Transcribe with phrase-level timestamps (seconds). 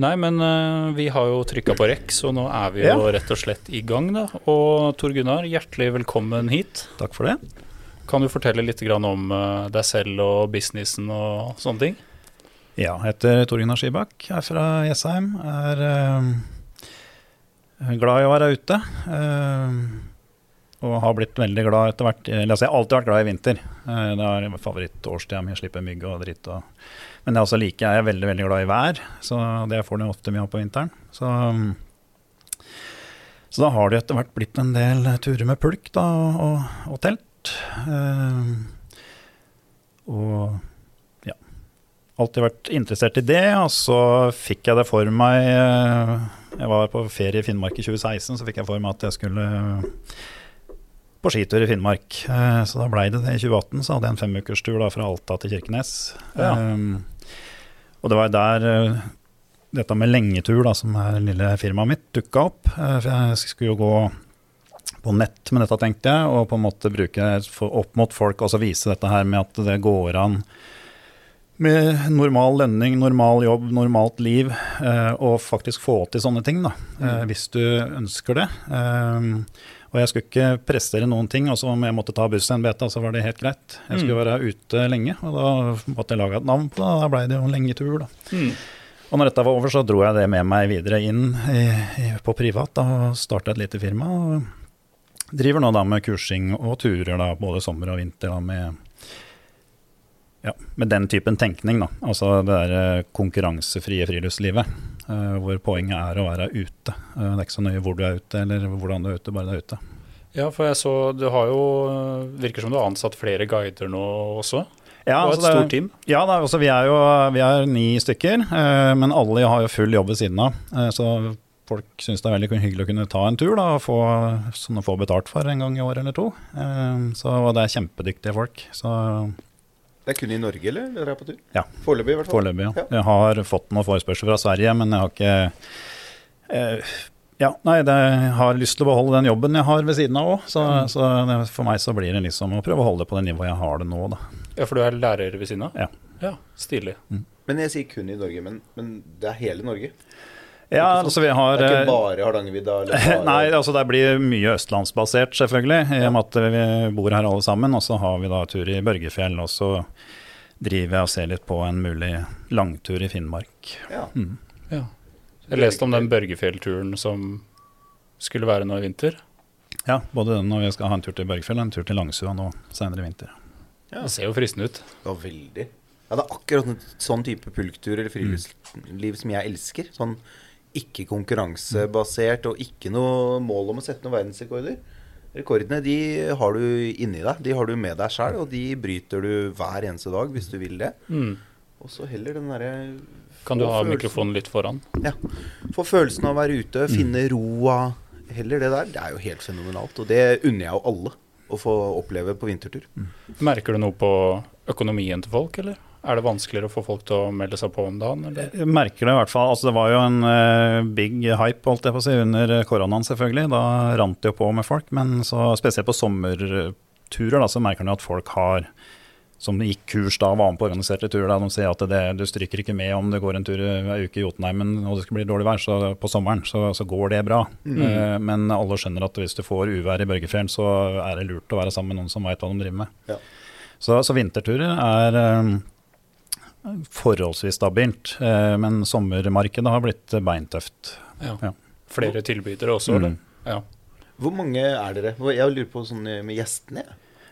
[0.00, 3.10] Nei, men uh, vi har jo trykka på rekk, så nå er vi jo Ja.
[3.18, 4.26] rett og slett i gang, da.
[4.48, 6.86] Og Tor Gunnar, hjertelig velkommen hit.
[7.00, 7.34] Takk for det.
[8.08, 11.98] Kan du fortelle litt grann om uh, deg selv og businessen og sånne ting?
[12.80, 15.34] Ja, jeg heter Tor Gunnar Skibakk, er fra Jessheim.
[15.44, 16.32] Er uh,
[18.00, 18.80] glad i å være ute.
[19.08, 19.68] eh,
[20.80, 23.28] og har blitt veldig glad etter hvert Eller altså, jeg har alltid vært glad i
[23.28, 23.58] vinter.
[23.84, 25.56] Eh, det er favorittårstida mi.
[25.58, 26.48] Slipper mygg og dritt.
[26.48, 26.86] Og,
[27.26, 30.06] men jeg også liker jeg er veldig veldig glad i vær, så det får du
[30.06, 30.92] ofte mye av på vinteren.
[31.12, 31.28] Så,
[33.50, 36.74] så da har det etter hvert blitt en del turer med pulk da, og, og,
[36.94, 37.54] og telt.
[37.84, 38.50] Eh,
[40.10, 41.36] og ja,
[42.16, 43.46] alltid vært interessert i det.
[43.60, 44.00] Og så
[44.32, 46.16] fikk jeg det for meg eh,
[46.56, 49.20] Jeg var på ferie i Finnmark i 2016, så fikk jeg for meg at jeg
[49.20, 49.48] skulle
[51.20, 52.24] på skitur i Finnmark.
[52.28, 53.84] Eh, Så da blei det det i 2018.
[53.84, 55.92] Så hadde jeg en femukerstur da fra Alta til Kirkenes.
[56.38, 56.54] Ja.
[56.56, 57.04] Um,
[58.00, 59.04] og det var der uh,
[59.76, 62.72] dette med lengetur, da, som er det lille firmaet mitt, dukka opp.
[62.72, 63.94] Uh, For jeg skulle jo gå
[65.04, 67.30] på nett med dette, tenkte jeg, og på en måte bruke
[67.68, 70.42] opp mot folk og så vise dette her med at det går an
[71.60, 74.48] med normal lønning, normal jobb, normalt liv,
[74.80, 77.28] uh, og faktisk få til sånne ting, da, mm.
[77.28, 78.46] hvis du ønsker det.
[78.72, 79.28] Eh,
[79.90, 82.86] og jeg skulle ikke prestere noen ting, altså om jeg måtte ta bussen en beta,
[82.92, 83.78] så var det helt greit.
[83.88, 87.08] Jeg skulle være ute lenge, og da måtte jeg lage et navn på det, da
[87.10, 88.06] blei det jo en lenge tur, da.
[88.30, 88.52] Mm.
[89.10, 91.64] Og når dette var over, så dro jeg det med meg videre inn i,
[92.04, 94.06] i, på privat da, og starta et lite firma.
[94.06, 98.78] og Driver nå da med kursing og turer da, både sommer og vinter da, med,
[100.46, 101.82] ja, med den typen tenkning.
[101.82, 104.70] da, Altså det der eh, konkurransefrie friluftslivet.
[105.10, 106.94] Eh, hvor poenget er å være ute.
[107.16, 109.34] Eh, det er ikke så nøye hvor du er ute eller hvordan du er ute,
[109.34, 109.78] bare du er ute.
[110.32, 111.62] Ja, for jeg så Du har jo
[112.38, 113.98] Virker som du har ansatt flere guider nå
[114.38, 114.60] også?
[115.08, 115.90] Ja, og altså et det- stort team?
[116.06, 116.96] Ja, da, altså vi er jo
[117.34, 120.54] vi er ni stykker, eh, men alle har jo full jobb ved siden av.
[120.94, 121.06] Så
[121.66, 123.96] folk syns det er veldig hyggelig å kunne ta en tur da, og få,
[124.54, 126.28] sånn får betalt for en gang i år eller to.
[127.14, 128.62] Så og det er kjempedyktige folk.
[128.76, 128.90] Så
[130.04, 130.90] Det er kun i Norge, eller?
[130.96, 131.38] Dere er på tur?
[131.56, 131.62] Ja.
[131.84, 132.38] Foreløpig, i hvert fall.
[132.38, 132.72] foreløpig, ja.
[132.80, 132.86] Ja.
[132.98, 135.34] Jeg har fått noen forespørsler fra Sverige, men jeg har ikke
[136.56, 136.94] eh,
[137.40, 140.26] ja, nei, jeg har lyst til å beholde den jobben jeg har ved siden av
[140.34, 140.42] òg.
[140.50, 143.16] Så, så det, for meg så blir det liksom å prøve å holde det på
[143.16, 144.18] det nivået jeg har det nå, da.
[144.58, 145.78] Ja, for du er lærer ved siden av?
[145.78, 145.88] Ja.
[146.20, 146.98] Ja, Stilig.
[147.48, 148.42] Men jeg sier kun i Norge.
[148.44, 148.90] Men, men
[149.22, 149.88] det er hele Norge?
[150.70, 152.74] Ja, altså vi har Det er eh, ikke bare Hardangervidda?
[153.26, 155.96] Nei, altså det blir mye østlandsbasert, selvfølgelig.
[155.98, 156.62] I og med at vi
[156.94, 157.74] bor her alle sammen.
[157.74, 159.72] Og så har vi da tur i Børgefjell, og så
[160.62, 162.12] driver jeg og ser litt på en mulig
[162.54, 163.72] langtur i Finnmark.
[163.90, 164.04] Ja.
[164.70, 164.84] Ja.
[165.50, 167.40] Jeg leste om den Børgefjellturen som
[168.22, 169.16] skulle være nå i vinter.
[169.88, 171.98] Ja, både den når vi skal ha en tur til Børgefjell og en tur til
[171.98, 173.32] Langsua nå senere i vinter.
[173.90, 174.04] Ja.
[174.04, 174.78] Det ser jo fristende ut.
[175.02, 175.66] Ja, veldig.
[176.10, 179.90] Ja, det er akkurat en sånn type pulktur eller friluftsliv som jeg elsker.
[179.96, 180.14] Sånn
[180.76, 184.76] ikke konkurransebasert og ikke noe mål om å sette noen verdensrekorder.
[185.34, 185.96] Rekordene de
[186.34, 189.86] har du inni deg, de har du med deg sjøl, og de bryter du hver
[189.86, 190.92] eneste dag hvis du vil det.
[191.08, 191.36] Mm.
[191.80, 192.70] Og så heller den derre
[193.46, 194.80] Kan du ha følelsen- mikrofonen litt foran?
[195.02, 195.12] Ja.
[195.72, 197.94] Få følelsen av å være ute, finne roa.
[198.30, 198.90] Heller det der.
[198.94, 199.98] Det er jo helt fenomenalt.
[199.98, 201.12] Og det unner jeg jo alle
[201.50, 202.84] å få oppleve på vintertur.
[203.40, 204.10] Merker du noe på
[204.70, 205.78] økonomien til folk, eller?
[206.00, 208.54] Er det vanskeligere å få folk til å melde seg på om dagen, eller?
[208.56, 209.50] Jeg merker det i hvert fall.
[209.52, 213.04] Altså det var jo en uh, big hype holdt jeg på å si, under koronaen,
[213.04, 213.50] selvfølgelig.
[213.52, 213.64] Da
[214.00, 214.88] rant det jo på med folk.
[214.96, 218.70] Men så, spesielt på sommerturer da, så merker man jo at folk har
[219.40, 221.30] som gikk kurs da, var med på organiserte turer.
[221.32, 224.20] De sier at det, du stryker ikke med om du går en tur ei uke
[224.20, 227.22] i Jotunheimen og det skal bli dårlig vær så på sommeren, så, så går det
[227.24, 227.46] bra.
[227.64, 230.66] Eh, men alle skjønner at hvis du får uvær i Børgefjell, så
[231.06, 232.92] er det lurt å være sammen med noen som veit hva de driver med.
[233.08, 233.16] Ja.
[233.80, 235.54] Så, så vinterturer er eh,
[236.90, 240.96] forholdsvis stabilt, eh, men sommermarkedet har blitt beintøft.
[241.20, 241.36] Ja.
[241.42, 241.52] Ja.
[241.90, 243.16] Flere tilbydere også, eller?
[243.46, 243.60] Ja.
[244.20, 245.14] Hvor mange er dere?
[245.32, 246.84] Jeg lurer på sånn med gjestene.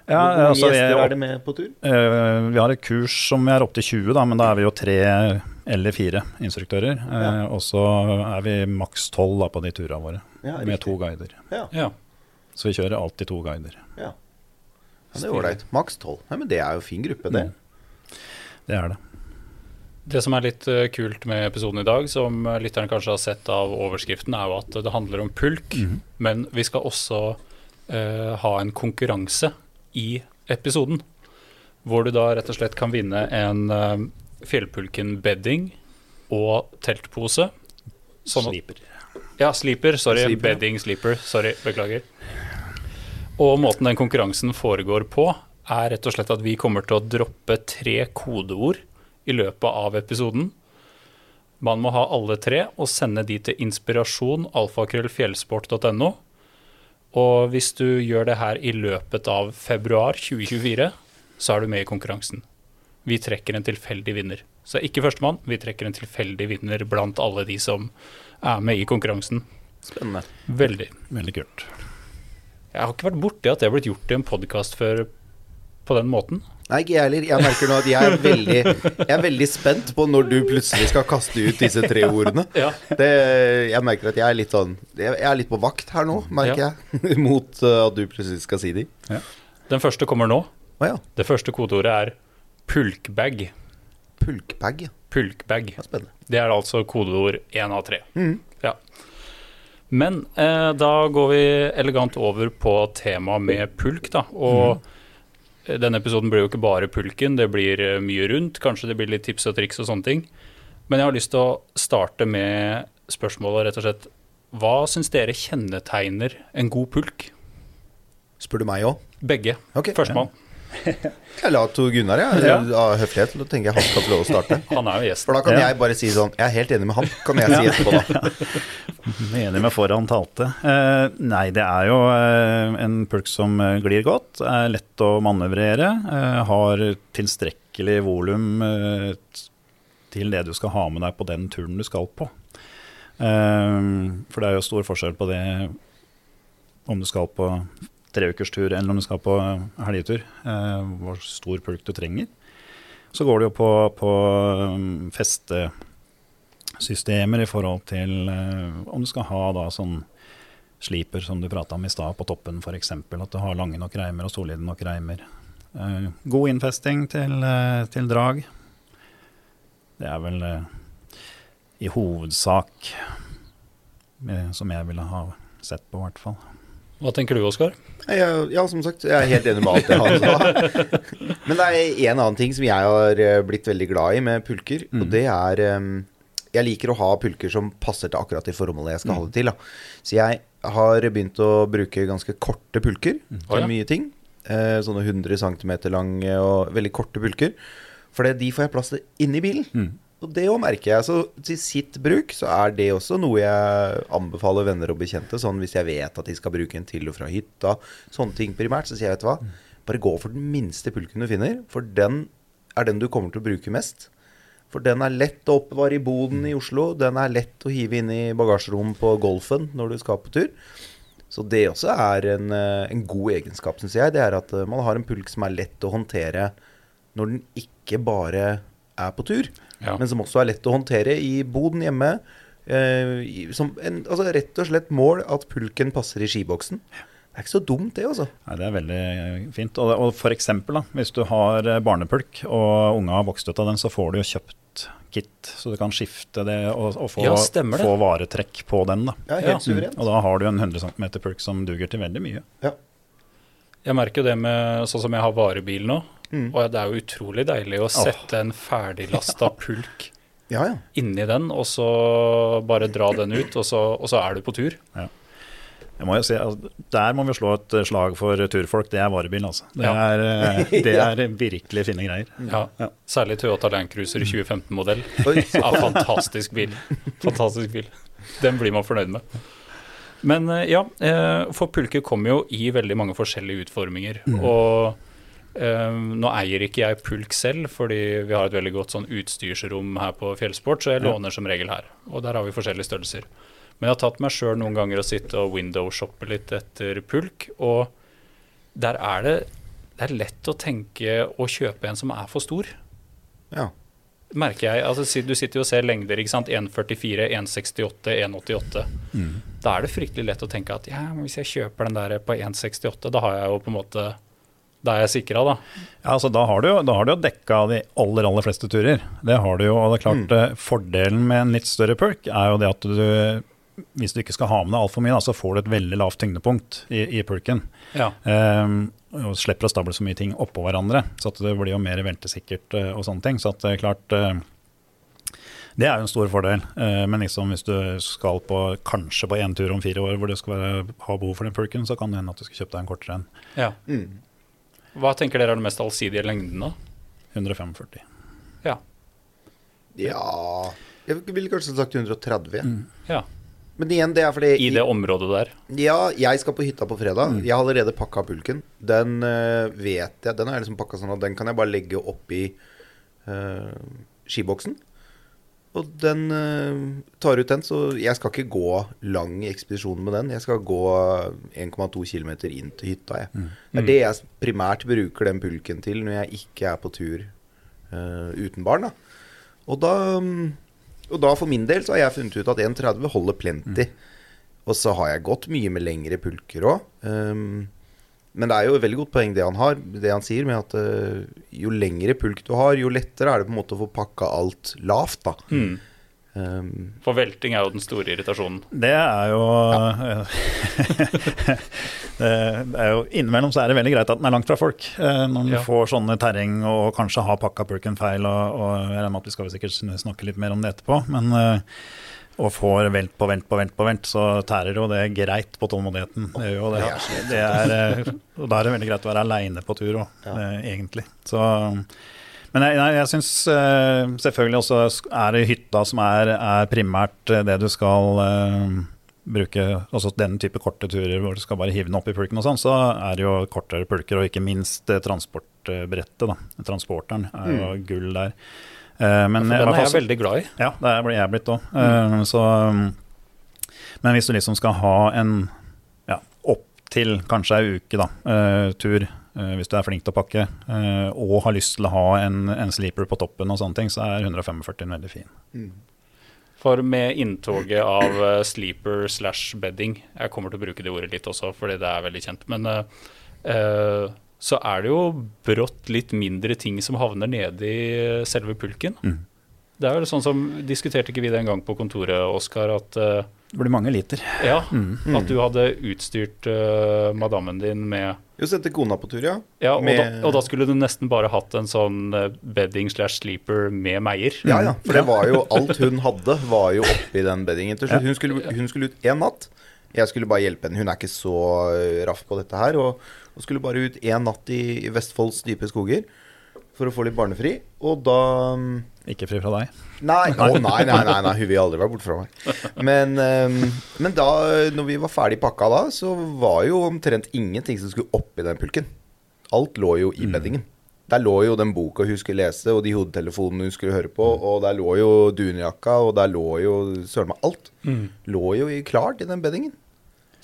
[0.08, 1.68] Hvor mange altså, gjester er er det med på tur?
[1.84, 4.62] eh, vi har et kurs som vi er opptil 20, da, men da er vi
[4.64, 4.96] jo tre
[5.68, 6.96] eller fire instruktører.
[6.96, 7.46] Eh, Ja.
[7.52, 7.82] Og så
[8.38, 10.80] er vi maks tolv på de turene våre, Ja, med riktig.
[10.86, 11.28] to guider.
[11.52, 11.90] Ja, ja.
[12.54, 13.76] Så vi kjører alltid to guider.
[13.98, 14.12] ja.
[15.14, 15.64] ja det er ålreit.
[15.72, 16.20] Maks tolv.
[16.30, 17.44] Ja, men det er jo fin gruppe, det.
[17.44, 17.52] Mm.
[18.66, 18.96] Det er det.
[20.08, 23.20] Det som er litt eh, kult med episoden i dag, som eh, lytterne kanskje har
[23.20, 25.76] sett av overskriften, er jo at det handler om pulk.
[26.24, 29.52] Men vi skal også uh, ha en konkurranse
[29.92, 31.02] i episoden.
[31.88, 34.08] Hvor du da rett og slett kan vinne en uh,
[34.48, 35.70] Fjellpulken-bedding
[36.34, 37.50] og teltpose.
[38.28, 38.80] Sånn Sliper.
[39.38, 39.96] Ja, sleeper.
[40.00, 40.24] Sorry.
[40.26, 40.42] Sleeper.
[40.48, 41.20] Bedding sleeper.
[41.22, 42.02] Sorry, beklager.
[43.38, 45.30] Og måten den konkurransen foregår på,
[45.68, 48.80] er rett og slett at vi kommer til å droppe tre kodeord
[49.28, 50.50] i løpet av episoden.
[51.58, 56.12] Man må ha alle tre og sende de til inspirasjon alfakrøllfjellsport.no.
[57.18, 60.92] Og hvis du gjør det her i løpet av februar 2024,
[61.38, 62.44] så er du med i konkurransen.
[63.08, 64.42] Vi trekker en tilfeldig vinner.
[64.68, 67.88] Så ikke førstemann, vi trekker en tilfeldig vinner blant alle de som
[68.44, 69.40] er med i konkurransen.
[69.80, 70.26] Spennende.
[70.46, 70.90] Veldig.
[71.14, 71.64] Veldig kult.
[72.74, 75.06] Jeg har ikke vært borti at det har blitt gjort i en podkast før
[75.88, 76.42] på den måten.
[76.68, 77.24] Nei, ikke jeg heller.
[77.30, 78.58] Jeg merker nå at jeg er veldig,
[78.98, 82.44] jeg er veldig spent på når du plutselig skal kaste ut disse tre ordene.
[82.58, 82.68] Ja.
[82.92, 83.08] Det,
[83.72, 86.66] jeg merker at jeg er litt sånn Jeg er litt på vakt her nå, merker
[86.66, 87.16] jeg.
[87.24, 88.84] Mot uh, at du plutselig skal si de.
[89.72, 90.42] Den første kommer nå.
[90.78, 91.00] Oh, ja.
[91.16, 92.12] Det første kodeordet er
[92.68, 93.48] pulkbag.
[94.20, 94.84] Pulkbag.
[94.88, 94.94] ja.
[95.08, 95.72] Pulkbag.
[95.88, 96.02] Det.
[96.28, 98.02] Det er altså kodeord én av tre.
[98.12, 98.34] Mm.
[98.60, 98.74] Ja.
[99.88, 101.42] Men eh, da går vi
[101.80, 104.26] elegant over på temaet med pulk, da.
[104.36, 104.96] Og eh,
[105.76, 108.60] denne episoden blir jo ikke bare pulken, det blir eh, mye rundt.
[108.64, 110.24] Kanskje det blir litt tips og triks og sånne ting.
[110.88, 114.08] Men jeg har lyst til å starte med spørsmålet rett og slett
[114.56, 117.28] Hva syns dere kjennetegner en god pulk?
[118.40, 119.02] Spør du meg òg?
[119.20, 119.58] Begge.
[119.76, 119.92] Okay.
[119.98, 120.30] Førstemann.
[121.38, 122.42] Jeg la Tor Gunnar, jeg.
[122.48, 122.56] Ja.
[122.76, 123.34] Av høflighet.
[123.40, 124.58] Da tenker jeg han skal få lov å starte.
[124.76, 125.26] Han er jo gjest.
[125.28, 125.68] For da kan Ja.
[125.68, 128.22] jeg bare si sånn Jeg er helt enig med han, kan jeg si etterpå, da.
[129.46, 130.48] Enig med foran talte.
[130.66, 135.12] Eh, nei, det er jo eh, en pulk som eh, glir godt, er lett å
[135.24, 135.88] manøvrere,
[136.48, 136.82] har
[137.16, 138.58] tilstrekkelig volum
[140.12, 142.26] til det du skal ha med deg på den turen du skal på.
[143.18, 145.40] For det er jo stor forskjell på det
[146.88, 147.48] om du skal på
[148.18, 149.34] treukerstur eller om du skal på
[149.86, 152.26] helgetur, eh, hvor stor pulk du trenger.
[153.12, 154.10] Så går det jo på, på
[154.74, 160.04] um, festesystemer i forhold til eh, om du skal ha da sånn
[160.78, 162.92] sliper som du prata om i stad, på toppen f.eks.
[162.92, 165.18] At du har lange nok reimer og solide nok reimer.
[165.74, 168.44] Eh, god innfesting til, eh, til drag.
[169.98, 170.62] Det er vel eh,
[171.82, 172.92] i hovedsak
[174.28, 175.22] eh, som jeg ville ha
[175.60, 176.38] sett på, i hvert fall.
[176.98, 177.74] Hva tenker du, Oskar?
[178.08, 181.02] Ja, som sagt, jeg er helt enig med alt det han sa.
[181.46, 184.46] Men det er en annen ting som jeg har eh, blitt veldig glad i med
[184.48, 185.88] pulker, og det er eh,
[186.56, 189.36] Jeg liker å ha pulker som passer til akkurat det formålet jeg skal ha det
[189.36, 189.50] til.
[189.52, 189.54] Da.
[190.02, 190.40] Så jeg
[190.78, 193.70] har begynt å bruke ganske korte pulker Å, til ja.
[193.70, 194.08] mye ting.
[194.48, 197.54] Eh, sånne 100 cm lange og veldig korte pulker.
[198.16, 199.68] For de får jeg plass til inni bilen.
[200.18, 201.06] Og det òg merker jeg.
[201.06, 201.16] Så
[201.46, 205.38] til sitt bruk så er det også noe jeg anbefaler venner og bekjente.
[205.38, 207.76] Sånn hvis jeg vet at de skal bruke en til og fra hytta,
[208.14, 209.38] sånne ting primært, så sier jeg vet du hva,
[209.88, 211.60] bare gå for den minste pulken du finner.
[211.70, 212.26] For den
[212.78, 214.08] er den du kommer til å bruke mest.
[214.68, 216.90] For den er lett å oppbevare i boden i Oslo.
[216.98, 220.50] Den er lett å hive inn i bagasjerommet på Golfen når du skal på tur.
[221.32, 224.12] Så det også er en, eh, en god egenskap, syns jeg.
[224.12, 226.50] Det er at eh, man har en pulk som er lett å håndtere
[227.16, 228.44] når den ikke bare
[228.98, 229.48] er på tur,
[229.80, 229.96] Ja.
[229.98, 232.18] men som også er lett å håndtere i boden hjemme.
[232.66, 236.80] Eh, som en, altså rett og slett mål at pulken passer i skiboksen.
[236.82, 238.24] Det er ikke så dumt, det, altså.
[238.48, 239.78] Nei, det er veldig eh, fint.
[239.78, 243.58] Og, og for eksempel, da, hvis du har eh, barnepulk og unga har vokst ut
[243.62, 247.08] av den, så får du jo kjøpt kit, så du kan skifte det og, og
[247.14, 247.62] få, Ja, det.
[247.80, 249.06] få varetrekk på den.
[249.08, 249.14] da.
[249.30, 249.46] Ja, Ja.
[249.54, 249.94] helt suverent.
[249.96, 252.42] Og da har du en 100 cm pulk som duger til veldig mye.
[252.66, 252.74] Ja.
[253.86, 256.02] Jeg merker jo det med sånn som jeg har varebil nå.
[256.32, 256.48] Mm.
[256.52, 260.10] Og det er jo utrolig deilig å sette en ferdiglasta pulk
[260.52, 260.74] ja, ja.
[261.00, 261.86] inni den, og så
[262.68, 264.76] bare dra den ut, og så, og så er du på tur.
[265.98, 268.86] Jeg må jo si, altså, Der må vi slå et slag for turfolk.
[268.92, 269.66] Det er varebil, altså.
[269.74, 269.94] Det, Ja.
[270.12, 270.20] er,
[270.62, 272.30] eh, det er virkelig fine greier.
[272.52, 272.60] Ja.
[272.78, 272.88] Ja.
[273.08, 275.02] Særlig Toyota Land Cruiser 2015-modell.
[275.26, 276.76] Oi, fantastisk bil.
[277.24, 277.90] Fantastisk bil.
[278.44, 279.40] Den blir man fornøyd med.
[280.28, 284.22] Men eh, ja, eh, for pulker kommer jo i veldig mange forskjellige utforminger.
[284.38, 285.04] Og eh,
[285.58, 290.12] nå eier ikke jeg pulk selv, fordi vi har et veldig godt sånn utstyrsrom her
[290.18, 291.88] på Fjellsport, så jeg låner som regel her.
[292.12, 293.26] Og der har vi forskjellige størrelser.
[293.78, 297.50] Men jeg har tatt meg sjøl noen ganger å sitte og window-shoppe litt etter pulk,
[297.58, 297.88] og
[298.78, 299.36] der er det
[299.98, 302.68] det er lett å tenke å kjøpe en som er for stor
[303.50, 303.64] ja.
[304.30, 304.84] merker jeg.
[304.86, 306.20] Altså, du sitter jo og ser lengder.
[306.22, 306.50] ikke sant?
[306.54, 308.84] 1,44, 1,68, 1,88.
[309.64, 312.36] Da er det fryktelig lett å tenke at ja, hvis jeg kjøper den der på
[312.38, 314.06] 1,68, da har jeg jo på en måte
[314.86, 315.54] Da er jeg sikra, da.
[316.04, 318.70] Ja, altså Da har du jo, da har du jo dekka de aller aller fleste
[318.70, 319.02] turer.
[319.26, 320.58] Det har du jo, og det er klart mm.
[320.62, 323.06] Fordelen med en litt større perk er jo det at du
[323.98, 325.98] hvis du ikke skal ha med deg altfor mye, da, så får du et veldig
[326.00, 327.60] lavt tyngdepunkt i, i perken.
[327.94, 328.08] Ja.
[328.26, 331.04] Um, og slipper å stable så mye ting oppå hverandre.
[331.20, 333.38] Så at det blir jo mer veltesikkert eh, og sånne ting.
[333.40, 334.40] Så at det er klart eh,
[335.78, 336.64] Det er jo en stor fordel.
[336.76, 340.28] Eh, men liksom hvis du skal på kanskje på én tur om fire år hvor
[340.28, 342.64] du skal være, ha behov for den perken, så kan det hende at du skal
[342.64, 343.28] kjøpe deg en kortere en.
[343.56, 343.72] ja.
[343.88, 344.24] Mm.
[344.98, 346.72] Hva tenker dere er den mest allsidige lengden, da?
[347.36, 348.02] 145.
[348.64, 348.78] Ja.
[349.98, 350.22] ja
[351.06, 352.58] Jeg ville kanskje sagt 130.
[352.58, 352.64] ja.
[353.08, 353.22] Ja,
[353.78, 355.52] Men igjen, det er fordi I det området der.
[355.78, 357.36] Ja, jeg skal på hytta på fredag.
[357.36, 357.44] Mm.
[357.46, 358.64] Jeg har allerede pakka pulken.
[358.82, 362.00] Den eh, vet jeg Den er liksom pakka sånn at den kan jeg bare legge
[362.00, 362.48] oppi
[363.28, 363.70] uh,
[364.26, 364.74] skiboksen.
[365.78, 366.82] Og den eh,
[367.22, 368.74] tar ut den, så jeg skal ikke gå
[369.14, 370.32] lang ekspedisjon med den.
[370.34, 370.84] Jeg skal gå
[371.54, 373.32] 1,2 km inn til hytta, jeg.
[373.34, 373.50] Mm.
[373.72, 377.26] Det er det jeg primært bruker den pulken til når jeg ikke er på tur
[377.92, 378.88] uh, uten barn.
[378.88, 379.20] Da.
[379.68, 380.48] Og da mm,
[381.08, 383.88] og da for min del så har jeg funnet ut at 1,30 holder plenty.
[384.68, 386.82] Og så har jeg gått mye med lengre pulker òg.
[388.34, 390.58] Men det er jo et veldig godt poeng det han har, det han sier med
[390.60, 393.80] at uh, jo lengre pulk du har, jo lettere er det på en måte å
[393.84, 395.34] få pakka alt lavt, da.
[395.50, 395.78] Mm.
[396.38, 396.68] Um,
[397.02, 398.60] For velting er jo den store irritasjonen.
[398.70, 399.40] Det er jo
[402.18, 404.84] det er jo Innimellom så er det veldig greit at den er langt fra folk.
[404.98, 405.62] eh, Når den Ja.
[405.64, 408.26] får sånne terreng og kanskje har pakka pulken feil.
[408.26, 411.02] Og, og jeg regner med at Vi skal sikkert snakke litt mer om det etterpå.
[411.08, 411.60] Men eh,
[412.38, 415.70] og får velt på velt på velt på velt, så tærer jo det greit på
[415.70, 416.30] tålmodigheten.
[416.36, 416.84] Det gjør jo det.
[417.32, 420.30] det er, eh, og da er det veldig greit å være aleine på tur òg,
[420.62, 421.06] egentlig.
[421.26, 421.42] Så
[422.54, 427.44] men jeg, jeg syns eh, selvfølgelig også er det hytta som er, er primært eh,
[427.44, 428.78] det du skal eh,
[429.28, 429.66] bruke.
[429.92, 432.46] Altså den type korte turer hvor du skal bare hive den opp i pulken og
[432.46, 436.24] sånn, så er det jo kortere pulker, og ikke minst eh, transportbrettet.
[436.24, 436.38] da.
[436.64, 438.34] Transporteren er jo gull der.
[438.98, 440.46] Eh, men For den er jeg veldig glad i.
[440.58, 441.68] ja, det er jeg blitt òg.
[442.26, 442.88] Så um,
[444.02, 445.32] Men hvis du liksom skal ha en
[446.10, 450.14] ja, opp til kanskje ei uke da, uh, tur, uh, hvis du er flink til
[450.14, 453.60] å pakke, uh, og har lyst til å ha en, en sleeper på toppen og
[453.60, 455.30] sånne ting, så er 145 veldig fin.
[456.58, 461.12] For med inntoget av eh, sleeper slash bedding Jeg kommer til å bruke det ordet
[461.12, 462.46] litt også, fordi det er veldig kjent.
[462.50, 462.80] Men uh,
[463.46, 465.00] eh, så er det jo
[465.46, 468.94] brått litt mindre ting som havner nede i selve pulken.
[469.02, 469.18] Mm.
[469.78, 472.96] Det er jo sånn som Diskuterte ikke vi det en gang på kontoret, Oskar, at
[472.98, 474.18] uh, Det blir mange liter.
[474.42, 475.14] ja, Mm.
[475.16, 479.36] at du hadde utstyrt uh, madammen din med jo, sendte kona på tur, ja.
[479.62, 482.86] Ja, og, Med- da, og da skulle du nesten bare hatt en sånn eh, bedding
[482.90, 484.30] slash sleeper med meier.
[484.46, 484.74] Ja, ja.
[484.86, 488.06] For det var jo alt hun hadde, var jo oppi den beddingen til slutt.
[488.06, 489.48] Hun skulle, hun skulle ut én natt.
[489.96, 490.78] Jeg skulle bare hjelpe henne.
[490.78, 491.34] Hun er ikke så
[491.74, 492.78] eh, raff på dette her.
[492.78, 493.02] Og,
[493.38, 496.02] og skulle bare ut én natt i, i Vestfolds dype skoger
[496.78, 497.56] for å få litt barnefri.
[497.82, 498.18] Og da
[498.58, 498.72] mm,
[499.14, 499.82] Ikke fri fra deg.
[500.06, 502.64] Nei, å, nei, nei, nei, nei, hun vil aldri være borte fra meg.
[502.86, 503.60] Men, ehm,
[504.02, 504.28] men da
[504.74, 508.58] når vi var ferdig pakka da, så var jo omtrent ingenting som skulle oppi den
[508.60, 508.90] pulken.
[509.54, 510.66] Alt lå jo i beddingen.
[511.08, 514.26] Der lå jo den boka hun skulle lese, og de hodetelefonene hun skulle høre på,
[514.28, 516.74] og der lå jo dunjakka, og der lå jo
[517.08, 517.70] søren meg alt.
[518.28, 519.72] Lå jo i klart i den beddingen.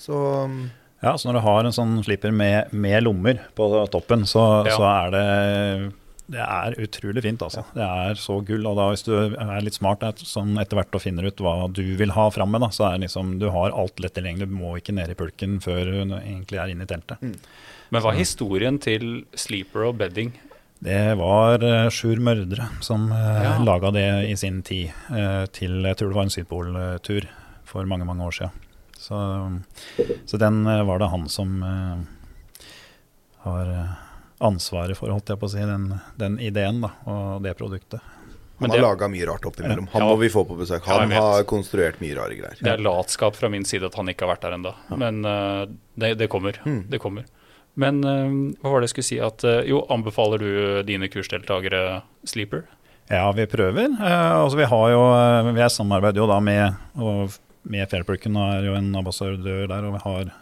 [0.01, 0.17] Så
[0.49, 0.63] um,
[1.05, 4.73] Ja, så når du har en sånn slipper med, med lommer på toppen, så, Ja.
[4.75, 5.93] så er det
[6.25, 7.61] det er utrolig fint, altså.
[7.75, 8.63] Det er så gull.
[8.65, 11.67] Og da hvis du er litt smart et, sånn etter hvert og finner ut hva
[11.69, 14.49] du vil ha framme, da, så er det liksom du har alt lett tilgjengelig.
[14.49, 17.21] Du må ikke ned i pulken før du egentlig er inne i teltet.
[17.21, 20.33] Men hva er historien til sleeper og bedding?
[20.85, 23.53] Det var uh, Sjur Mørdre som uh, Ja.
[23.63, 27.29] laga det i sin tid uh, til Jeg tror det var en Sydpoltur
[27.69, 28.64] for mange, mange år siden.
[29.05, 29.17] Så,
[30.25, 31.97] så den eh, var det han som eh,
[33.45, 33.91] har eh,
[34.37, 38.01] ansvaret for, holdt jeg på å si, den, den ideen da, og det produktet.
[38.01, 39.91] han Men har laga mye rart oppimellom.
[39.93, 40.09] Han Ja.
[40.09, 40.89] må vi få på besøk.
[40.89, 42.57] Han ja, har konstruert mye rare greier.
[42.57, 44.73] Det er latskap fra min side at han ikke har vært der ennå.
[44.97, 46.57] Men uh, det, det kommer.
[46.65, 46.81] Mm.
[46.89, 47.29] Det kommer.
[47.77, 49.21] Men uh, hva var det jeg skulle si?
[49.21, 50.51] At, uh, jo, anbefaler du
[50.87, 52.65] dine kursdeltakere sleeper?
[53.11, 53.85] Ja, vi prøver.
[54.01, 55.01] Eh, altså, vi har jo
[55.53, 57.35] Vi samarbeider jo da med, og
[57.69, 60.33] med Fairperken og er jo en ambassadør der, og vi har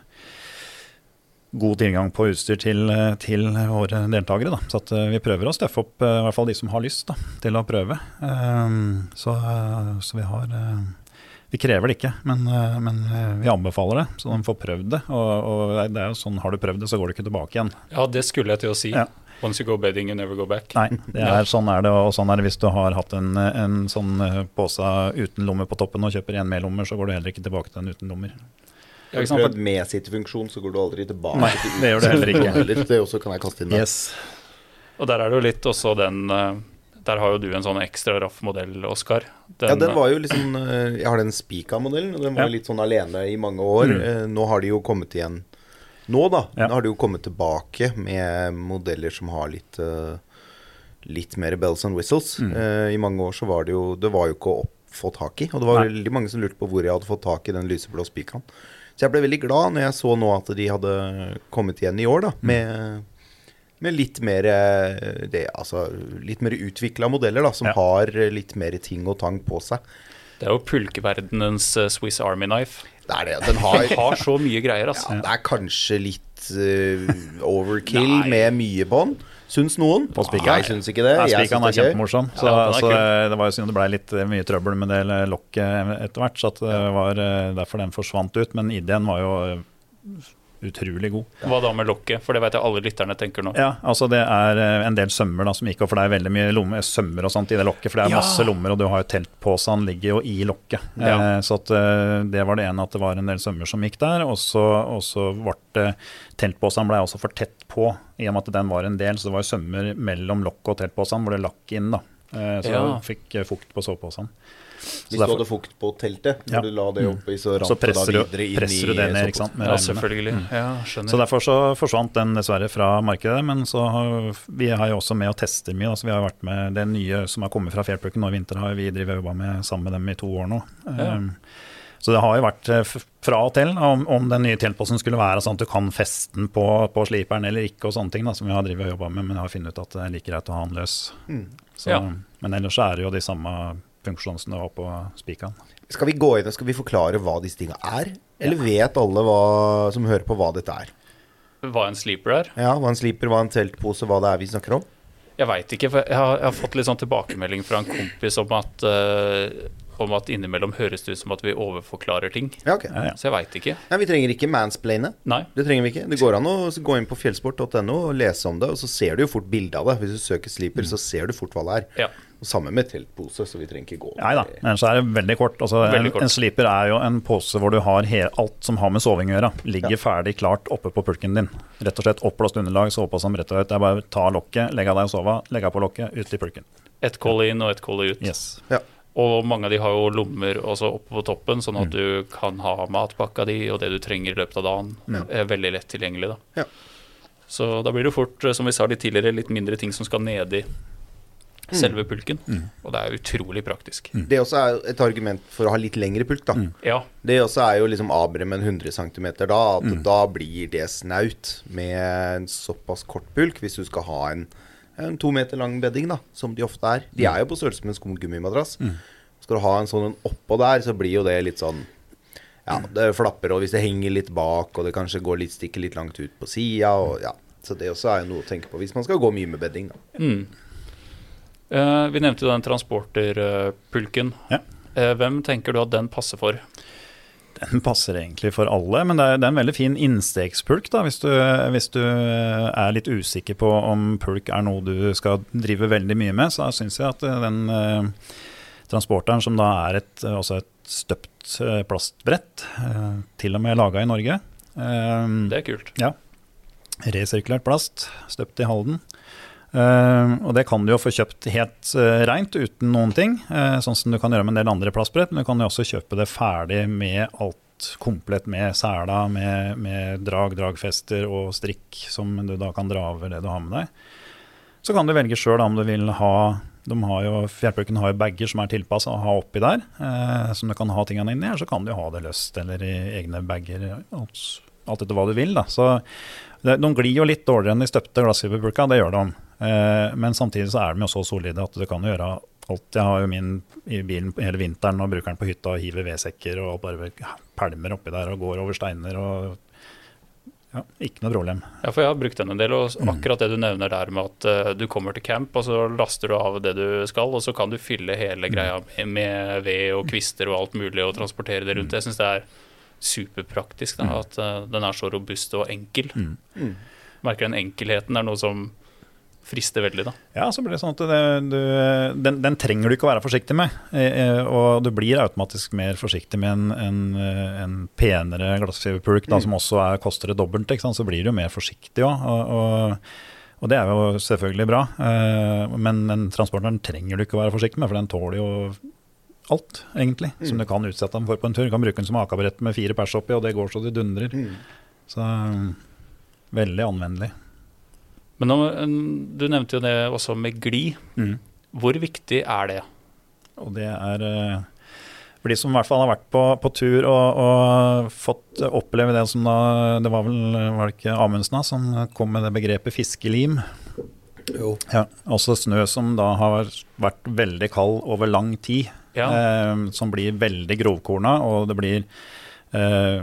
[1.53, 4.55] god tilgang på utstyr til, eh, til våre deltakere.
[4.55, 4.59] Da.
[4.71, 7.05] Så eh, vi prøver å støffe opp eh, i hvert fall de som har lyst
[7.11, 7.99] da, til å prøve.
[8.25, 10.83] Um, så, eh, så vi har eh,
[11.53, 14.87] Vi krever det ikke, men, eh, men eh, vi anbefaler det, så de får prøvd
[14.95, 15.03] det.
[15.13, 17.59] Og, og det er jo sånn, har du prøvd det, så går du ikke tilbake
[17.59, 17.69] igjen.
[17.93, 18.95] Ja, det skulle jeg til å si.
[18.95, 19.05] Ja.
[19.43, 20.71] Once you go bedding, you never go back.
[20.77, 23.33] Nei, det er, sånn er det, og sånn er det hvis du har hatt en,
[23.37, 24.81] en sånn eh, pose
[25.19, 27.69] uten lomme på toppen og kjøper en med lommer, så går du heller ikke tilbake
[27.73, 28.33] til den uten lommer.
[29.13, 31.37] Har du prøvd med sittefunksjon, så går du aldri tilbake.
[31.43, 31.51] Nei,
[31.83, 32.85] det gjør du heller ikke.
[32.89, 33.83] Det også kan jeg kaste inn der.
[33.83, 33.97] Yes.
[34.97, 36.55] Og der er det jo litt også den eh,
[37.03, 39.25] Der har jo du en sånn ekstra raff modell, Oskar.
[39.59, 42.53] ja, den var jo liksom eh, Jeg har den Spika-modellen, og den var Ja.
[42.55, 43.91] litt sånn alene i mange år.
[43.91, 44.01] Mm.
[44.07, 45.41] Eh, Nå har de jo kommet igjen
[46.11, 46.47] Nå, da.
[46.55, 46.67] Ja.
[46.67, 50.17] Nå har de jo kommet tilbake med modeller som har litt uh,
[51.03, 52.37] Litt mer bells and whistles.
[52.39, 52.53] Mm.
[52.55, 55.41] Uh, I mange år så var det jo Det var jo ikke å få tak
[55.43, 55.49] i.
[55.51, 55.89] Og det var Nei.
[55.89, 58.43] veldig mange som lurte på hvor jeg hadde fått tak i den lyseblå spikeren.
[58.93, 60.93] Så jeg ble veldig glad når jeg så nå at de hadde
[61.51, 62.31] kommet igjen i år, da.
[62.43, 62.51] Mm.
[62.51, 63.09] Med
[63.83, 65.87] med litt mer, eh, det, altså,
[66.23, 67.73] litt mer utvikla modeller, da, som Ja.
[67.75, 69.79] har litt mer ting og tang på seg.
[70.43, 72.83] Det er jo pulkeverdenens eh, Swiss Army Knife.
[73.07, 73.37] Det er det.
[73.47, 75.13] Den har Den har så mye greier, altså.
[75.15, 77.13] ja, Det er kanskje litt uh,
[77.47, 78.33] overkill Nei.
[78.33, 79.15] med mye på den.
[79.53, 80.09] Syns noen?
[80.11, 80.59] På spikeren?
[80.59, 81.15] Jeg syns ikke det.
[81.21, 82.29] Nei, Spikeren er er kjempemorsom.
[82.35, 84.91] Så, Ja, er så eh, det var jo synd det ble litt mye trøbbel med
[84.91, 86.39] det lokket etter hvert.
[86.41, 87.21] Så at det var
[87.59, 88.55] derfor den forsvant ut.
[88.57, 89.35] Men ideen var jo
[90.69, 91.25] utrolig god.
[91.43, 92.21] Hva da med lokket?
[92.23, 93.53] For det vet jeg alle lytterne tenker nå.
[93.59, 96.13] Ja, altså det er eh, en del sømmer da som gikk opp, for det er
[96.17, 97.91] veldig mye lomme, sømmer og sånt i det lokket.
[97.91, 98.21] For det er Ja.
[98.21, 100.81] masse lommer, og du har jo teltposen ligger jo i lokket.
[100.97, 101.15] Ja.
[101.37, 103.81] Eh, så at eh, det var det ene at det var en del sømmer som
[103.81, 104.25] gikk der.
[104.27, 105.93] Og så ble
[106.37, 109.17] Teltposen ble også for tett på, i og med at den var en del.
[109.17, 111.99] Så det var jo sømmer mellom lokket og teltposen hvor det lakk inn, da.
[112.33, 112.99] Eh, så Ja.
[113.05, 114.29] fikk eh, fukt på soveposen.
[114.83, 116.61] Hvis du hadde fukt på teltet, når Ja.
[116.61, 118.93] du la det oppi, så rant Så det da presser du, videre inn presser du
[118.93, 119.57] det ned, ikke sant.
[119.57, 120.33] med Ja, selvfølgelig.
[120.33, 120.51] selvfølgelig.
[120.51, 121.09] Ja, skjønner.
[121.09, 123.43] Så derfor så forsvant den dessverre fra markedet.
[123.45, 125.89] Men så har, vi har jo også med å teste mye.
[125.93, 128.57] Altså vi har vært med Det nye som har kommet fra Fjellplukken nå i vinter,
[128.57, 130.61] har vi drevet jobba med sammen med dem i to år nå.
[130.97, 131.15] Ja.
[131.15, 131.35] Um,
[132.03, 132.83] så det har jo vært eh,
[133.23, 136.35] fra og til om, om den nye teltposten skulle være sånn at du kan feste
[136.35, 139.07] den på, på sliperen eller ikke, og sånne ting da, som vi har og jobba
[139.09, 139.23] med.
[139.23, 141.13] Men jeg har funnet ut at det er like greit å ha den løs.
[141.29, 141.45] Mm.
[141.77, 142.01] Så, Ja.
[142.41, 143.53] Men ellers så er det jo de samme
[144.05, 144.87] funksjonene som det var på
[145.19, 145.55] spikeren.
[145.93, 148.13] Skal vi gå inn og skal vi forklare hva disse tinga er?
[148.43, 149.39] Eller vet alle hva,
[149.95, 150.91] som hører på, hva dette er?
[151.63, 152.49] Hva en sleeper er?
[152.59, 154.89] Ja, Hva en sleeper, hva en teltpose, hva det er vi snakker om?
[155.39, 158.35] Jeg veit ikke, for jeg har, jeg har fått litt sånn tilbakemelding fra en kompis
[158.37, 162.51] om at, uh, om at innimellom høres det ut som at vi overforklarer ting.
[162.67, 162.85] Ja, ok.
[162.91, 163.15] Ja, ja.
[163.17, 163.73] Så jeg veit ikke.
[163.89, 165.13] Nei, Vi trenger ikke mansplaine.
[165.33, 165.39] Nei.
[165.55, 166.05] Det trenger vi ikke.
[166.11, 169.17] Det går an å gå inn på fjellsport.no og lese om det, og så ser
[169.17, 169.97] du jo fort bilde av det.
[170.03, 172.13] Hvis du søker sliper, så ser du fort hva det er.
[172.43, 175.37] Samme med teltpose, så vi trenger ikke gå Nei da, men så er det veldig
[175.39, 175.57] kort.
[175.63, 176.25] Altså, Veldig en, kort.
[176.27, 179.31] en sleeper er jo en pose hvor du har he alt som har med soving
[179.31, 179.51] å gjøre.
[179.65, 179.97] Ligger Ja.
[179.97, 181.49] ferdig klart oppe på pulken din.
[181.79, 183.69] Rett og slett oppblåst underlag, sovepose rett og slett.
[183.69, 186.13] Det er bare å ta lokket, legge av deg og sove, legge av på lokket,
[186.13, 186.63] ut i pulken.
[187.01, 188.21] Ett koll inn og ett koll ut.
[188.21, 188.61] Yes.
[188.69, 188.79] Ja.
[189.15, 192.57] Og mange av de har jo lommer også oppe på toppen, sånn at du kan
[192.59, 194.95] ha matpakka di og det du trenger i løpet av dagen.
[195.29, 196.63] Er veldig lett tilgjengelig, da.
[196.63, 196.63] Ja.
[197.47, 200.05] Så da blir det fort, eh, som vi sa litt tidligere, litt mindre ting som
[200.07, 200.63] skal nedi
[201.79, 202.39] selve pulken.
[202.83, 204.09] Og det er utrolig praktisk.
[204.29, 206.55] Det også er et argument for å ha litt lengre pulk, da.
[206.85, 206.99] Ja.
[207.25, 211.61] Det også er jo liksom abere med 100 cm da, at da blir det snaut
[211.69, 214.45] med en såpass kort pulk, hvis du skal ha en,
[214.97, 217.07] en to meter lang bedding, da, som de ofte er.
[217.13, 218.77] De er jo på størrelse med en skumgummimadrass.
[219.43, 221.81] Skal du ha en sånn en oppå der, så blir jo det litt sånn
[222.63, 225.81] Ja, det flapper, og hvis det henger litt bak, og det kanskje går litt, stikker
[225.83, 227.33] litt langt ut på sida, og ja.
[227.63, 229.59] Så det også er jo noe å tenke på hvis man skal gå mye med
[229.59, 229.97] bedding, da.
[231.73, 234.33] Eh, vi nevnte jo den transporterpulken.
[234.53, 234.61] Ja.
[234.93, 236.59] Eh, hvem tenker du at den passer for?
[237.57, 241.03] Den passer egentlig for alle, men det er, det er en veldig fin innstegspulk da,
[241.05, 241.29] hvis du,
[241.73, 246.33] hvis du er litt usikker på om pulk er noe du skal drive veldig mye
[246.35, 246.53] med.
[246.53, 248.09] Så syns jeg at den eh,
[248.93, 254.03] transporteren, som da er et, også et støpt eh, plastbrett, eh, til og med laga
[254.03, 255.93] i Norge eh, Det er kult.
[256.01, 256.13] Ja.
[257.13, 259.01] Resirkulert plast, støpt i Halden.
[259.73, 263.39] Eh, og det kan du jo få kjøpt helt uh, reint, uten noen ting.
[263.49, 265.33] eh, sånn som du kan gjøre med en del andre plastbrett.
[265.33, 270.21] Men du kan jo også kjøpe det ferdig med alt komplett med sela, med, med
[270.23, 274.11] drag, dragfester og strikk som du da kan dra over det du har med deg.
[274.83, 276.35] Så kan du velge sjøl om du vil ha
[276.83, 280.51] de har jo, Fjellplukken har jo bager som er tilpassa å ha oppi der, eh,
[280.57, 281.47] som du kan ha tingene inni.
[281.47, 283.85] Eller så kan du ha det løst eller i egne bager.
[284.11, 284.41] Alt,
[284.85, 285.55] alt etter hva du vil.
[285.55, 285.63] da.
[285.71, 286.01] Så
[286.63, 289.23] De glir jo litt dårligere enn de støpte glassfiberpulka, det gjør de.
[289.63, 292.31] Eh, men samtidig så er de jo så solide at du kan gjøre
[292.71, 292.87] alt.
[292.95, 293.53] Jeg har jo min
[293.85, 297.11] i bilen hele vinteren og bruker den på hytta og hiver vedsekker og bare
[297.59, 299.53] pælmer oppi der og går over steiner og
[300.73, 301.61] ja, ikke noe problem.
[301.83, 304.31] Ja, for jeg har brukt den en del, og akkurat det du nevner der med
[304.31, 307.43] at uh, du kommer til camp, og så laster du av det du skal, og
[307.45, 311.13] så kan du fylle hele greia med, med ved og kvister og alt mulig og
[311.19, 311.93] transportere det rundt.
[311.93, 312.47] Jeg syns det er
[313.03, 316.09] superpraktisk da, at uh, den er så robust og enkel.
[316.17, 316.73] Mm.
[317.27, 318.71] Merker den enkelheten er noe som
[319.43, 320.13] frister veldig, da.
[320.37, 321.19] Ja, så blir det sånn at det,
[321.51, 321.59] du,
[322.23, 323.75] den, den trenger du ikke å være forsiktig med.
[323.91, 329.27] Eh, eh, og du blir automatisk mer forsiktig med en, en, eh, en penere glassfiberpulk
[329.27, 329.37] mm.
[329.45, 330.71] som også er, koster det dobbelt.
[330.83, 332.23] Så blir du mer forsiktig òg.
[332.33, 333.13] Og, og,
[333.63, 334.81] og det er jo selvfølgelig bra.
[335.79, 338.49] Men den transporteren trenger du ikke å være forsiktig med, for den tåler jo
[339.51, 341.67] alt, egentlig, som du kan utsette den for på en tur.
[341.67, 343.95] Du kan bruke den som akabrett med fire pers oppi, og det går så det
[343.95, 344.31] dundrer.
[344.31, 344.55] Mm.
[345.11, 345.23] Så
[346.55, 347.31] veldig anvendelig.
[348.41, 348.57] Men nå,
[349.37, 350.99] du nevnte jo det også med glid.
[351.19, 351.35] Mm.
[351.79, 352.79] Hvor viktig er det?
[353.61, 354.61] Og det er eh,
[355.43, 359.11] for de som i hvert fall har vært på, på tur og, og fått oppleve
[359.11, 359.55] det som da
[359.99, 363.57] Det var vel var det ikke Amundsen da, som kom med det begrepet fiskelim.
[364.55, 364.77] Jo.
[364.93, 366.69] Ja, også snø som da har
[367.01, 368.91] vært veldig kald over lang tid.
[369.13, 369.27] Ja.
[369.29, 371.99] eh, som blir veldig grovkorna, og det blir
[372.73, 373.19] eh,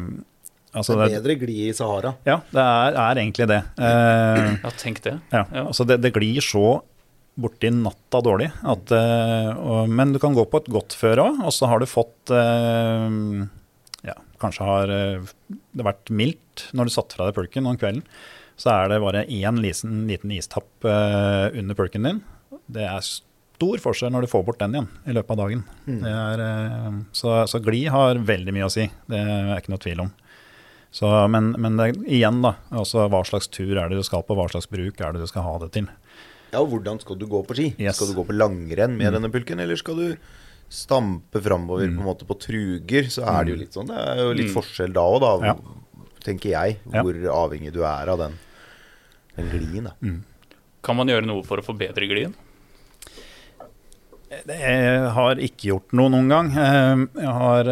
[0.74, 2.14] altså det er bedre glid i Sahara.
[2.28, 3.61] Ja, det er, er egentlig det.
[3.78, 5.16] Eh, Ja, tenk det.
[5.33, 5.64] ja, Ja.
[5.66, 6.80] altså det, det glir så
[7.40, 11.38] borti natta dårlig at eh, og, Men du kan gå på et godt føre òg,
[11.46, 13.46] og så har du fått eh,
[14.11, 15.30] Ja, kanskje har eh,
[15.76, 18.04] det vært mildt når du satte fra deg pulken om kvelden.
[18.61, 22.18] Så er det bare én liten, liten istapp eh, under pulken din.
[22.70, 25.62] Det er stor forskjell når du får bort den igjen i løpet av dagen.
[25.88, 29.80] Det er, eh, så, så glid har veldig mye å si, det er ikke noe
[29.87, 30.12] tvil om.
[30.92, 32.57] Så, men men det, igjen, da.
[32.74, 35.26] Altså, hva slags tur er det du skal på, hva slags bruk er det du
[35.31, 35.87] skal ha det til.
[36.50, 37.68] Ja, og hvordan skal du gå på ski?
[37.79, 37.96] Yes.
[38.00, 40.16] Skal du gå på langrenn med denne pulken, eller skal du
[40.70, 43.07] stampe framover på en måte på truger?
[43.11, 43.87] Så er det jo litt sånn.
[43.90, 45.55] Det er jo litt forskjell da òg, da, Ja.
[46.26, 46.81] tenker jeg.
[46.92, 47.03] Ja.
[47.07, 47.14] Hvor
[47.46, 48.35] avhengig du er av den,
[49.37, 49.85] den glien.
[49.92, 49.94] Da.
[50.83, 52.35] Kan man gjøre noe for å forbedre glien?
[54.30, 56.50] Jeg har ikke gjort noe noen gang.
[56.54, 57.70] Eh, Jeg har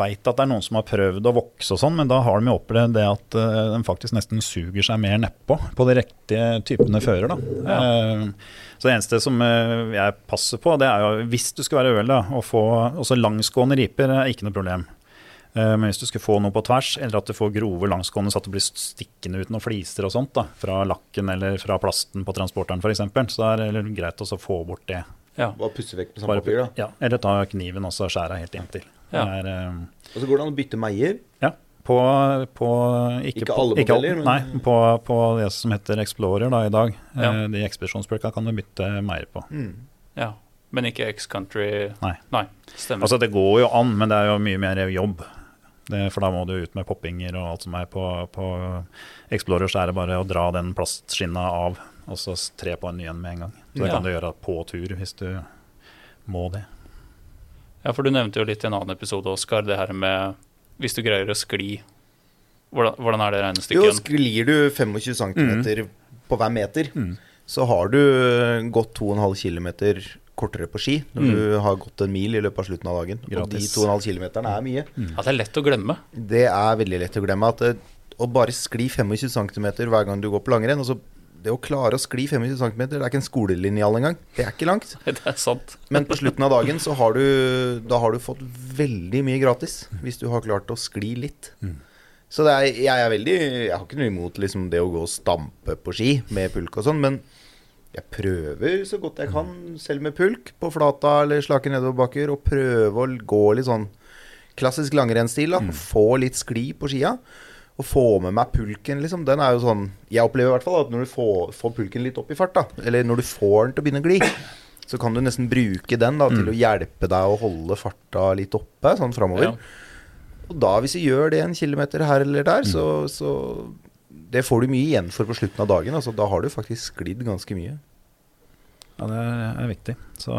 [0.00, 2.42] veit at det er noen som har prøvd å vokse og sånn, men da har
[2.42, 5.98] de jo opplevd det at den de faktisk nesten suger seg mer nedpå på de
[6.00, 7.30] riktige typene fører.
[7.30, 7.38] Da.
[7.76, 8.26] Eh,
[8.76, 12.02] Så det eneste som eh, jeg passer på, det er jo hvis du skal være
[12.06, 12.60] da, å få
[12.98, 14.84] også langsgående riper er ikke noe problem.
[15.54, 18.34] Eh, Men hvis du skulle få noe på tvers, eller at du får grove langsgående
[18.34, 21.78] så at det blir stikkende ut noen fliser og sånt, da, fra lakken eller fra
[21.78, 25.04] plasten på transporteren f.eks., så er det greit å få bort det.
[25.36, 25.50] Ja.
[25.58, 26.68] Bare pusse vekk med Bare- papir, da.
[26.76, 28.84] Ja, eller ta kniven og så skjære helt inntil.
[29.12, 29.24] Ja.
[29.24, 31.18] Det er, um, Og så går det an å bytte meier.
[31.42, 31.50] ja,
[31.86, 31.96] på,
[32.58, 32.70] på
[33.22, 36.64] ikke, Ikke på, alle ikke modeller, men- Nei, på, på det som heter Explorer da
[36.66, 36.94] i dag.
[37.14, 37.30] Ja.
[37.44, 39.44] Eh, De ekspedisjonspulka kan du bytte meier på.
[40.16, 40.32] ja.
[40.72, 42.16] Men ikke X-Country Nei.
[42.32, 42.42] Nei,
[42.74, 43.02] stemmer.
[43.06, 45.22] Altså Det går jo an, men det er jo mye mer jobb.
[45.88, 48.02] Det, for da må du ut med poppinger og alt som er på,
[48.34, 48.48] på
[49.30, 49.68] Explorer.
[49.70, 53.08] Så er det bare å dra den plastskinna av og så tre på en ny
[53.10, 53.52] en med en gang.
[53.74, 53.92] Så det Ja.
[53.94, 55.26] kan du gjøre på tur hvis du
[56.28, 56.64] må det.
[57.84, 60.34] Ja, for du nevnte jo litt i en annen episode, Oskar, det her med
[60.80, 61.80] hvis du greier å skli.
[62.74, 65.88] Hvordan, hvordan er det Jo, sklir du 25 cm
[66.28, 66.90] på hver meter,
[67.46, 68.00] så har du
[68.74, 69.68] gått 2,5 km
[70.36, 73.20] kortere på ski når du har gått en mil i løpet av slutten av dagen.
[73.24, 74.84] Og de 2,5 km er mye.
[74.98, 75.96] Ja, det er lett å glemme.
[76.12, 77.76] Det er veldig lett å glemme at det,
[78.18, 80.98] å bare skli 25 cm hver gang du går på langrenn altså
[81.44, 84.16] Det å klare å skli 25 cm, det er ikke en skolelinjal engang.
[84.36, 84.94] Det er ikke langt.
[85.06, 85.76] Det er sant.
[85.94, 88.42] Men på slutten av dagen så har du Da har du fått
[88.78, 89.84] veldig mye gratis.
[90.02, 91.52] Hvis du har klart å skli litt.
[92.26, 95.04] Så det er, jeg er veldig Jeg har ikke noe imot liksom det å gå
[95.04, 97.20] og stampe på ski med pulk og sånn, men
[97.94, 102.42] jeg prøver så godt jeg kan, selv med pulk, på flata eller slake nedoverbakker, og
[102.44, 103.86] prøve å gå litt sånn
[104.58, 105.54] klassisk langrennsstil.
[105.54, 107.14] da, Få litt skli på skia.
[107.76, 109.26] Og få med meg pulken, liksom.
[109.28, 112.06] Den er jo sånn Jeg opplever i hvert fall at når du får, får pulken
[112.06, 114.20] litt opp i fart, da, eller når du får den til å begynne å gli,
[114.86, 118.54] så kan du nesten bruke den da til å hjelpe deg å holde farta litt
[118.56, 119.50] oppe, sånn framover.
[119.50, 119.82] Ja.
[120.46, 123.32] Og da, hvis du gjør det en kilometer her eller der, så, så
[124.08, 125.94] Det får du mye igjen for på slutten av dagen.
[125.94, 127.76] Altså, da har du faktisk sklidd ganske mye.
[128.96, 129.94] Ja, det er viktig.
[130.22, 130.32] Så,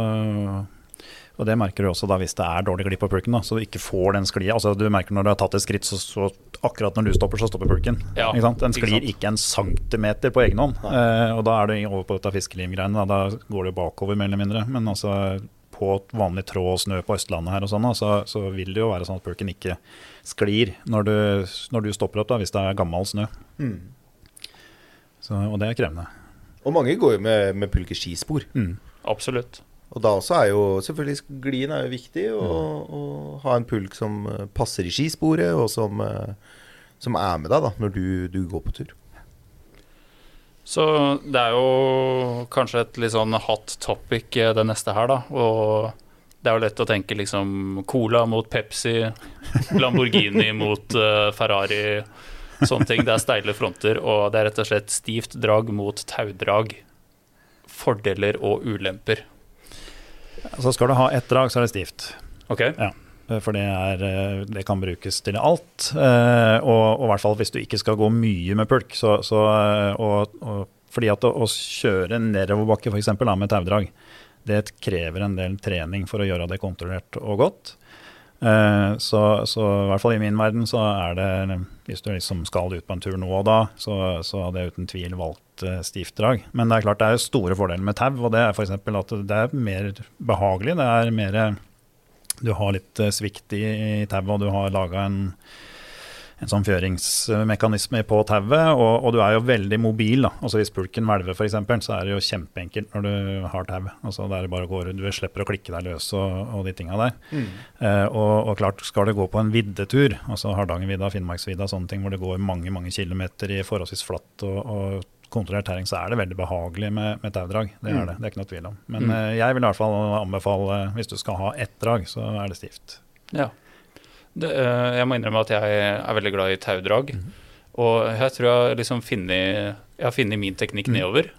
[1.38, 3.36] og det merker du også da hvis det er dårlig glipp på pulken.
[3.38, 4.56] Da, så du ikke får den sklia.
[4.56, 6.32] Altså, du merker når du har tatt et skritt, så, så
[6.66, 8.00] akkurat når du stopper, så stopper pulken.
[8.18, 8.64] Ja, ikke sant?
[8.64, 9.12] Den ikke sklir sant.
[9.12, 10.80] ikke en centimeter på egen hånd.
[10.86, 13.06] Eh, og da er du over på dette fiskelimgreiene.
[13.06, 14.64] Da, da går det bakover, mer eller mindre.
[14.72, 15.14] Men altså
[15.78, 18.90] på vanlig tråd og snø på Østlandet her og sånn, så, så vil det jo
[18.90, 19.76] være sånn at pulken ikke
[20.26, 21.18] sklir når du,
[21.76, 23.28] når du stopper opp, da, hvis det er gammel snø.
[25.22, 26.08] Så, og det er krevende.
[26.66, 28.48] Og mange går jo med, med pulkeskispor.
[28.58, 28.74] Mm.
[29.08, 29.62] Absolutt.
[29.96, 32.48] Og da også er jo selvfølgelig glien er jo viktig å,
[32.84, 33.02] å
[33.46, 36.34] ha en pulk som eh, passer i skisporet, og som, eh,
[37.04, 38.96] som er med deg da når du, du går på tur.
[40.68, 40.84] Så
[41.24, 45.22] det er jo kanskje et litt sånn hot topic eh, det neste her, da.
[45.32, 45.94] Og
[46.44, 49.00] det er jo lett å tenke liksom Cola mot Pepsi,
[49.82, 52.04] Lamborghini mot uh, Ferrari,
[52.62, 53.06] sånne ting.
[53.08, 56.76] Det er steile fronter, og det er rett og slett stivt drag mot taudrag.
[57.68, 59.24] Fordeler og ulemper.
[60.60, 62.08] Så skal du ha ett drag, så er det stivt.
[62.52, 62.64] Ok?
[62.78, 62.92] Ja,
[63.44, 65.92] for det, er, eh, det kan brukes til alt.
[65.96, 68.96] eh, Og, i hvert fall hvis du ikke skal gå mye med pulk.
[68.96, 73.12] Så, så, eh, og, og, fordi at å, å kjøre nedoverbakke f.eks.
[73.20, 73.90] med taudrag,
[74.48, 77.74] det krever en del trening for å gjøre det kontrollert og godt.
[78.38, 81.56] Så, så i hvert fall i min verden så er det
[81.88, 84.76] Hvis du liksom skal ut på en tur nå og da, så, så hadde jeg
[84.76, 86.44] uten tvil valgt eh, stivt drag.
[86.52, 88.74] Men det er klart det er store fordeler med tau, og det er f.eks.
[88.76, 90.78] at det er mer behagelig.
[90.80, 91.40] Det er mer
[92.38, 93.64] Du har litt eh, svikt i,
[94.04, 95.20] i tauet, og du har laga en
[96.38, 100.28] en sånn fjøringsmekanisme på tauet, og, og, du er jo veldig mobil.
[100.28, 100.32] da.
[100.38, 101.56] Altså Hvis pulken hvelver f.eks.,
[101.88, 103.90] så er det jo kjempeenkelt når du har tau.
[104.04, 107.00] Altså, det er bare går, du slipper å klikke deg løs og, og de tinga
[107.02, 107.18] der.
[107.32, 107.50] Mm.
[107.82, 112.06] Eh, og, og, klart, skal du gå på en viddetur, altså Hardangervidda, Finnmarksvidda, sånne ting
[112.06, 116.12] hvor det går mange mange kilometer i forholdsvis flatt og, og kontrollert tæring, så er
[116.12, 117.72] det veldig behagelig med, med taudrag.
[117.82, 118.06] Det er mm.
[118.10, 118.78] det, det er ikke noe tvil om.
[118.88, 119.16] Men mm.
[119.16, 122.52] eh, jeg vil i hvert fall anbefale, hvis du skal ha ett drag, så er
[122.52, 123.00] det stivt.
[123.36, 123.50] Ja.
[124.38, 127.12] Det, eh, jeg må innrømme at jeg er veldig glad i taudrag.
[127.18, 127.28] Mm.
[127.84, 130.98] Og jeg tror jeg, liksom har funnet min teknikk mm.
[130.98, 131.34] nedover.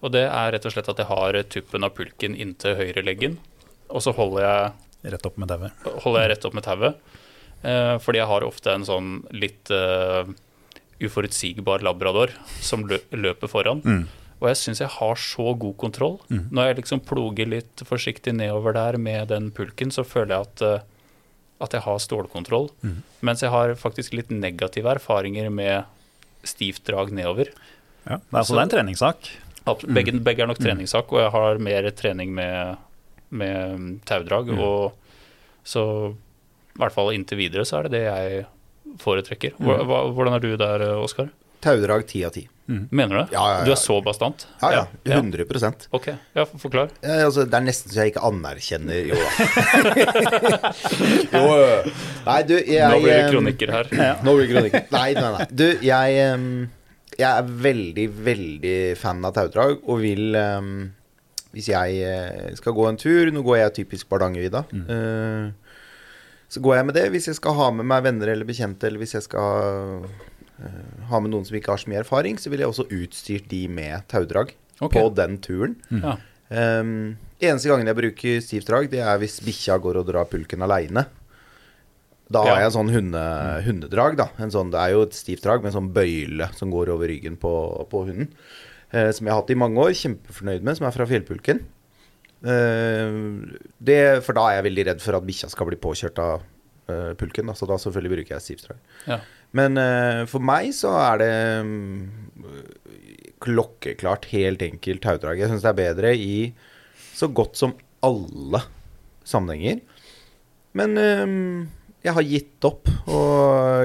[0.00, 3.40] Og det er rett og slett at jeg har tuppen av pulken inntil høyreleggen.
[3.90, 5.84] Og så holder jeg Rett opp med tauet.
[6.04, 7.12] Holder jeg rett opp med tauet.
[7.64, 9.70] Eh, fordi jeg har ofte en sånn litt
[11.00, 13.82] uforutsigbar labrador som løper foran.
[13.84, 14.06] Mm.
[14.40, 16.16] Og jeg syns jeg har så god kontroll.
[16.32, 16.46] Mm.
[16.52, 20.64] Når jeg liksom ploger litt forsiktig nedover der med den pulken, så føler jeg at
[20.64, 21.00] uh,
[21.60, 22.70] at jeg har stålkontroll.
[22.80, 23.00] Mm.
[23.26, 25.84] Mens jeg har faktisk litt negative erfaringer med
[26.46, 27.50] stivt drag nedover.
[28.06, 29.30] Ja, det er, så, det er en treningssak.
[29.84, 30.22] Begge, mm.
[30.24, 30.64] begge, er nok mm.
[30.64, 32.80] treningssak, og jeg har mer trening med,
[33.28, 34.48] med taudrag.
[34.48, 34.62] Mm.
[34.64, 35.84] Og så
[36.70, 38.46] i hvert fall inntil videre så er det det jeg
[38.98, 39.54] foretrekker.
[39.58, 39.84] Mm.
[40.16, 41.30] Hvordan er du der, Oskar?
[41.60, 42.46] Taudrag ti av ti.
[42.70, 42.88] Mm.
[42.90, 43.28] Mener du det?
[43.34, 43.64] Ja, ja, ja.
[43.66, 44.46] Du er så bastant?
[44.62, 45.16] Ja, ja.
[45.18, 46.92] 100 Ok, ja, Forklar.
[47.02, 49.30] Altså, det er nesten så jeg ikke anerkjenner Jo da.
[51.34, 51.42] jo,
[52.28, 53.90] nei, du, jeg Nå blir det kronikker her.
[54.22, 54.86] Nå blir det kronikker.
[54.94, 55.48] Nei, nei, nei.
[55.50, 56.22] Du, jeg,
[57.18, 60.30] jeg er veldig, veldig fan av taudrag og vil
[61.50, 64.64] Hvis jeg eh, skal gå en tur Nå går jeg typisk Bardangervidda.
[64.70, 65.50] Mm.
[66.50, 69.02] Så går jeg med det hvis jeg skal ha med meg venner eller bekjente, eller
[69.02, 72.64] hvis jeg skal uh, ha med noen som ikke har så mye erfaring, så vil
[72.64, 74.98] jeg også utstyrt de med taudrag okay.
[74.98, 75.78] på den turen.
[75.92, 76.02] Mm.
[76.02, 76.16] Ja.
[76.50, 76.92] Um,
[77.38, 81.06] eneste gangen jeg bruker stivt drag, det er hvis bikkja går og drar pulken aleine.
[82.30, 83.22] Da har jeg en sånn hunde,
[83.66, 84.16] hundedrag.
[84.18, 86.92] da en sånn, Det er jo et stivt drag med en sånn bøyle som går
[86.94, 87.52] over ryggen på,
[87.90, 88.30] på hunden.
[88.90, 89.94] Uh, som jeg har hatt i mange år.
[89.94, 91.62] Kjempefornøyd med, som er fra fjellpulken.
[92.40, 96.40] Uh, det, for da er jeg veldig redd for at bikkja skal bli påkjørt av
[96.40, 97.50] uh, pulken.
[97.50, 98.80] Da, så da selvfølgelig bruker jeg stivt drag.
[99.06, 99.20] Ja.
[99.56, 102.54] Men uh, for meg så er det um,
[103.44, 105.42] klokkeklart helt enkelt taudrag.
[105.42, 106.34] Jeg syns det er bedre i
[107.16, 107.76] så godt som
[108.06, 108.62] alle
[109.28, 109.82] sammenhenger.
[110.78, 110.94] Men
[112.00, 113.20] jeg har gitt opp å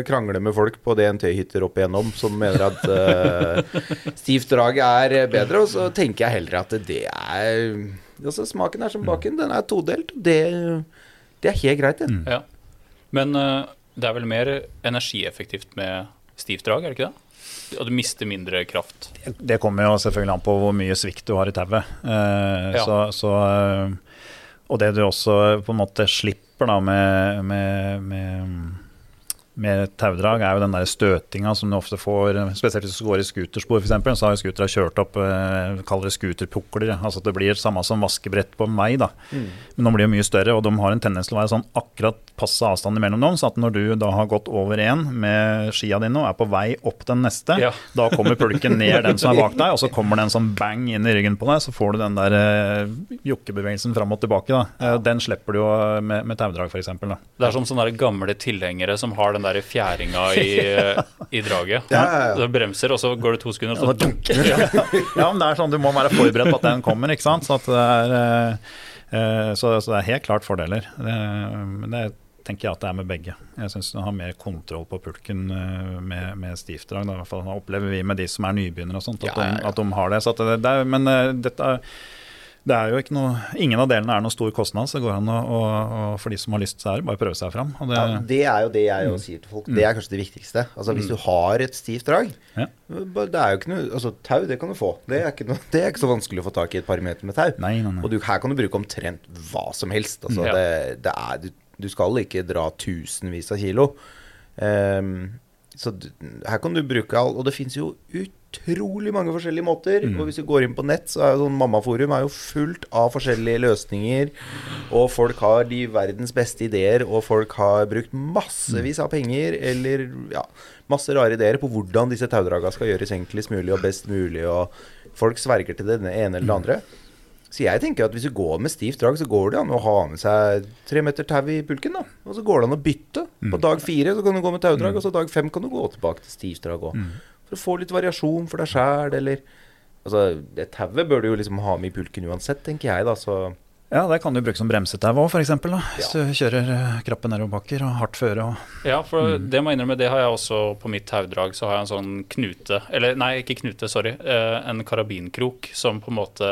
[0.08, 3.82] krangle med folk på DNT-hytter opp igjennom som mener at uh,
[4.15, 5.65] stivt drag er bedre.
[5.65, 7.76] Og så tenker jeg heller at det er
[8.23, 9.38] altså Smaken er som baken.
[9.39, 10.13] Den er todelt.
[10.15, 10.39] Det,
[11.43, 12.10] det er helt greit, det.
[12.12, 12.23] Mm.
[12.30, 12.41] Ja.
[13.15, 14.51] Men uh, det er vel mer
[14.88, 17.21] energieffektivt med stivt drag, er det ikke det?
[17.80, 19.10] Og du mister mindre kraft.
[19.25, 21.91] Det kommer jo selvfølgelig an på hvor mye svikt du har i tauet.
[22.04, 22.84] Uh, ja.
[22.84, 24.25] så, så, uh,
[24.69, 28.85] og det du også på en måte slipper da med, med, med
[29.56, 33.24] med taudrag er jo den der støtinga som du ofte får, spesielt hvis du går
[33.24, 33.94] i scooterspor f.eks.
[34.20, 36.91] Så har scootera kjørt opp eh, kaller det scooterpukler.
[36.98, 39.12] Altså det blir samme som vaskebrett på meg, da.
[39.32, 39.48] Mm.
[39.78, 41.65] Men de blir jo mye større, og de har en tendens til å være sånn
[41.78, 43.38] akkurat passe avstand mellom dem.
[43.39, 46.50] Så at når du da har gått over én med skia dine og er på
[46.52, 47.72] vei opp den neste, ja.
[47.96, 50.52] da kommer pulken ned den som er bak deg, og så kommer det en sånn
[50.58, 54.22] bang inn i ryggen på deg, så får du den der uh, jokkebevegelsen fram og
[54.24, 54.52] tilbake.
[54.52, 54.65] da.
[54.82, 55.72] Uh, den slipper du jo
[56.04, 56.91] med, med taudrag f.eks.
[57.00, 60.49] Det er som sånne gamle tilhengere som har den der fjæringa i,
[61.38, 61.93] i draget.
[61.93, 62.34] Ja, ja, ja.
[62.39, 64.29] Så bremser, og så går det to sekunder, og så dunk!
[64.34, 64.60] ja.
[65.21, 67.47] ja, men det er sånn, du må være forberedt på at den kommer, ikke sant.
[67.47, 68.60] Så, det, er,
[69.13, 70.88] uh, så, så det er helt klart fordeler.
[70.97, 71.17] Det,
[71.93, 72.05] det
[72.45, 73.38] tenker jeg at det er med begge.
[73.58, 77.08] Jeg syns du har mer kontroll på pulken med, med stivdrag.
[77.08, 79.79] I hvert fall opplever vi med de som er nybegynnere og sånt, at, de, at
[79.79, 80.21] de, har det.
[80.38, 81.10] det, det men
[81.41, 81.81] dette er
[82.65, 85.19] det er jo ikke noe, Ingen av delene er noe stor kostnad, så det går
[85.19, 87.51] an å, å, for de som har lyst, så er det bare å prøve seg
[87.54, 87.75] fram.
[87.78, 89.17] Det, ja, det, er jo det jeg mm.
[89.21, 89.69] sier til folk.
[89.69, 90.63] Det er kanskje det viktigste.
[90.73, 91.12] Altså Hvis mm.
[91.13, 92.67] du har et stivt drag ja.
[92.89, 94.91] Det er jo ikke noe, altså Tau, det kan du få.
[95.06, 97.06] Det er, ikke noe, det er ikke så vanskelig å få tak i et par
[97.06, 97.54] meter med tau.
[97.62, 98.01] Nei, nei, nei.
[98.01, 100.25] Og du, her kan du bruke omtrent hva som helst.
[100.25, 100.58] Altså, ja.
[100.58, 101.49] det, det er, du,
[101.86, 103.91] du, skal ikke dra tusenvis av kilo.
[104.58, 105.36] Um,
[105.75, 105.93] så
[106.47, 110.05] her kan du bruke all Og det fins jo utrolig mange forskjellige måter.
[110.07, 110.17] Mm.
[110.19, 112.88] Og hvis du går inn på nett, så er jo sånn Mammaforum er jo fullt
[112.95, 114.31] av forskjellige løsninger.
[114.95, 120.07] Og folk har de verdens beste ideer, og folk har brukt massevis av penger eller
[120.33, 120.45] ja,
[120.91, 124.45] masse rare ideer på hvordan disse taudraga skal gjøres enklest mulig og best mulig.
[124.47, 124.71] Og
[125.15, 126.79] folk sverger til det ene eller det andre.
[127.56, 129.80] Så jeg tenker at hvis du går med stivt drag, så går det an å
[129.80, 131.96] ha med seg tre meter tau i pulken.
[131.96, 133.28] da Og så går det an å bytte.
[133.46, 133.62] På mm.
[133.63, 135.00] dag fire så kan du gå med taudrag, mm.
[135.00, 136.98] og så dag fem kan du gå tilbake til stivt drag òg.
[137.48, 139.46] For å få litt variasjon for deg sjæl, eller
[140.06, 143.15] Altså, det tauet bør du jo liksom ha med i pulken uansett, tenker jeg, da.
[143.18, 143.56] Så
[143.93, 145.52] Ja, det kan du bruke som bremsetau òg, f.eks.
[145.95, 148.48] Hvis du kjører eh, krappe nedoverbakker og hardt føre.
[148.50, 151.54] Og, Ja, for det må jeg innrømme, det har jeg også på mitt taudrag.
[151.56, 154.15] Så har jeg en sånn knute Eller nei, ikke knute, sorry.
[154.17, 156.50] Eh, en karabinkrok som på en måte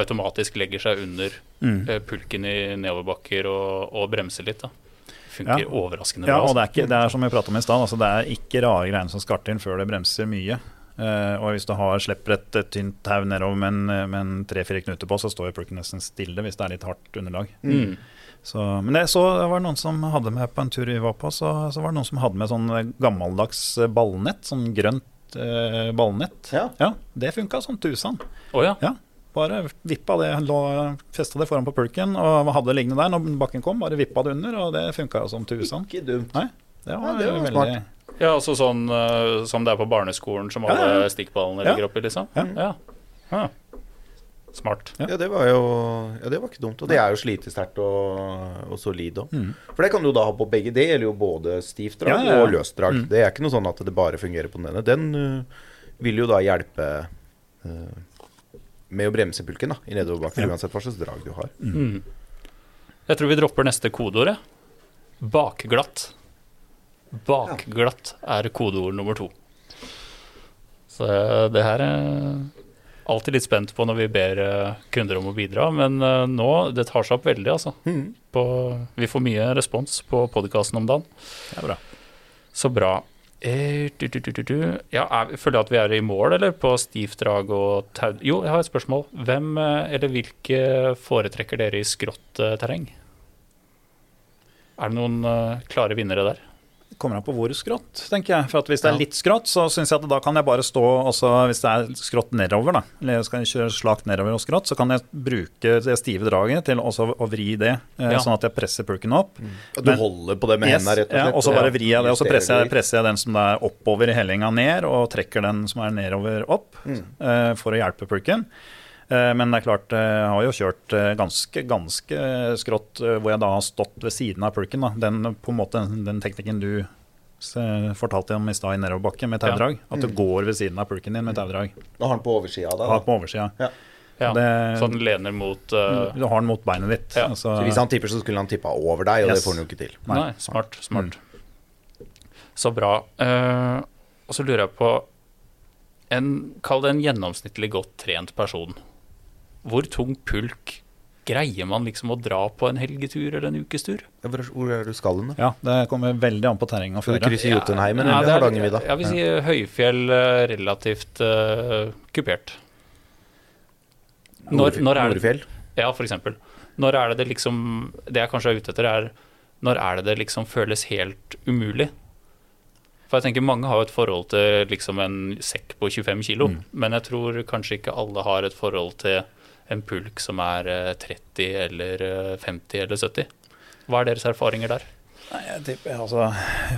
[0.00, 1.82] automatisk legger seg under mm.
[1.92, 4.64] eh, pulken i nedoverbakker og, og bremser litt.
[4.64, 4.72] da.
[5.34, 5.68] Funker Ja.
[5.68, 6.62] overraskende Ja, og det altså.
[6.62, 8.88] er, ikke, det er som vi pratet om i stad, altså det er ikke rare
[8.88, 10.58] greiene som skal til før det bremser mye.
[10.94, 14.44] Eh, og hvis du har, slipper et, et tynt tau nedover med en- med en
[14.46, 17.48] tre-fire knuter på, så står jo pulken nesten stille hvis det er litt hardt underlag.
[17.66, 17.96] Mm.
[18.44, 21.14] Så, men det, så det var noen som hadde med på en tur vi var
[21.18, 22.68] på, så, så var det noen som hadde med sånn
[23.00, 23.62] gammeldags
[23.96, 26.52] ballnett, sånn grønt eh, ballnett.
[26.52, 26.92] Ja.
[27.14, 28.20] det funka som tusen.
[28.52, 28.76] Oh, ja.
[28.84, 28.92] Ja,
[29.34, 30.58] bare vippa det, lå,
[31.16, 33.80] festa det foran på pulken og hadde det liggende der når bakken kom.
[33.82, 35.88] Bare vippa det under, og det funka som tusen.
[35.88, 36.30] Ikke dumt.
[36.36, 36.46] Nei,
[36.84, 37.90] det var, Ja, det var veldig smart.
[38.20, 41.10] Ja, altså sånn uh, som det er på barneskolen, som alle ja, ja.
[41.12, 41.72] stikkballene Ja.
[41.74, 42.28] ligger oppi, liksom?
[42.34, 42.74] Ja.
[43.30, 43.48] ja.
[44.54, 44.92] Smart.
[44.98, 45.08] Ja.
[45.10, 45.62] Ja, det var jo
[46.22, 46.82] Ja, det var ikke dumt.
[46.84, 48.20] Og det er jo slitesterkt og,
[48.70, 49.32] og solid òg.
[49.34, 49.48] Mm.
[49.74, 50.70] For det kan du da ha på begge.
[50.70, 52.44] Det gjelder jo både stivt drag Ja, ja, ja.
[52.44, 52.94] og løst drag.
[53.00, 53.08] Mm.
[53.10, 54.84] Det er ikke noe sånn at det bare fungerer på den ene.
[54.86, 55.64] Den uh,
[56.06, 56.86] vil jo da hjelpe
[57.66, 58.60] uh,
[58.94, 60.52] med å bremse pulken da, i nedoverbakken, Ja.
[60.54, 61.50] uansett hva slags drag du har.
[61.58, 62.04] Mm.
[63.10, 64.36] Jeg tror vi dropper neste kodeord.
[64.36, 64.38] jeg.
[65.34, 66.12] Bakglatt.
[67.26, 69.30] Bakglatt er kodeord nummer to.
[70.94, 72.44] Så eh, det her er
[73.10, 76.50] alltid litt spent på når vi ber eh, kunder om å bidra, men eh, nå
[76.74, 77.74] det tar seg opp veldig, altså.
[77.88, 78.14] Mm.
[78.34, 78.44] På,
[78.98, 81.04] vi får mye respons på podkasten om dagen.
[81.50, 81.76] Det er bra.
[82.54, 82.94] Så bra.
[83.44, 84.56] Eh, du, du, du, du, du.
[84.94, 86.54] Ja, er, føler du at vi er i mål, eller?
[86.56, 88.14] På stivt drag og tau...
[88.24, 89.06] Jo, jeg har et spørsmål.
[89.28, 90.60] Hvem eller hvilke
[91.04, 92.88] foretrekker dere i skrått terreng?
[94.74, 95.20] Er det noen
[95.70, 96.40] klare vinnere der?
[96.98, 98.50] Kommer an på hvor skrått, tenker jeg.
[98.50, 100.62] For at hvis det er litt skrått, så syns jeg at da kan jeg bare
[100.62, 102.82] stå også hvis det er skrått nedover, da.
[103.02, 106.64] Eller skal jeg kjøre slakt nedover og skrått, så kan jeg bruke det stive draget
[106.64, 108.18] til også å vri det, eh, Ja.
[108.18, 109.38] sånn at jeg presser pulken opp.
[109.76, 111.24] Og du Men- holder på det med Yes, hendene, rett og slett?
[111.26, 113.36] ja, og så bare vrir jeg det, og så presser jeg, presser jeg den som
[113.36, 117.02] er oppover i hellinga ned, og trekker den som er nedover opp, Mm.
[117.20, 118.46] uh, for å hjelpe pulken.
[119.10, 122.18] Eh, Men det er klart, eh, jeg har jo kjørt eh, ganske, ganske
[122.58, 124.80] skrått hvor jeg da har stått ved siden av pulken.
[124.80, 124.90] Da.
[125.08, 126.84] Den, på en måte, den teknikken du
[127.98, 129.78] fortalte om i stad i nedoverbakke med taudrag.
[129.92, 130.14] At du Mm.
[130.16, 131.72] går ved siden av pulken din med taudrag.
[131.98, 132.86] Da har den på oversida av deg.
[132.88, 133.50] Har den på oversida.
[133.58, 137.16] Ja, Det- Så den lener mot uh, Du har den mot beinet ditt.
[137.16, 137.26] Ja.
[137.28, 139.42] Altså, Så hvis han tipper, så skulle han tippa over deg, og Yes.
[139.42, 139.96] det får han jo ikke til.
[140.06, 140.16] Nei.
[140.20, 140.78] Nei, smart.
[140.80, 141.18] smart.
[142.54, 143.02] Så bra.
[143.20, 143.82] Uh,
[144.28, 145.04] og så lurer jeg på
[146.12, 148.72] en, Kall det en gjennomsnittlig godt trent person.
[149.64, 150.80] Hvor tung pulk
[151.24, 154.02] greier man liksom å dra på en helgetur eller en ukestur?
[154.22, 155.34] Ja, Hvor er du skal hen, da?
[155.40, 158.36] ja, det kommer veldig an på terrenget og Skal du krysse Jotunheimen Ja, eller er-
[158.40, 158.82] Hardangervidda?
[158.84, 162.52] Jeg vil si høyfjell eh, relativt uh, kupert.
[164.52, 165.42] Når, når er det, Nordfjell?
[165.80, 166.36] ja, for eksempel.
[166.76, 167.56] Når er det det liksom
[168.04, 169.10] Det jeg kanskje er ute etter, er
[169.64, 171.88] når er det det liksom føles helt umulig?
[173.08, 176.48] For jeg tenker mange har jo et forhold til liksom en sekk på 25 kilo,
[176.48, 176.58] Mm.
[176.72, 179.22] men jeg tror kanskje ikke alle har et forhold til
[179.72, 183.32] en pulk som er eh, 30 eller eh, 50 eller 70.
[183.88, 184.84] Hva er deres erfaringer der?
[185.24, 186.26] Nei, tipper, altså,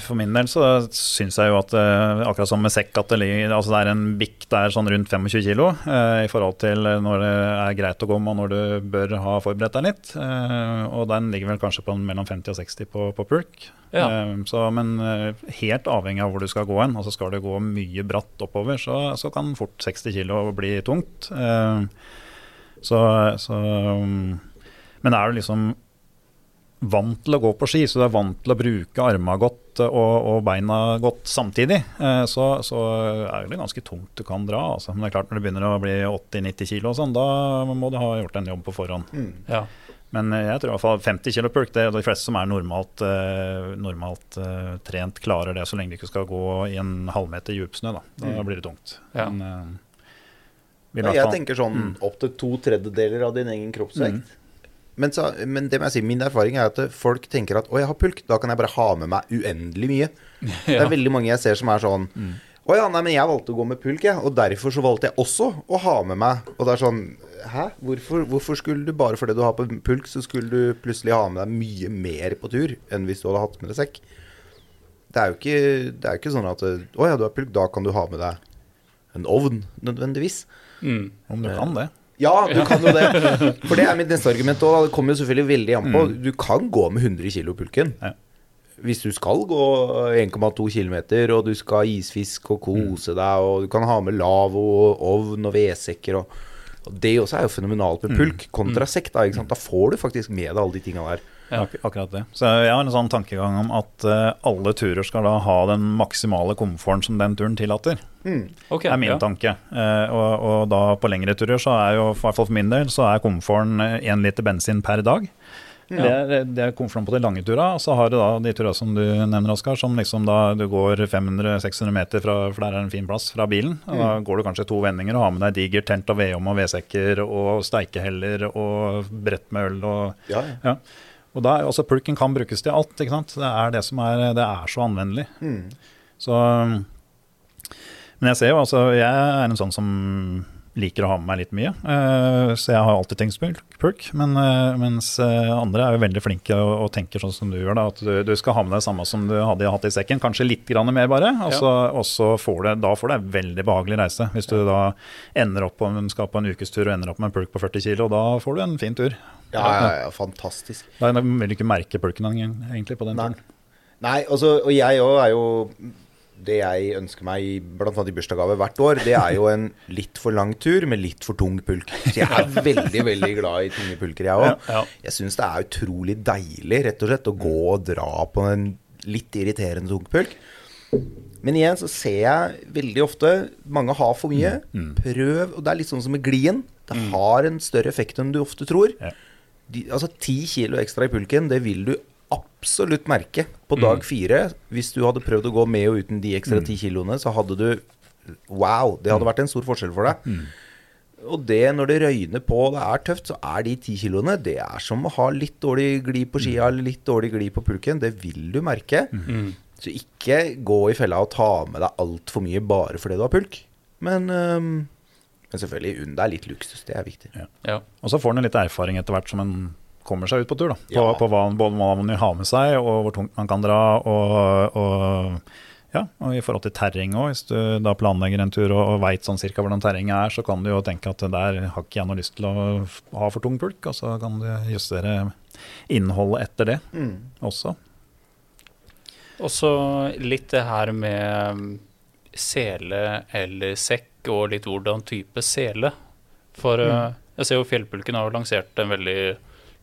[0.05, 0.62] for min del så
[0.94, 3.90] syns jeg jo at eh, akkurat som med sekk, at det, ligger, altså det er
[3.90, 8.05] en bikk der sånn rundt 25 kg eh, i forhold til når det er greit
[8.07, 10.12] å gå med og når du bør ha forberedt deg litt.
[10.14, 13.66] Eh, og den ligger vel kanskje på mellom 50 og 60 på, på pulk.
[13.90, 14.07] Ja.
[14.07, 16.94] Eh, så, men eh, helt avhengig av hvor du skal gå hen.
[16.96, 21.33] Altså skal du gå mye bratt oppover, så, så kan fort 60 kg bli tungt.
[21.35, 22.14] Eh,
[22.87, 23.01] så,
[23.42, 23.57] så
[23.99, 24.37] um,
[25.03, 25.66] Men er du liksom
[26.87, 29.81] vant til å gå på ski, så du er vant til å bruke armene godt
[29.87, 32.81] og, og beina godt samtidig, eh, så, så
[33.27, 34.61] er det ganske tungt du kan dra.
[34.77, 34.92] Altså.
[34.92, 37.25] Men det er klart når det begynner å bli 80-90 kg og sånn, da
[37.72, 39.09] må du ha gjort en jobb på forhånd.
[39.16, 39.33] Mm.
[39.51, 39.62] Ja.
[40.14, 42.37] Men eh, jeg tror i hvert fall 50 kg pulk, det er de fleste som
[42.38, 46.77] er normalt, eh, normalt eh, trent, klarer det så lenge de ikke skal gå i
[46.81, 47.96] en halvmeter djupsnø.
[47.99, 48.44] Da, da Mm.
[48.46, 48.99] blir det tungt.
[49.16, 49.27] Ja.
[49.33, 51.97] Men, eh, vil i Ja, hvert jeg tenker sånn Mm.
[52.01, 54.15] opp til to tredjedeler av din egen kroppsvekt.
[54.25, 54.43] Mm.
[54.97, 57.77] Men, så, men det må jeg si, min erfaring er at folk tenker at å,
[57.79, 60.09] jeg har pulk, da kan jeg bare ha med meg uendelig mye.
[60.67, 62.35] Det er veldig mange jeg ser som er sånn Mm.
[62.67, 64.17] Å ja, nei, men jeg valgte å gå med pulk, jeg.
[64.27, 67.16] Og derfor så valgte jeg også å ha med meg Og det er sånn
[67.47, 67.68] Hæ?
[67.79, 71.29] Hvorfor, hvorfor skulle du bare fordi du har på pulk, så skulle du plutselig ha
[71.29, 74.01] med deg mye mer på tur enn hvis du hadde hatt med deg sekk?
[75.14, 75.61] Det er jo ikke,
[75.95, 78.18] det er ikke sånn at Å ja, du har pulk, da kan du ha med
[78.18, 78.43] deg
[79.14, 80.43] en ovn, nødvendigvis.
[80.87, 81.07] Mm.
[81.34, 81.89] Om du kan det.
[82.22, 83.09] Ja, du kan jo det.
[83.68, 84.87] For det er mitt neste argument òg.
[84.87, 86.05] Det kommer jo selvfølgelig veldig an på.
[86.07, 86.14] Mm.
[86.24, 87.93] Du kan gå med 100 kg pulken.
[88.01, 88.14] Ja.
[88.84, 89.62] Hvis du skal gå
[90.20, 90.97] 1,2 km,
[91.32, 95.07] og du skal ha isfisk og kose deg, og du kan ha med lavvo og
[95.12, 96.43] ovn og vedsekker og
[96.87, 99.09] Og Det også er jo fenomenalt med pulk kontra sekk.
[99.11, 99.51] Da ikke sant?
[99.51, 101.24] Da får du faktisk med deg alle de tinga der.
[101.51, 101.64] Ja.
[101.64, 102.20] Ak akkurat det.
[102.30, 105.82] Så jeg har en sånn tankegang om at eh, alle turer skal da ha den
[105.99, 107.99] maksimale komforten som den turen tillater.
[108.68, 109.18] Ok, Det er min ja.
[109.22, 109.53] tanke.
[109.70, 112.72] Eh, og, og da på lengre turer så er jo, i hvert fall for min
[112.72, 115.29] del, så er komforten én liter bensin per dag.
[115.87, 117.77] Det, er, det er komforten på de lange turene.
[117.77, 120.64] Og så har du da de turene som du nevner, Oskar, som liksom da du
[120.72, 123.77] går 500-600 meter fra, for der er en fin plass, fra bilen.
[123.87, 126.51] Og Da går du kanskje to vendinger og har med deg digert tent og vedom
[126.51, 130.57] og vedsekker og steikeheller og brett med øl og Ja, ja.
[130.72, 130.77] ja.
[131.37, 132.97] Og da, er- altså Pulken kan brukes til alt.
[132.99, 133.37] ikke sant?
[133.39, 135.29] Det er det som er, det er så anvendelig.
[136.18, 136.35] Så,
[138.21, 139.89] men jeg ser jo, altså, jeg er en sånn som
[140.77, 141.71] liker å ha med meg litt mye.
[141.73, 143.41] eh, så jeg har alltid tenkt
[143.81, 144.03] pulk.
[144.12, 147.57] men, eh, mens eh, andre er jo veldig flinke og, og tenker sånn som du
[147.57, 147.75] gjør.
[147.79, 149.93] da, At du, du skal ha med deg det samme som du hadde hatt i
[149.95, 150.21] sekken.
[150.21, 151.33] Kanskje litt grann mer, bare.
[151.49, 154.29] Og så, og så får du, da får du en veldig behagelig reise.
[154.37, 154.93] Hvis du da
[155.35, 157.87] ender opp på, skal på en ukestur og ender opp med en pulk på 40
[157.89, 159.17] kg, da får du en fin tur.
[159.55, 160.85] Ja, ja, ja, fantastisk.
[161.01, 163.31] Da vil du ikke merke pulken engang, egentlig på den Nei.
[163.33, 163.53] turen.
[164.05, 165.45] Nei, også, og jeg òg er jo
[166.47, 167.47] Det jeg ønsker meg,
[167.80, 171.24] annet i bursdagsgave hvert år, det er jo en litt for lang tur med litt
[171.26, 171.91] for tung pulk.
[172.05, 174.66] Så jeg er veldig, veldig glad i tunge pulker, jeg òg.
[174.68, 174.82] Ja.
[175.09, 178.68] Jeg syns det er utrolig deilig, rett og slett, å gå og dra på en
[179.07, 180.37] litt irriterende tung pulk.
[181.47, 183.32] Men igjen så ser jeg veldig ofte
[183.70, 184.59] mange har for mye.
[185.01, 185.57] Prøv.
[185.57, 186.64] Og det er litt sånn som med glien.
[186.87, 188.95] Det har en større effekt enn du ofte tror.
[189.01, 189.12] Ja.
[189.72, 191.97] De, altså ti kilo ekstra i pulken, det vil du
[192.35, 194.47] absolutt merke på dag fire.
[194.74, 197.59] Hvis du hadde prøvd å gå med og uten de ekstra ti kiloene, så hadde
[197.59, 197.68] du
[198.51, 198.97] Wow!
[198.99, 200.41] Det hadde vært en stor forskjell for deg.
[201.31, 204.35] Og det når det røyner på og det er tøft, så er de ti kiloene
[204.43, 207.62] Det er som å ha litt dårlig glid på skia eller litt dårlig glid på
[207.68, 208.03] pulken.
[208.03, 209.07] Det vil du merke.
[209.79, 213.35] Så ikke gå i fella og ta med deg altfor mye bare fordi du har
[213.37, 213.62] pulk.
[214.03, 214.70] Men, um
[215.47, 216.83] men selvfølgelig, unn deg litt luksus.
[216.87, 217.31] Det er viktig.
[217.64, 217.79] Ja.
[218.03, 219.53] Og så får en litt erfaring etter hvert som en
[220.07, 220.75] kommer seg ut på tur.
[220.75, 220.81] da.
[220.81, 221.15] På, Ja.
[221.19, 223.81] på hva, både hva man vil ha med seg, og hvor tungt man kan dra.
[224.01, 225.41] Og, og,
[225.95, 227.31] ja, og i forhold til terreng òg.
[227.33, 230.45] Hvis du da planlegger en tur og, og veit sånn cirka hvordan terrenget er, så
[230.47, 232.55] kan du jo tenke at der har ikke jeg noe lyst til å
[233.17, 233.81] ha for tung pulk.
[233.87, 235.33] Og så kan du justere
[235.89, 236.79] innholdet etter det
[237.41, 237.77] også.
[239.37, 239.71] Og så
[240.17, 241.73] litt det her med mm,
[242.33, 243.03] sele
[243.37, 245.93] eller sekk, og litt hvordan type sele.
[246.57, 247.19] For mm.
[247.39, 249.21] jeg ser jo Fjellpulken har jo lansert en veldig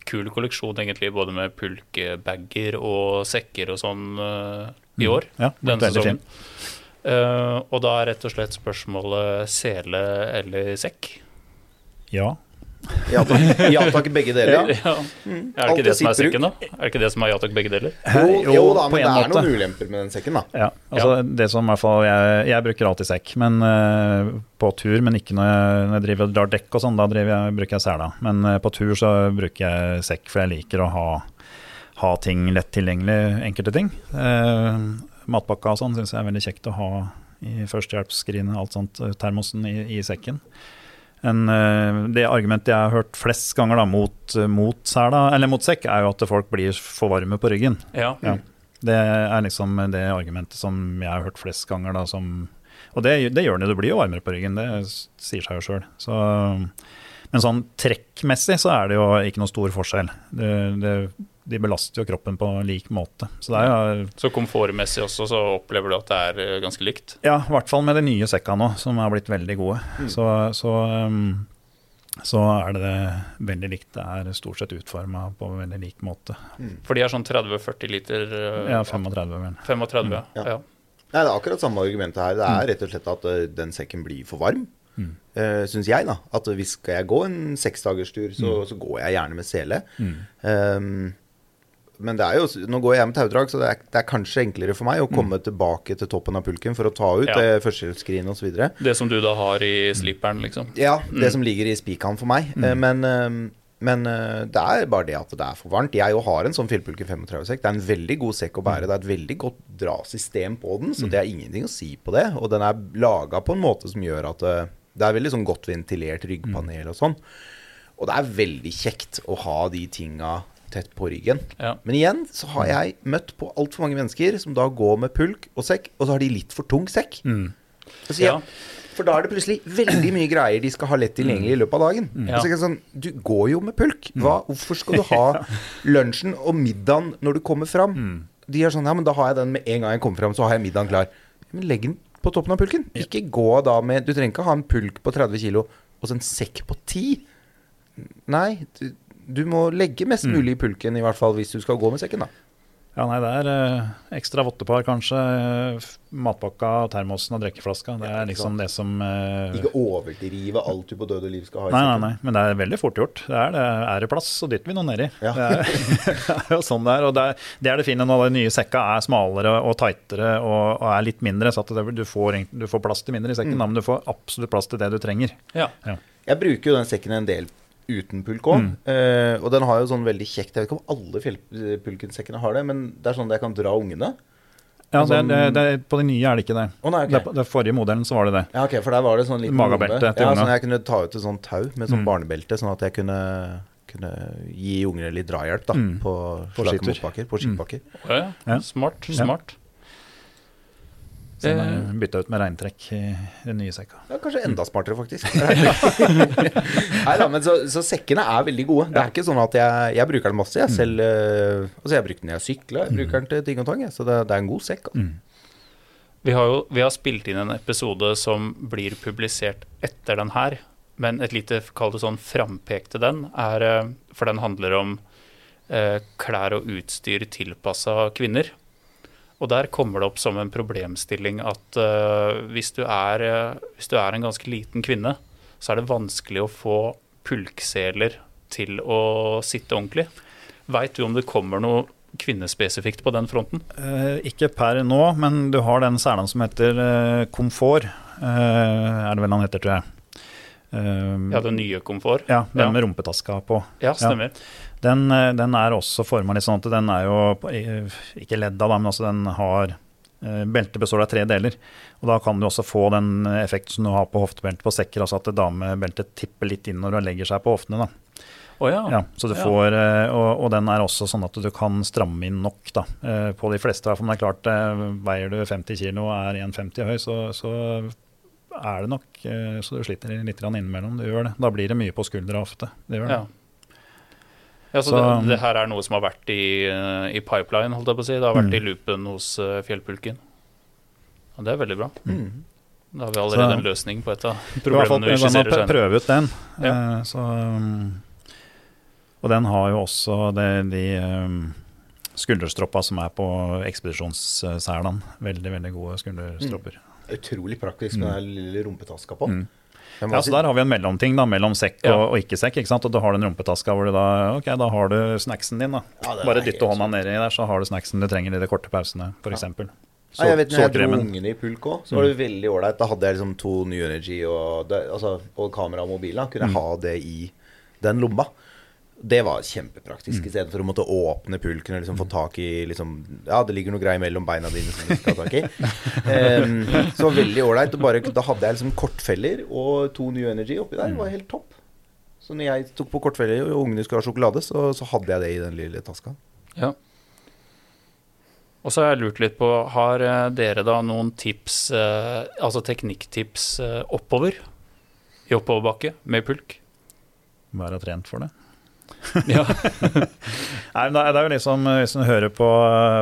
[0.09, 5.27] kul kolleksjon, egentlig, både med pulkebager og sekker og sånn uh, i år.
[5.41, 6.21] Ja, denne sesongen.
[7.03, 10.03] Uh, og da er rett og slett spørsmålet sele
[10.39, 11.09] eller sekk.
[12.13, 12.33] Ja.
[13.13, 14.71] Ja takk, ja, takk begge deler.
[14.73, 14.77] Ja.
[14.83, 14.93] Ja.
[15.23, 15.53] Mm.
[15.55, 16.49] Er det ikke det som er sekken, da?
[16.65, 17.93] Er det ikke det som er ja takk, begge deler?
[18.03, 19.43] Jo, Jo, da, men det er måte.
[19.43, 20.43] noen ulemper med den sekken, da.
[20.65, 24.71] Ja, altså det som i hvert fall Jeg, jeg bruker alltid sekk men, uh, på
[24.81, 26.99] tur, men ikke når jeg, når jeg driver og drar dekk og sånn.
[26.99, 28.11] Da jeg, bruker jeg sela.
[28.25, 31.07] Men uh, på tur så bruker jeg sekk, for jeg liker å ha,
[32.03, 33.19] ha ting lett tilgjengelig,
[33.51, 33.91] enkelte ting.
[34.11, 34.99] Uh,
[35.31, 36.89] matpakka og sånn syns jeg er veldig kjekt å ha
[37.43, 40.39] i førstehjelpsskrinet, alt sånt, eh, termosen i, i sekken.
[41.23, 45.63] En, eh, det argumentet jeg har hørt flest ganger da, mot, mot, sæla, eller mot
[45.63, 47.79] sekk, er jo at folk blir for varme på ryggen.
[47.95, 48.15] Ja.
[48.25, 48.37] Ja.
[48.83, 51.95] Det er liksom det argumentet som jeg har hørt flest ganger.
[51.95, 52.49] Da, som,
[52.91, 54.67] og det, det gjør det, du blir jo varmere på ryggen, det
[55.23, 55.85] sier seg jo sjøl.
[57.33, 60.11] Men sånn trekkmessig så er det jo ikke noe stor forskjell.
[60.35, 60.51] Det,
[60.83, 60.91] det,
[61.43, 63.27] de belaster jo kroppen på lik måte.
[63.43, 63.71] Så det er
[64.03, 67.17] jo Så komfortmessig også, så opplever du at det er eh, ganske likt?
[67.25, 69.79] Ja, i hvert fall med de nye sekka nå, som har blitt veldig gode.
[70.11, 70.73] Så, så,
[71.07, 71.45] um,
[72.23, 72.93] så er det
[73.51, 73.89] veldig likt.
[73.97, 76.37] Det er stort sett utforma på veldig lik måte.
[76.87, 79.57] For de er sånn 30-40 liter eh, Ja, 35 vel.
[79.67, 80.45] 35, Ja.
[80.53, 80.61] ja.
[81.13, 82.37] Nei, det er akkurat samme argumentet her.
[82.39, 84.63] Det er rett og slett at eh, den sekken blir for varm.
[84.93, 85.11] Mm.
[85.69, 86.19] Syns jeg, da.
[86.37, 89.79] At hvis skal jeg gå en seksdagerstur, så, så går jeg gjerne med sele.
[90.45, 91.13] Um,
[92.01, 94.41] men det er jo, nå går jeg med taudrag, så det er, det er kanskje
[94.47, 97.35] enklere for meg å komme tilbake til toppen av pulken for å ta ut Ja.
[97.37, 98.49] det førstehjelpsskrinet osv.
[98.83, 100.71] Det som du da har i sliperen, liksom.
[100.79, 102.49] Ja, det som ligger i spikeren for meg.
[102.57, 102.79] Mm.
[102.81, 103.29] Men, eh,
[103.83, 105.93] men eh, det er bare det at det er for varmt.
[105.95, 107.61] Jeg jo har en sånn fjellpulken 35-sekk.
[107.61, 108.87] Det er en veldig god sekk å bære.
[108.87, 112.13] Det er et veldig godt drasystem på den, så det er ingenting å si på
[112.15, 112.29] det.
[112.39, 115.45] Og den er laga på en måte som gjør at eh, det er veldig sånn
[115.47, 117.15] godt ventilert ryggpanel og sånn.
[117.99, 120.41] Og det er veldig kjekt å ha de tinga
[120.73, 121.41] tett på ryggen.
[121.59, 121.75] Ja.
[121.87, 125.49] Men igjen så har jeg møtt på altfor mange mennesker som da går med pulk
[125.53, 127.21] og sekk, og så har de litt for tung sekk.
[127.27, 127.51] Mm.
[128.07, 128.37] Altså, ja.
[128.39, 128.39] Ja.
[128.93, 131.79] For da er det plutselig veldig mye greier de skal ha lett tilgjengelig i løpet
[131.79, 132.09] av dagen.
[132.27, 132.37] Ja.
[132.37, 134.11] Og så er det sånn, Du går jo med pulk.
[134.13, 135.23] Hva, hvorfor skal du ha
[135.95, 137.97] lunsjen og middagen når du kommer fram?
[138.45, 140.35] De er sånn Ja, men da har jeg den med en gang jeg kommer fram,
[140.37, 141.09] så har jeg middagen klar.
[141.53, 142.85] Men legg den på toppen av pulken.
[142.97, 145.65] Ikke gå da med Du trenger ikke ha en pulk på 30 kilo
[145.99, 147.25] Og så en sekk på 10.
[148.33, 148.93] Nei, du,
[149.27, 150.33] du må legge mest Mm.
[150.37, 152.27] mulig i pulken, i hvert fall hvis du skal gå med sekken, da.
[152.93, 153.87] Ja, nei, det er eh,
[154.19, 155.17] ekstra vottepar, kanskje.
[156.13, 157.95] Matpakka, termosen og drikkeflaska.
[157.97, 161.63] Det er liksom det som eh, Ikke overdrive alt du på død og liv skal
[161.63, 162.03] ha i Nei, nei, sekken.
[162.05, 163.23] nei, men det er veldig fort gjort.
[163.25, 163.63] Det er, det
[163.95, 165.07] er det plass, så dytter vi noe nedi.
[165.25, 165.33] Ja.
[165.33, 165.73] Det, er,
[166.27, 167.07] det er jo sånn det er.
[167.09, 170.35] Og det er, det er det fine når de nye sekka er smalere og tightere
[170.45, 171.49] og, og er litt mindre.
[171.55, 173.81] Så at det, du, får, egentlig- du får plass til mindre i sekken, da, men
[173.81, 175.33] du får absolutt plass til det du trenger.
[175.57, 175.71] Ja.
[176.29, 177.49] Jeg bruker jo den sekken en del
[177.87, 178.61] uten pulk òg.
[178.63, 179.43] Mm.
[179.43, 182.63] og den har jo sånn veldig kjekt Jeg vet ikke om alle fjellpulkensekkene har det,
[182.65, 184.13] men det er sånn at jeg kan dra ungene.
[184.93, 186.67] Ja, det, Sånn- det, det, På de nye er det ikke det.
[186.83, 187.17] Oh, nei, okay.
[187.17, 188.43] det, det forrige modellen så var det det.
[188.53, 190.99] Ja, ok, for der var det sånn liten Magabelte til Ja, sånn jeg kunne ta
[191.07, 192.05] ut et sånt tau med sånn Mm.
[192.05, 193.17] barnebelte, sånn at jeg kunne,
[193.89, 194.11] kunne
[194.53, 195.99] gi ungene litt drahjelp da, Mm.
[195.99, 196.13] på,
[196.55, 197.25] På slake motbakker.
[197.25, 197.37] På.
[197.37, 198.31] Å ja.
[198.45, 198.59] Ja.
[198.59, 199.09] Smart.
[199.09, 199.25] Ja.
[199.25, 199.55] Smart.
[201.43, 201.71] Så den Eh.
[201.91, 202.99] er bytta ut med regntrekk i
[203.43, 203.99] den nye sekka.
[204.07, 205.27] Ja, kanskje enda smartere, faktisk.
[207.07, 208.85] Nei da, men så, så sekkene er veldig gode.
[208.93, 210.57] Det er ikke sånn at jeg, jeg bruker den masse.
[210.61, 213.61] Jeg selv eh, Altså, jeg bruker den når jeg sykler, jeg bruker den til ting
[213.63, 213.83] og tang.
[213.93, 214.89] Så det, det er en god sekk.
[214.93, 215.07] Altså.
[216.23, 220.55] Vi har jo vi har spilt inn en episode som blir publisert etter den her.
[221.01, 224.95] Men et lite kall det sånn frampek til den, er eh, For den handler om
[225.73, 228.53] eh, klær og utstyr tilpassa kvinner.
[229.41, 233.89] Og der kommer det opp som en problemstilling at uh, hvis, du er, uh, hvis
[233.91, 235.15] du er en ganske liten kvinne,
[235.59, 236.77] så er det vanskelig å få
[237.27, 238.19] pulkseler
[238.53, 240.07] til å sitte ordentlig.
[240.71, 241.87] Veit du om det kommer noe
[242.21, 243.63] kvinnespesifikt på den fronten?
[243.75, 247.89] Uh, ikke per nå, men du har den selen som heter komfort.
[248.23, 250.02] Er det vel han heter, tror jeg.
[250.73, 252.23] Eh, Ja, den nye komfort?
[252.27, 252.71] ja, den Ja.
[252.71, 253.63] med rumpetaska på.
[253.79, 254.31] Ja, stemmer.
[254.81, 257.35] Den, eh, den er også forma litt sånn at den er jo
[258.17, 259.75] ikke ledda, da, men altså den har
[260.23, 261.53] eh, Beltet består av tre deler.
[262.01, 265.01] Og da kan du også få den effekten som du har på hoftebeltet på sekker,
[265.03, 267.77] altså at damebeltet tipper litt inn når du legger seg på hoftene.
[267.85, 267.87] da.
[268.61, 268.87] Oh, ja.
[268.89, 269.43] Ja, så du Ja.
[269.43, 272.85] får, eh, og, og den er også sånn at du kan stramme inn nok da,
[273.03, 273.91] eh, på de fleste.
[273.99, 277.91] Men det er klart, eh, veier du 50 kg og er 1,50 høy, så, så
[278.61, 280.97] er det nok eh, så du sliter litt innimellom.
[280.99, 281.33] Du gjør det.
[281.39, 282.69] Da blir det mye på skuldra ofte.
[282.87, 283.17] Det gjør det.
[283.17, 283.25] Ja.
[284.73, 287.73] Ja, så, Så- det, det her er noe som har vært i, eh, i pipeline,
[287.77, 288.13] holdt jeg på å si.
[288.17, 288.55] Det har vært Mm.
[288.57, 290.17] i loopen hos eh, Fjellpulken.
[291.37, 291.89] Og det er veldig bra.
[292.05, 292.43] Mm.
[292.93, 295.67] Da har vi allerede Så- en løsning på et av problemene vi skisserer senere.
[295.67, 296.29] prøve ut den.
[296.61, 297.01] Ja.
[297.03, 298.01] Så, um,
[299.23, 301.53] og den har jo også det, de um,
[302.15, 303.25] skulderstroppa som er på
[303.65, 305.01] ekspedisjonsselene.
[305.21, 306.77] Veldig, veldig gode skulderstropper.
[307.11, 309.27] Utrolig praktisk med den lille rumpetaska på.
[309.27, 309.47] Mm.
[310.01, 311.95] Ja, så Der har vi en mellomting da, mellom sekk og, Ja.
[311.95, 312.57] og ikke sekk.
[312.57, 312.85] ikke sant?
[312.85, 315.71] Og du har den rumpetaska hvor du da ok, da har du snacksen din.
[315.71, 315.81] da.
[316.03, 318.69] Ja, Bare dytte hånda nedi der, så har du snacksen du trenger i de korte
[318.69, 319.43] pausene, f.eks.
[319.43, 319.69] eksempel.
[320.17, 322.77] Ja, jeg vet når jeg dro ungene i pulk òg, så var det veldig ålreit.
[322.77, 326.13] Da hadde jeg liksom to New Energy og, det, altså, og kamera og mobil.
[326.15, 327.31] Da kunne jeg ha det i
[327.81, 328.27] den lomma.
[329.03, 332.63] Det var kjempepraktisk, i stedet for å måtte åpne pulken og liksom få tak i
[332.69, 332.93] liksom,
[333.27, 335.41] Ja, det ligger noe greier mellom beina dine som du skal ha tak i.
[336.07, 336.53] Um,
[336.95, 337.75] så veldig ålreit.
[337.75, 340.93] Da hadde jeg liksom kortfeller og to New Energy oppi der.
[340.93, 341.59] Det var helt topp.
[342.23, 345.23] Så når jeg tok på kortfeller og ungene skulle ha sjokolade, så, så hadde jeg
[345.25, 346.15] det i den lille taska.
[346.55, 346.71] Ja.
[348.63, 352.63] Og så har jeg lurt litt på, har eh, dere da noen tips, eh, altså
[352.63, 354.39] teknikktips eh, oppover?
[355.27, 356.55] I oppoverbakke med pulk?
[357.59, 358.31] Være trent for det.
[359.35, 359.43] Ja.
[360.73, 362.47] Nei, men det er- er jo liksom, eh, Hvis du hører på,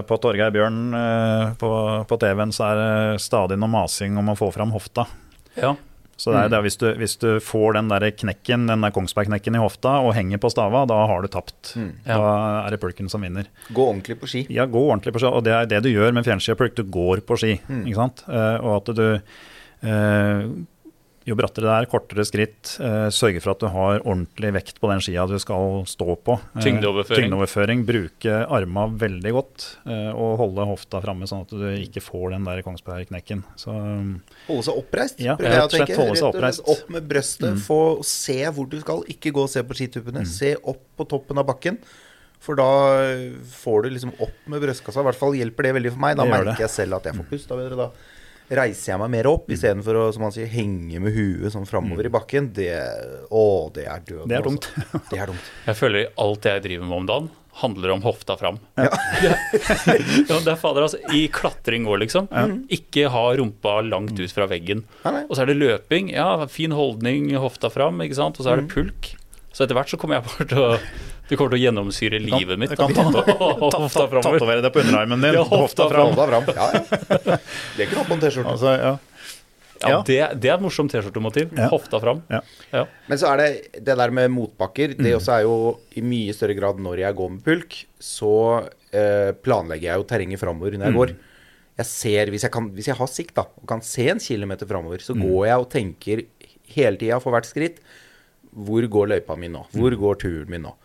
[0.07, 1.71] på Torgeir Bjørn eh, på,
[2.09, 5.07] på TV-en, så er det stadig noe masing om å få fram hofta.
[5.55, 5.75] ja.
[6.21, 9.55] Så det er det, hvis, du, hvis du får den der knekken, den der Kongsberg-knekken
[9.57, 11.71] i hofta og henger på stava, da har du tapt.
[11.73, 11.87] Mm.
[12.05, 12.13] Ja.
[12.19, 12.33] Da
[12.67, 13.47] er det pulken som vinner.
[13.73, 14.43] Gå ordentlig på ski.
[14.53, 15.31] Ja, gå ordentlig på ski.
[15.33, 16.75] Og det er det du gjør med fjellskipulk.
[16.77, 17.55] Du går på ski.
[17.65, 17.81] Mm.
[17.89, 18.21] ikke sant?
[18.29, 19.07] Eh, og at du
[19.81, 20.45] eh,
[21.29, 22.71] Jo brattere det er, kortere skritt.
[22.81, 26.37] Eh, sørge for at du har ordentlig vekt på den skia du skal stå på.
[26.55, 27.27] Eh, Tyngdeoverføring.
[27.27, 27.83] tyngdeoverføring.
[27.85, 29.65] Bruke arma veldig godt.
[29.85, 33.43] Eh, og holde hofta framme, sånn at du ikke får den der Kongsberg-knekken.
[33.61, 35.21] Holde seg oppreist.
[35.21, 35.99] Ja, prøver jeg rett og å slett tenke.
[36.01, 36.63] holde seg Rett og slett oppreist.
[36.73, 37.51] Opp med brøstet.
[37.53, 37.59] Mm.
[37.67, 39.03] Få se hvor du skal.
[39.13, 40.25] Ikke gå og se på skituppene.
[40.25, 41.77] Se opp på toppen av bakken.
[42.41, 42.65] For da
[43.61, 45.03] får du liksom opp med brystkassa.
[45.03, 46.17] I hvert fall hjelper det veldig for meg.
[46.17, 46.63] Da merker det.
[46.65, 47.47] jeg selv at jeg får pust.
[47.51, 48.17] Da, bedre dere, da
[48.51, 52.07] reiser jeg meg mer opp istedenfor å som han sier, henge med huet sånn framover
[52.09, 52.49] i bakken.
[52.55, 52.71] Det,
[53.31, 53.43] å,
[53.75, 54.27] det er døden.
[54.31, 54.67] Det er dumt.
[55.11, 55.51] Det er dumt.
[55.69, 57.29] Jeg føler alt jeg driver med om dagen,
[57.61, 58.59] handler om hofta fram.
[58.79, 58.89] Ja.
[59.61, 60.99] det er fader, altså.
[61.15, 62.29] I klatring òg, liksom.
[62.71, 64.83] Ikke ha rumpa langt ut fra veggen.
[65.03, 66.11] Og så er det løping.
[66.15, 68.39] Ja, fin holdning, hofta fram, ikke sant.
[68.39, 68.73] Og så er det Mm.
[68.75, 69.13] pulk.
[69.51, 70.69] Så etter hvert så kommer jeg bare til å
[71.31, 72.73] Det kommer til å gjennomsyre livet mitt.
[72.75, 73.23] Du kan ta-
[73.61, 74.35] Hofta framover.
[74.35, 75.37] Tatovere det på underarmen din.
[75.39, 76.11] Ja, hofta fram.
[76.19, 76.81] Ja, ja.
[77.77, 78.51] Det er ikke noe på en T-skjorte.
[78.57, 78.91] Altså, ja.
[79.81, 80.01] Ja, Ja.
[80.05, 81.55] Det, det er et morsomt T-skjortemotiv.
[81.57, 81.69] Ja.
[81.71, 82.19] Hofta fram.
[82.29, 82.41] Ja.
[82.69, 82.83] Ja.
[83.09, 84.93] Men så er det det der med motbakker.
[84.99, 85.55] Det også er jo
[85.97, 88.33] i mye større grad når jeg går med pulk, så
[88.93, 91.15] eh, planlegger jeg jo terrenget framover når jeg går.
[91.81, 94.69] Jeg ser, hvis jeg, kan, hvis jeg har sikt da, og kan se en kilometer
[94.69, 96.25] framover, så går jeg og tenker
[96.75, 97.79] hele tida for hvert skritt
[98.53, 99.63] Hvor går løypa mi nå?
[99.73, 100.75] Hvor går turen min nå?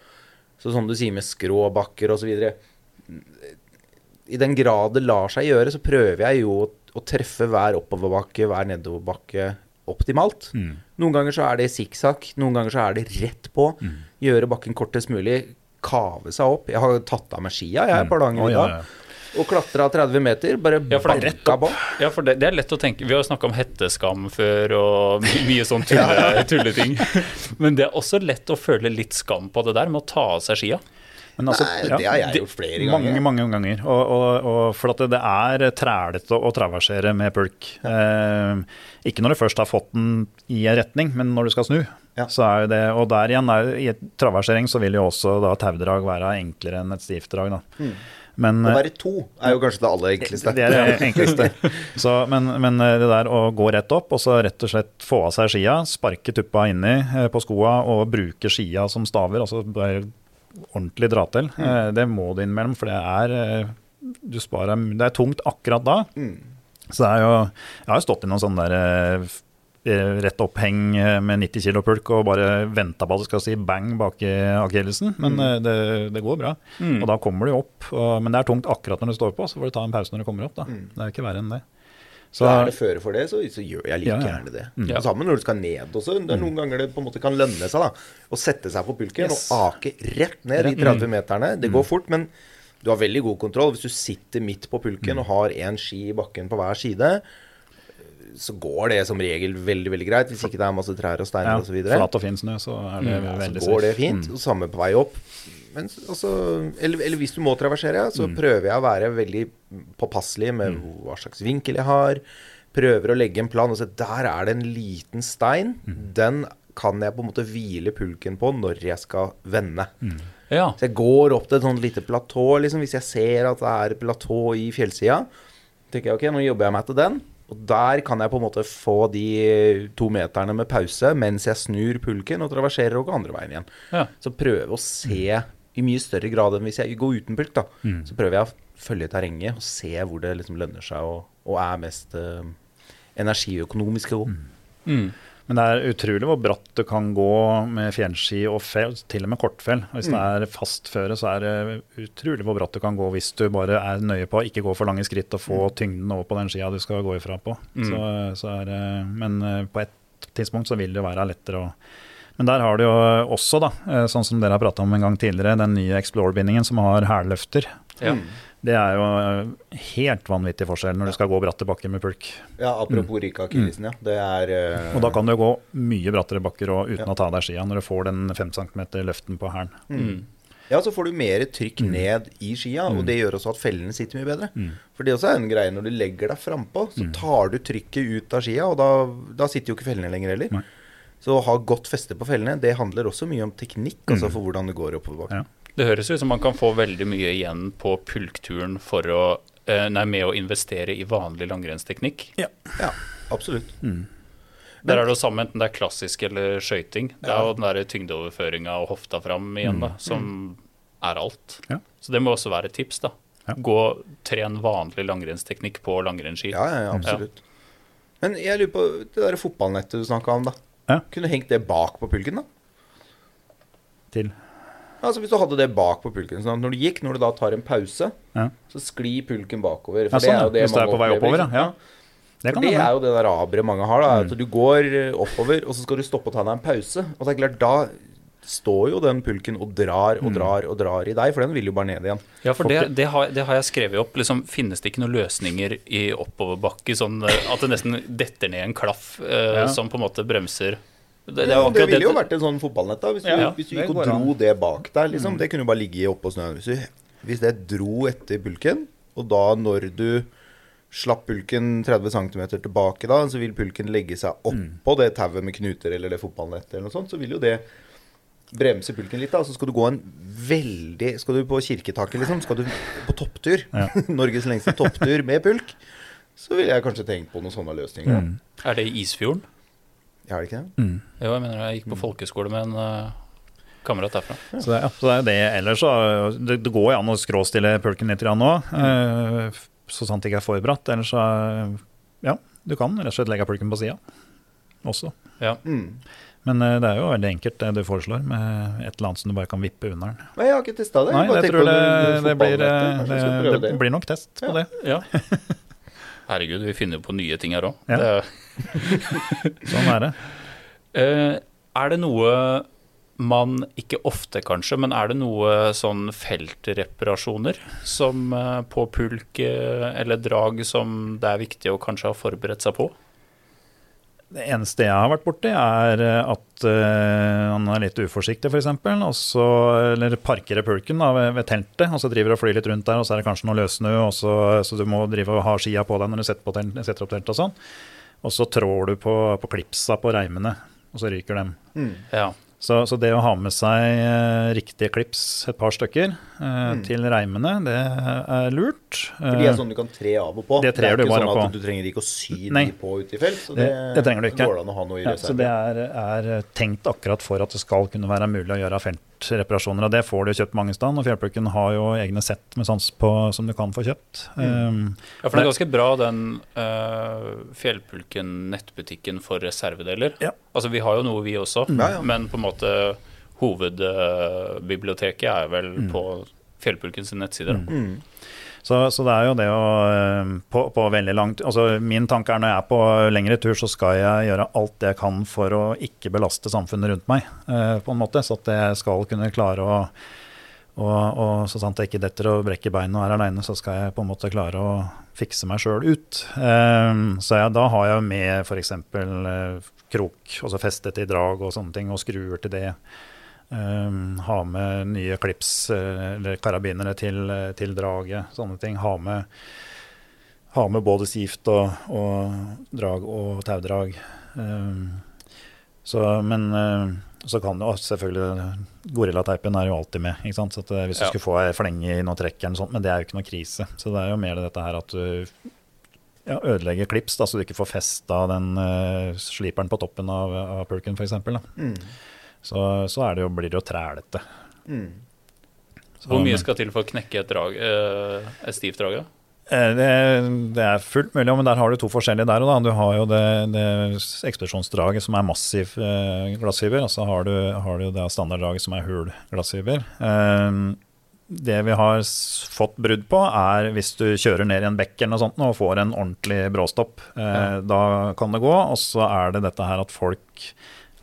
[0.66, 2.32] Så som du sier med skrå bakker osv.
[4.26, 6.66] I den grad det lar seg gjøre, så prøver jeg jo å,
[6.98, 9.52] å treffe hver oppoverbakke, hver nedoverbakke
[9.86, 10.48] optimalt.
[10.98, 13.68] Noen ganger så er det sikksakk, noen ganger så er det rett på.
[14.26, 15.44] Gjøre bakken kortest mulig.
[15.86, 16.72] Kave seg opp.
[16.72, 18.88] Jeg har tatt av meg skia jeg et par dager i dag.
[19.36, 20.58] Og klatra 30 meter.
[20.60, 21.70] Bare Ja, for det er rett banka på.
[22.02, 24.76] Ja, for det, det er lett å tenke Vi har jo snakka om hetteskam før
[24.80, 26.96] og mye sånn tulle, tulleting.
[27.62, 30.28] Men det er også lett å føle litt skam på det der med å ta
[30.36, 30.80] av seg skia.
[31.36, 33.12] Men altså, Nei, ja, det har jeg gjort flere ganger.
[33.12, 33.82] Mange, mange ganger.
[33.84, 37.68] Og, og, og for at det, det er trælete å, å traversere med pulk.
[37.84, 38.62] Eh,
[39.10, 41.78] ikke når du først har fått den i en retning, men når du skal snu.
[42.16, 42.24] Ja.
[42.32, 46.06] Så er det, og der igjen, er, i traversering så vil jo også da taudrag
[46.08, 47.58] være enklere enn et stivt drag.
[47.58, 47.90] Da.
[48.42, 50.52] Men, Å eh, være to er jo kanskje det aller enkleste.
[50.56, 51.72] det er det enkleste.
[51.96, 54.92] Så, men, men eh, det der å gå rett opp, og så rett og slett
[55.04, 59.44] få av seg skia, sparke tuppa inni eh, på skoa og bruke skia som staver,
[59.44, 60.04] altså bare
[60.70, 61.96] ordentlig dra til, mm.
[61.96, 63.72] det må du innimellom, for det er
[64.24, 65.96] du sparer, Det er tungt akkurat da.
[66.86, 69.26] Så det er jo Jeg har jo stått i noen sånne der
[69.86, 73.54] rett oppheng eh, med 90 kilo pulk og bare venta på at det skal si
[73.56, 75.62] bang bak i akillesen, men mm.
[75.64, 75.76] det,
[76.16, 76.56] det går bra.
[76.88, 79.48] Og da kommer du opp, og, men det er tungt akkurat når du står på,
[79.48, 80.56] så får du ta en pause når du kommer opp.
[80.58, 80.66] da.
[80.68, 81.62] Det er ikke verre enn det.
[82.36, 84.32] Så er det føre for det, så, så gjør jeg like Ja, ja.
[84.32, 84.64] gjerne det.
[84.90, 85.00] Ja.
[85.04, 86.18] Sammen når du skal ned også.
[86.20, 88.84] Det er noen ganger det på en måte kan lønne seg da å sette seg
[88.88, 89.46] på pulken Yes.
[89.54, 91.54] og ake rett ned de 30 meterne.
[91.62, 92.26] Det går fort, men
[92.82, 93.72] du har veldig god kontroll.
[93.72, 97.14] Hvis du sitter midt på pulken og har én ski i bakken på hver side,
[98.38, 100.28] så går det som regel veldig veldig greit.
[100.32, 101.78] Hvis ikke det er masse trær og steiner Ja, osv.
[101.88, 104.00] flat og fin snø, så er det så veldig går det safe.
[104.00, 104.30] fint.
[104.32, 105.14] Og samme på vei opp.
[105.76, 106.30] Men altså,
[106.80, 108.36] eller, eller hvis du må traversere, så Mm.
[108.36, 109.42] prøver jeg å være veldig
[110.00, 112.20] påpasselig med hva slags vinkel jeg har.
[112.76, 115.74] Prøver å legge en plan og se der er det en liten stein.
[115.86, 116.14] Mm.
[116.14, 119.86] Den kan jeg på en måte hvile pulken på når jeg skal vende.
[120.02, 120.18] Mm.
[120.50, 120.70] Ja.
[120.76, 123.72] Så jeg går opp til et sånt lite platå, liksom, hvis jeg ser at det
[123.96, 125.26] er platå i fjellsida.
[125.90, 127.20] tenker jeg ok, nå jobber jeg meg til den.
[127.52, 129.26] Og der kan jeg på en måte få de
[129.98, 133.68] to meterne med pause mens jeg snur pulken og traverserer og går andre veien igjen.
[133.94, 134.06] Ja.
[134.22, 135.38] Så prøve å se
[135.76, 137.66] i mye større grad enn hvis jeg går uten pulk, da.
[138.08, 141.60] Så prøver jeg å følge terrenget og se hvor det liksom lønner seg og, og
[141.62, 142.42] er mest uh,
[143.20, 144.28] energiøkonomisk å gå.
[144.86, 145.06] Mm.
[145.46, 147.26] Men det er utrolig hvor bratt du kan gå
[147.70, 149.84] med fjernski og fell, til og med kortfell.
[149.94, 153.28] Hvis det er fast føre, så er det utrolig hvor bratt du kan gå hvis
[153.38, 156.24] du bare er nøye på å ikke gå for lange skritt og få tyngden over
[156.26, 157.54] på den skia du skal gå ifra på.
[157.78, 158.02] Så,
[158.42, 159.94] så er, det- men eh, på et
[160.34, 161.72] tidspunkt så vil det jo være lettere å
[162.36, 162.90] men der har du jo
[163.32, 166.66] også, da, eh, sånn som dere har prata om en gang tidligere, den nye Explore-bindingen
[166.68, 167.64] som har hælløfter.
[168.02, 168.12] Ja.
[168.66, 172.28] Det er jo eh, helt vanvittig forskjell når du skal gå bratte bakker med pulk.
[172.58, 173.92] Ja, apropos ryke akillesen, ja.
[174.02, 174.96] Det er uh...
[174.96, 177.66] Og da kan du gå mye brattere bakker og uten å ta av deg skia
[177.66, 179.76] når du får den 5 cm løften på hælen.
[179.92, 180.16] Mm.
[180.66, 183.94] Ja, så får du mer trykk ned i skia, og det gjør også at fellene
[183.94, 184.48] sitter mye bedre.
[184.98, 188.16] For det også er en greie når du legger deg frampå, så tar du trykket
[188.16, 188.88] ut av skia, og da,
[189.38, 190.56] da sitter jo ikke fellene lenger heller.
[190.58, 190.64] Nei.
[191.22, 194.42] Så å ha godt feste på fellene, det handler også mye om teknikk, altså for
[194.42, 195.46] hvordan det går oppover bakken.
[195.46, 195.65] Ja.
[195.76, 199.22] Det høres ut som man kan få veldig mye igjen på pulkturen for å
[199.68, 202.30] eh, Nei, med å investere i vanlig langrennsteknikk.
[202.40, 202.48] Ja,
[203.34, 203.74] absolutt.
[204.86, 207.10] Der er det jo samme enten det er klassisk eller skøyting.
[207.20, 210.56] Det er jo den der tyngdeoverføringa og hofta fram igjen, da, som
[211.04, 211.58] er alt.
[211.68, 211.80] Ja.
[212.00, 213.12] Så det må også være et tips, da.
[213.46, 213.56] Ja.
[213.66, 213.80] Gå
[214.26, 216.54] tren vanlig langrennsteknikk på langrennsski.
[216.54, 217.42] Ja, ja, ja, absolutt.
[218.22, 220.54] Men jeg lurer på det der fotballnettet du snakka om, da.
[220.86, 221.00] Ja.
[221.10, 222.46] Kunne du hengt det bak på pulken, da?
[224.14, 224.30] Til.
[225.02, 227.18] Altså Hvis du hadde det bak på pulken, sånn at når du gikk, når du
[227.26, 228.48] da tar en pause, Ja.
[228.72, 230.08] så sklir pulken bakover.
[230.10, 230.48] Ja, sånn, ja.
[230.48, 231.72] Hvis du er på vei oppover, ja.
[232.42, 234.00] Det For kan det er jo det der aberet mange har.
[234.02, 236.64] da At du går eh, oppover, og så skal du stoppe og ta deg en
[236.64, 237.04] pause.
[237.18, 237.88] Og det er klart, da
[238.46, 241.66] står jo den pulken og drar og drar og drar i deg, for den vil
[241.66, 242.20] jo bare ned igjen.
[242.44, 244.14] Ja, for det, det, har, det har jeg skrevet opp.
[244.14, 248.68] Liksom, finnes det ikke noen løsninger i oppoverbakke, sånn eh, at det nesten detter ned
[248.68, 249.66] en klaff eh, Ja.
[249.66, 250.76] som på en måte bremser
[251.26, 253.10] Det, det, Det, ville jo vært en sånn fotballnett, da.
[253.16, 254.28] Hvis du, Ja, hvis du gikk og dro an.
[254.38, 255.38] det bak deg, liksom.
[255.40, 256.60] Det kunne jo bare ligge oppå snøen.
[256.60, 258.86] Hvis, du, hvis det dro etter pulken,
[259.18, 260.10] og da når du
[260.96, 265.56] slapp pulken 30 cm tilbake da, så vil pulken legge seg oppå det tauet med
[265.56, 267.58] knuter eller det fotballnettet eller noe sånt, så vil jo det
[268.56, 269.42] bremse pulken litt da.
[269.44, 269.98] Så skal du gå en
[270.46, 272.64] veldig Skal du på kirketaket, liksom, skal du
[273.08, 273.88] på topptur, Ja.
[274.20, 275.74] Norges lengste topptur med pulk,
[276.38, 278.22] så ville jeg kanskje tenkt på noen sånne løsninger.
[278.22, 278.32] Mm.
[278.64, 279.42] Er det i Isfjorden?
[280.26, 280.82] Er det ikke det?
[280.82, 280.96] Mm.
[281.20, 283.14] Jo, jeg mener jeg gikk på folkeskole med en uh,
[283.86, 284.36] kamerat derfra.
[284.56, 285.36] Så, det, ja, så det er det.
[285.60, 285.92] Ellers så
[286.36, 290.32] det, det går jo an å skråstille pulken litt nå, nå, uh, så sant det
[290.32, 290.90] ikke er for bratt.
[290.90, 291.22] Ellers så
[292.26, 293.98] ja, du kan rett og slett legge pulken på sida
[294.86, 295.12] også.
[295.66, 295.98] Mm.
[296.46, 299.32] Men eh, det er jo veldig enkelt det du foreslår, med et eller annet som
[299.32, 300.28] du bare kan vippe under den.
[300.38, 301.14] Nei, jeg har ikke testa det.
[301.16, 304.62] Nei, Bare det tror det, det det, blir, det blir nok test på Ja.
[304.62, 304.66] det.
[304.86, 305.00] Ja.
[306.26, 307.76] Herregud, vi finner jo på nye ting her òg.
[307.90, 308.22] Ja.
[309.72, 310.16] Sånn er det.
[310.96, 311.34] Eh,
[311.76, 312.30] er det noe
[313.20, 319.86] man ikke ofte, kanskje, men er det noe sånn feltreparasjoner som eh, på pulk eh,
[319.92, 322.88] eller drag som det er viktig å kanskje ha forberedt seg på?
[324.34, 328.66] Det eneste jeg har vært borti, er eh, at uh, han er litt uforsiktig, f.eks.
[329.38, 332.98] Eller parkerer pulken da, ved, ved teltet, og så driver og flyr litt rundt der,
[332.98, 334.32] og så er det kanskje noe løssnø, så,
[334.66, 337.06] så du må drive og ha skia på deg når du setter, på telt, setter
[337.06, 337.54] opp teltet og sånn.
[338.26, 340.56] Og så trår du på, på klipsa på reimene,
[340.90, 341.54] og så ryker dem.
[341.78, 341.94] Mm.
[342.10, 342.32] Ja.
[342.58, 347.04] Så, så det å ha med seg eh, riktige klips, et par stykker, eh, til
[347.12, 349.02] reimene, det er lurt.
[349.18, 350.62] For de er sånn du kan tre av og på.
[350.64, 351.44] Det trer er du ikke bare sånn på.
[351.50, 352.64] at du trenger ikke å sy Nei.
[352.70, 353.36] de på ute i felt.
[353.44, 354.46] Så Det- det, det trenger du ikke.
[354.48, 355.82] går det an å ha noe i Ja, så det er,
[356.32, 358.80] er tenkt akkurat for at det skal kunne være mulig å gjøre
[359.24, 359.86] feltreparasjoner.
[359.86, 360.98] Og det får du kjøpt mange steder.
[361.00, 364.26] Og Fjellplukken har jo egne sett med sans på som du kan få kjøpt.
[364.36, 366.22] Um, ja, for det er ganske bra den
[366.58, 370.16] uh, Fjellpulken nettbutikken for reservedeler.
[370.22, 370.32] Ja.
[370.52, 372.02] Altså vi har jo noe vi også, Ja, ja.
[372.02, 372.72] men på en måte
[373.40, 376.02] hovedbiblioteket er vel på
[376.62, 377.58] Fjellpulkens nettsider.
[377.58, 377.72] da.
[377.72, 378.02] Mm.
[378.66, 379.62] Så, så det er jo det å
[380.26, 382.80] um, på, på veldig langt altså Min tanke er når jeg er på
[383.14, 387.10] lengre tur, så skal jeg gjøre alt jeg kan for å ikke belaste samfunnet rundt
[387.10, 387.28] meg.
[387.46, 389.78] eh, på en måte, Så at jeg skal kunne klare å
[390.76, 393.78] Og, og så sant jeg ikke detter og brekker bein og er aleine, så skal
[393.78, 394.72] jeg på en måte klare å
[395.16, 396.18] fikse meg sjøl ut.
[396.36, 398.74] Eh, så jeg, da har jeg med f.eks.
[398.76, 402.74] Eh, krok, altså festet i drag og sånne ting, og skruer til det.
[403.48, 408.74] Um, ha med nye klips uh, eller karabinere til, uh, til draget, sånne ting.
[408.82, 409.28] Ha med,
[410.56, 412.34] ha med både sift og, og
[412.74, 413.94] drag og taudrag.
[414.34, 414.88] Um,
[415.86, 418.56] så, men uh, så kan jo selvfølgelig
[418.96, 420.18] Gorillateipen er jo alltid med.
[420.26, 420.54] ikke sant?
[420.58, 421.12] Så at, hvis du Ja.
[421.12, 423.18] skulle få ei flenge i noe trekk, eller noe sånt, men det er jo ikke
[423.20, 423.66] noe krise.
[423.78, 425.26] Så det er jo mer dette her at du
[426.26, 430.34] ja, ødelegger klips, da, så du ikke får festa den uh, sliperen på toppen av,
[430.58, 431.14] av pulken, f.eks.
[431.54, 431.74] Mm.
[432.46, 434.22] Så, så er det jo, blir det jo trælete.
[434.70, 434.88] Mm.
[435.98, 439.00] Så, Hvor mye skal til for å knekke et, drag, eh, et stivt drag?
[439.00, 439.04] da?
[439.50, 439.90] Eh, Det,
[440.54, 442.42] det er fullt mulig, men der har du to forskjellige der.
[442.46, 442.56] og da.
[442.68, 443.24] Du har jo det,
[443.54, 443.66] det
[444.30, 447.34] ekspedisjonsdraget som er massiv eh, glassfiber, og så har du,
[447.66, 449.82] har du det standarddraget som er hul glassfiber.
[449.98, 450.60] Eh,
[451.26, 452.04] det vi har
[452.54, 455.56] fått brudd på, er hvis du kjører ned i en bekk eller noe sånt og
[455.58, 457.02] får en ordentlig bråstopp.
[457.16, 457.60] Eh, Ja.
[457.66, 457.80] Da
[458.18, 458.52] kan det gå.
[458.54, 460.44] Og så er det dette her at folk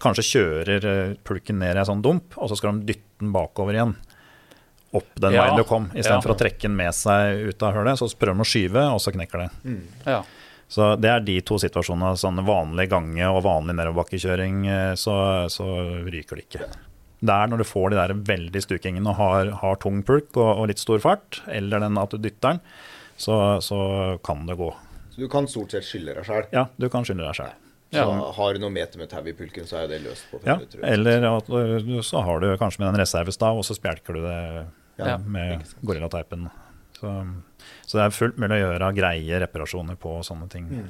[0.04, 3.32] kanskje kjører eh, pulken ned i en sånn dump, og så skal de dytte den
[3.36, 3.96] bakover igjen.
[4.94, 5.48] Opp den Ja.
[5.48, 6.36] veien du kom, istedenfor Ja.
[6.36, 7.98] å trekke den med seg ut av hølet.
[7.98, 9.50] Så prøver de å skyve, og så knekker det.
[9.66, 9.82] Mm.
[10.06, 10.20] Ja.
[10.70, 12.14] Så det er de to situasjonene.
[12.18, 15.16] Sånn vanlig gange og vanlig nedoverbakkekjøring, eh, så,
[15.50, 15.66] så
[16.06, 16.68] ryker det ikke.
[17.24, 20.58] Det er når du får de der veldig stukingene og har, har tung pulk og,
[20.60, 22.62] og litt stor fart, eller den at du dytter den,
[23.18, 24.74] så, så kan det gå.
[25.14, 26.46] Så du kan stort sett skylde deg sjøl.
[26.52, 27.54] Ja, du kan skylde deg sjøl.
[27.94, 28.32] Så Ja.
[28.38, 30.56] har du noe meter med tau i pulken, så er det løst på fem Ja,
[30.58, 30.80] minutter.
[30.84, 34.68] eller at du, så har du kanskje med en reservestav, og så spjelker du det
[35.00, 36.50] Ja, med gorillateipen.
[37.00, 37.10] Så,
[37.86, 40.68] så det er fullt mulig å gjøre greie reparasjoner på sånne ting.
[40.70, 40.90] Mm.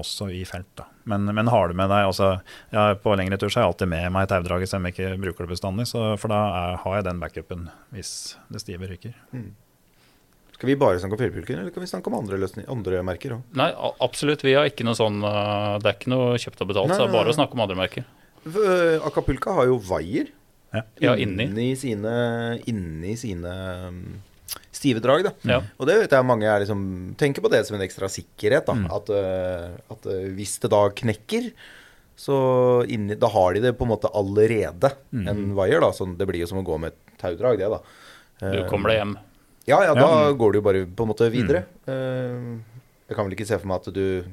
[0.00, 0.84] Også i felt, da.
[1.04, 3.88] Men, men har du med deg altså, ja, På lengre tur så har jeg alltid
[3.90, 5.86] med meg taudraget, selv om jeg ikke bruker det bestandig.
[5.90, 8.12] Så, for da er, har jeg den backupen hvis
[8.52, 9.14] det stive ryker.
[10.60, 13.32] Skal vi bare snakke om fjellpulken, eller kan vi snakke om andre, løsning, andre merker
[13.38, 13.44] òg?
[13.56, 13.70] Nei,
[14.04, 14.42] absolutt.
[14.44, 17.06] Vi har ikke noe sånn eh, Det er ikke noe kjøpt og betalt, Nei, så
[17.06, 17.32] det er bare nei.
[17.32, 18.04] å snakke om andre merker.
[19.08, 20.28] Acapulca har jo vaier
[21.00, 21.74] Ja, inni.
[21.80, 22.12] sine,
[22.70, 23.54] inni sine
[23.88, 24.02] um,
[24.70, 25.24] stive drag.
[25.26, 25.32] da.
[25.48, 25.58] Ja.
[25.80, 26.84] Og det vet jeg mange er liksom,
[27.18, 28.68] tenker på det som en ekstra sikkerhet.
[28.68, 28.76] da.
[28.78, 28.86] Mm.
[28.94, 30.06] At, uh, at
[30.36, 31.50] hvis det da knekker,
[32.20, 35.26] så inni, da har de det på en måte allerede, Mm.
[35.28, 35.80] en vaier.
[35.80, 35.90] da.
[35.90, 37.80] Så det blir jo som å gå med et taudrag, det, da.
[38.40, 39.16] Du Eh, kommer deg hjem.
[39.68, 40.32] Ja, ja, da Ja.
[40.32, 41.64] går du jo bare på en måte videre.
[41.86, 41.90] Mm.
[41.92, 42.80] Eh,
[43.10, 44.24] jeg kan vel ikke se for meg at du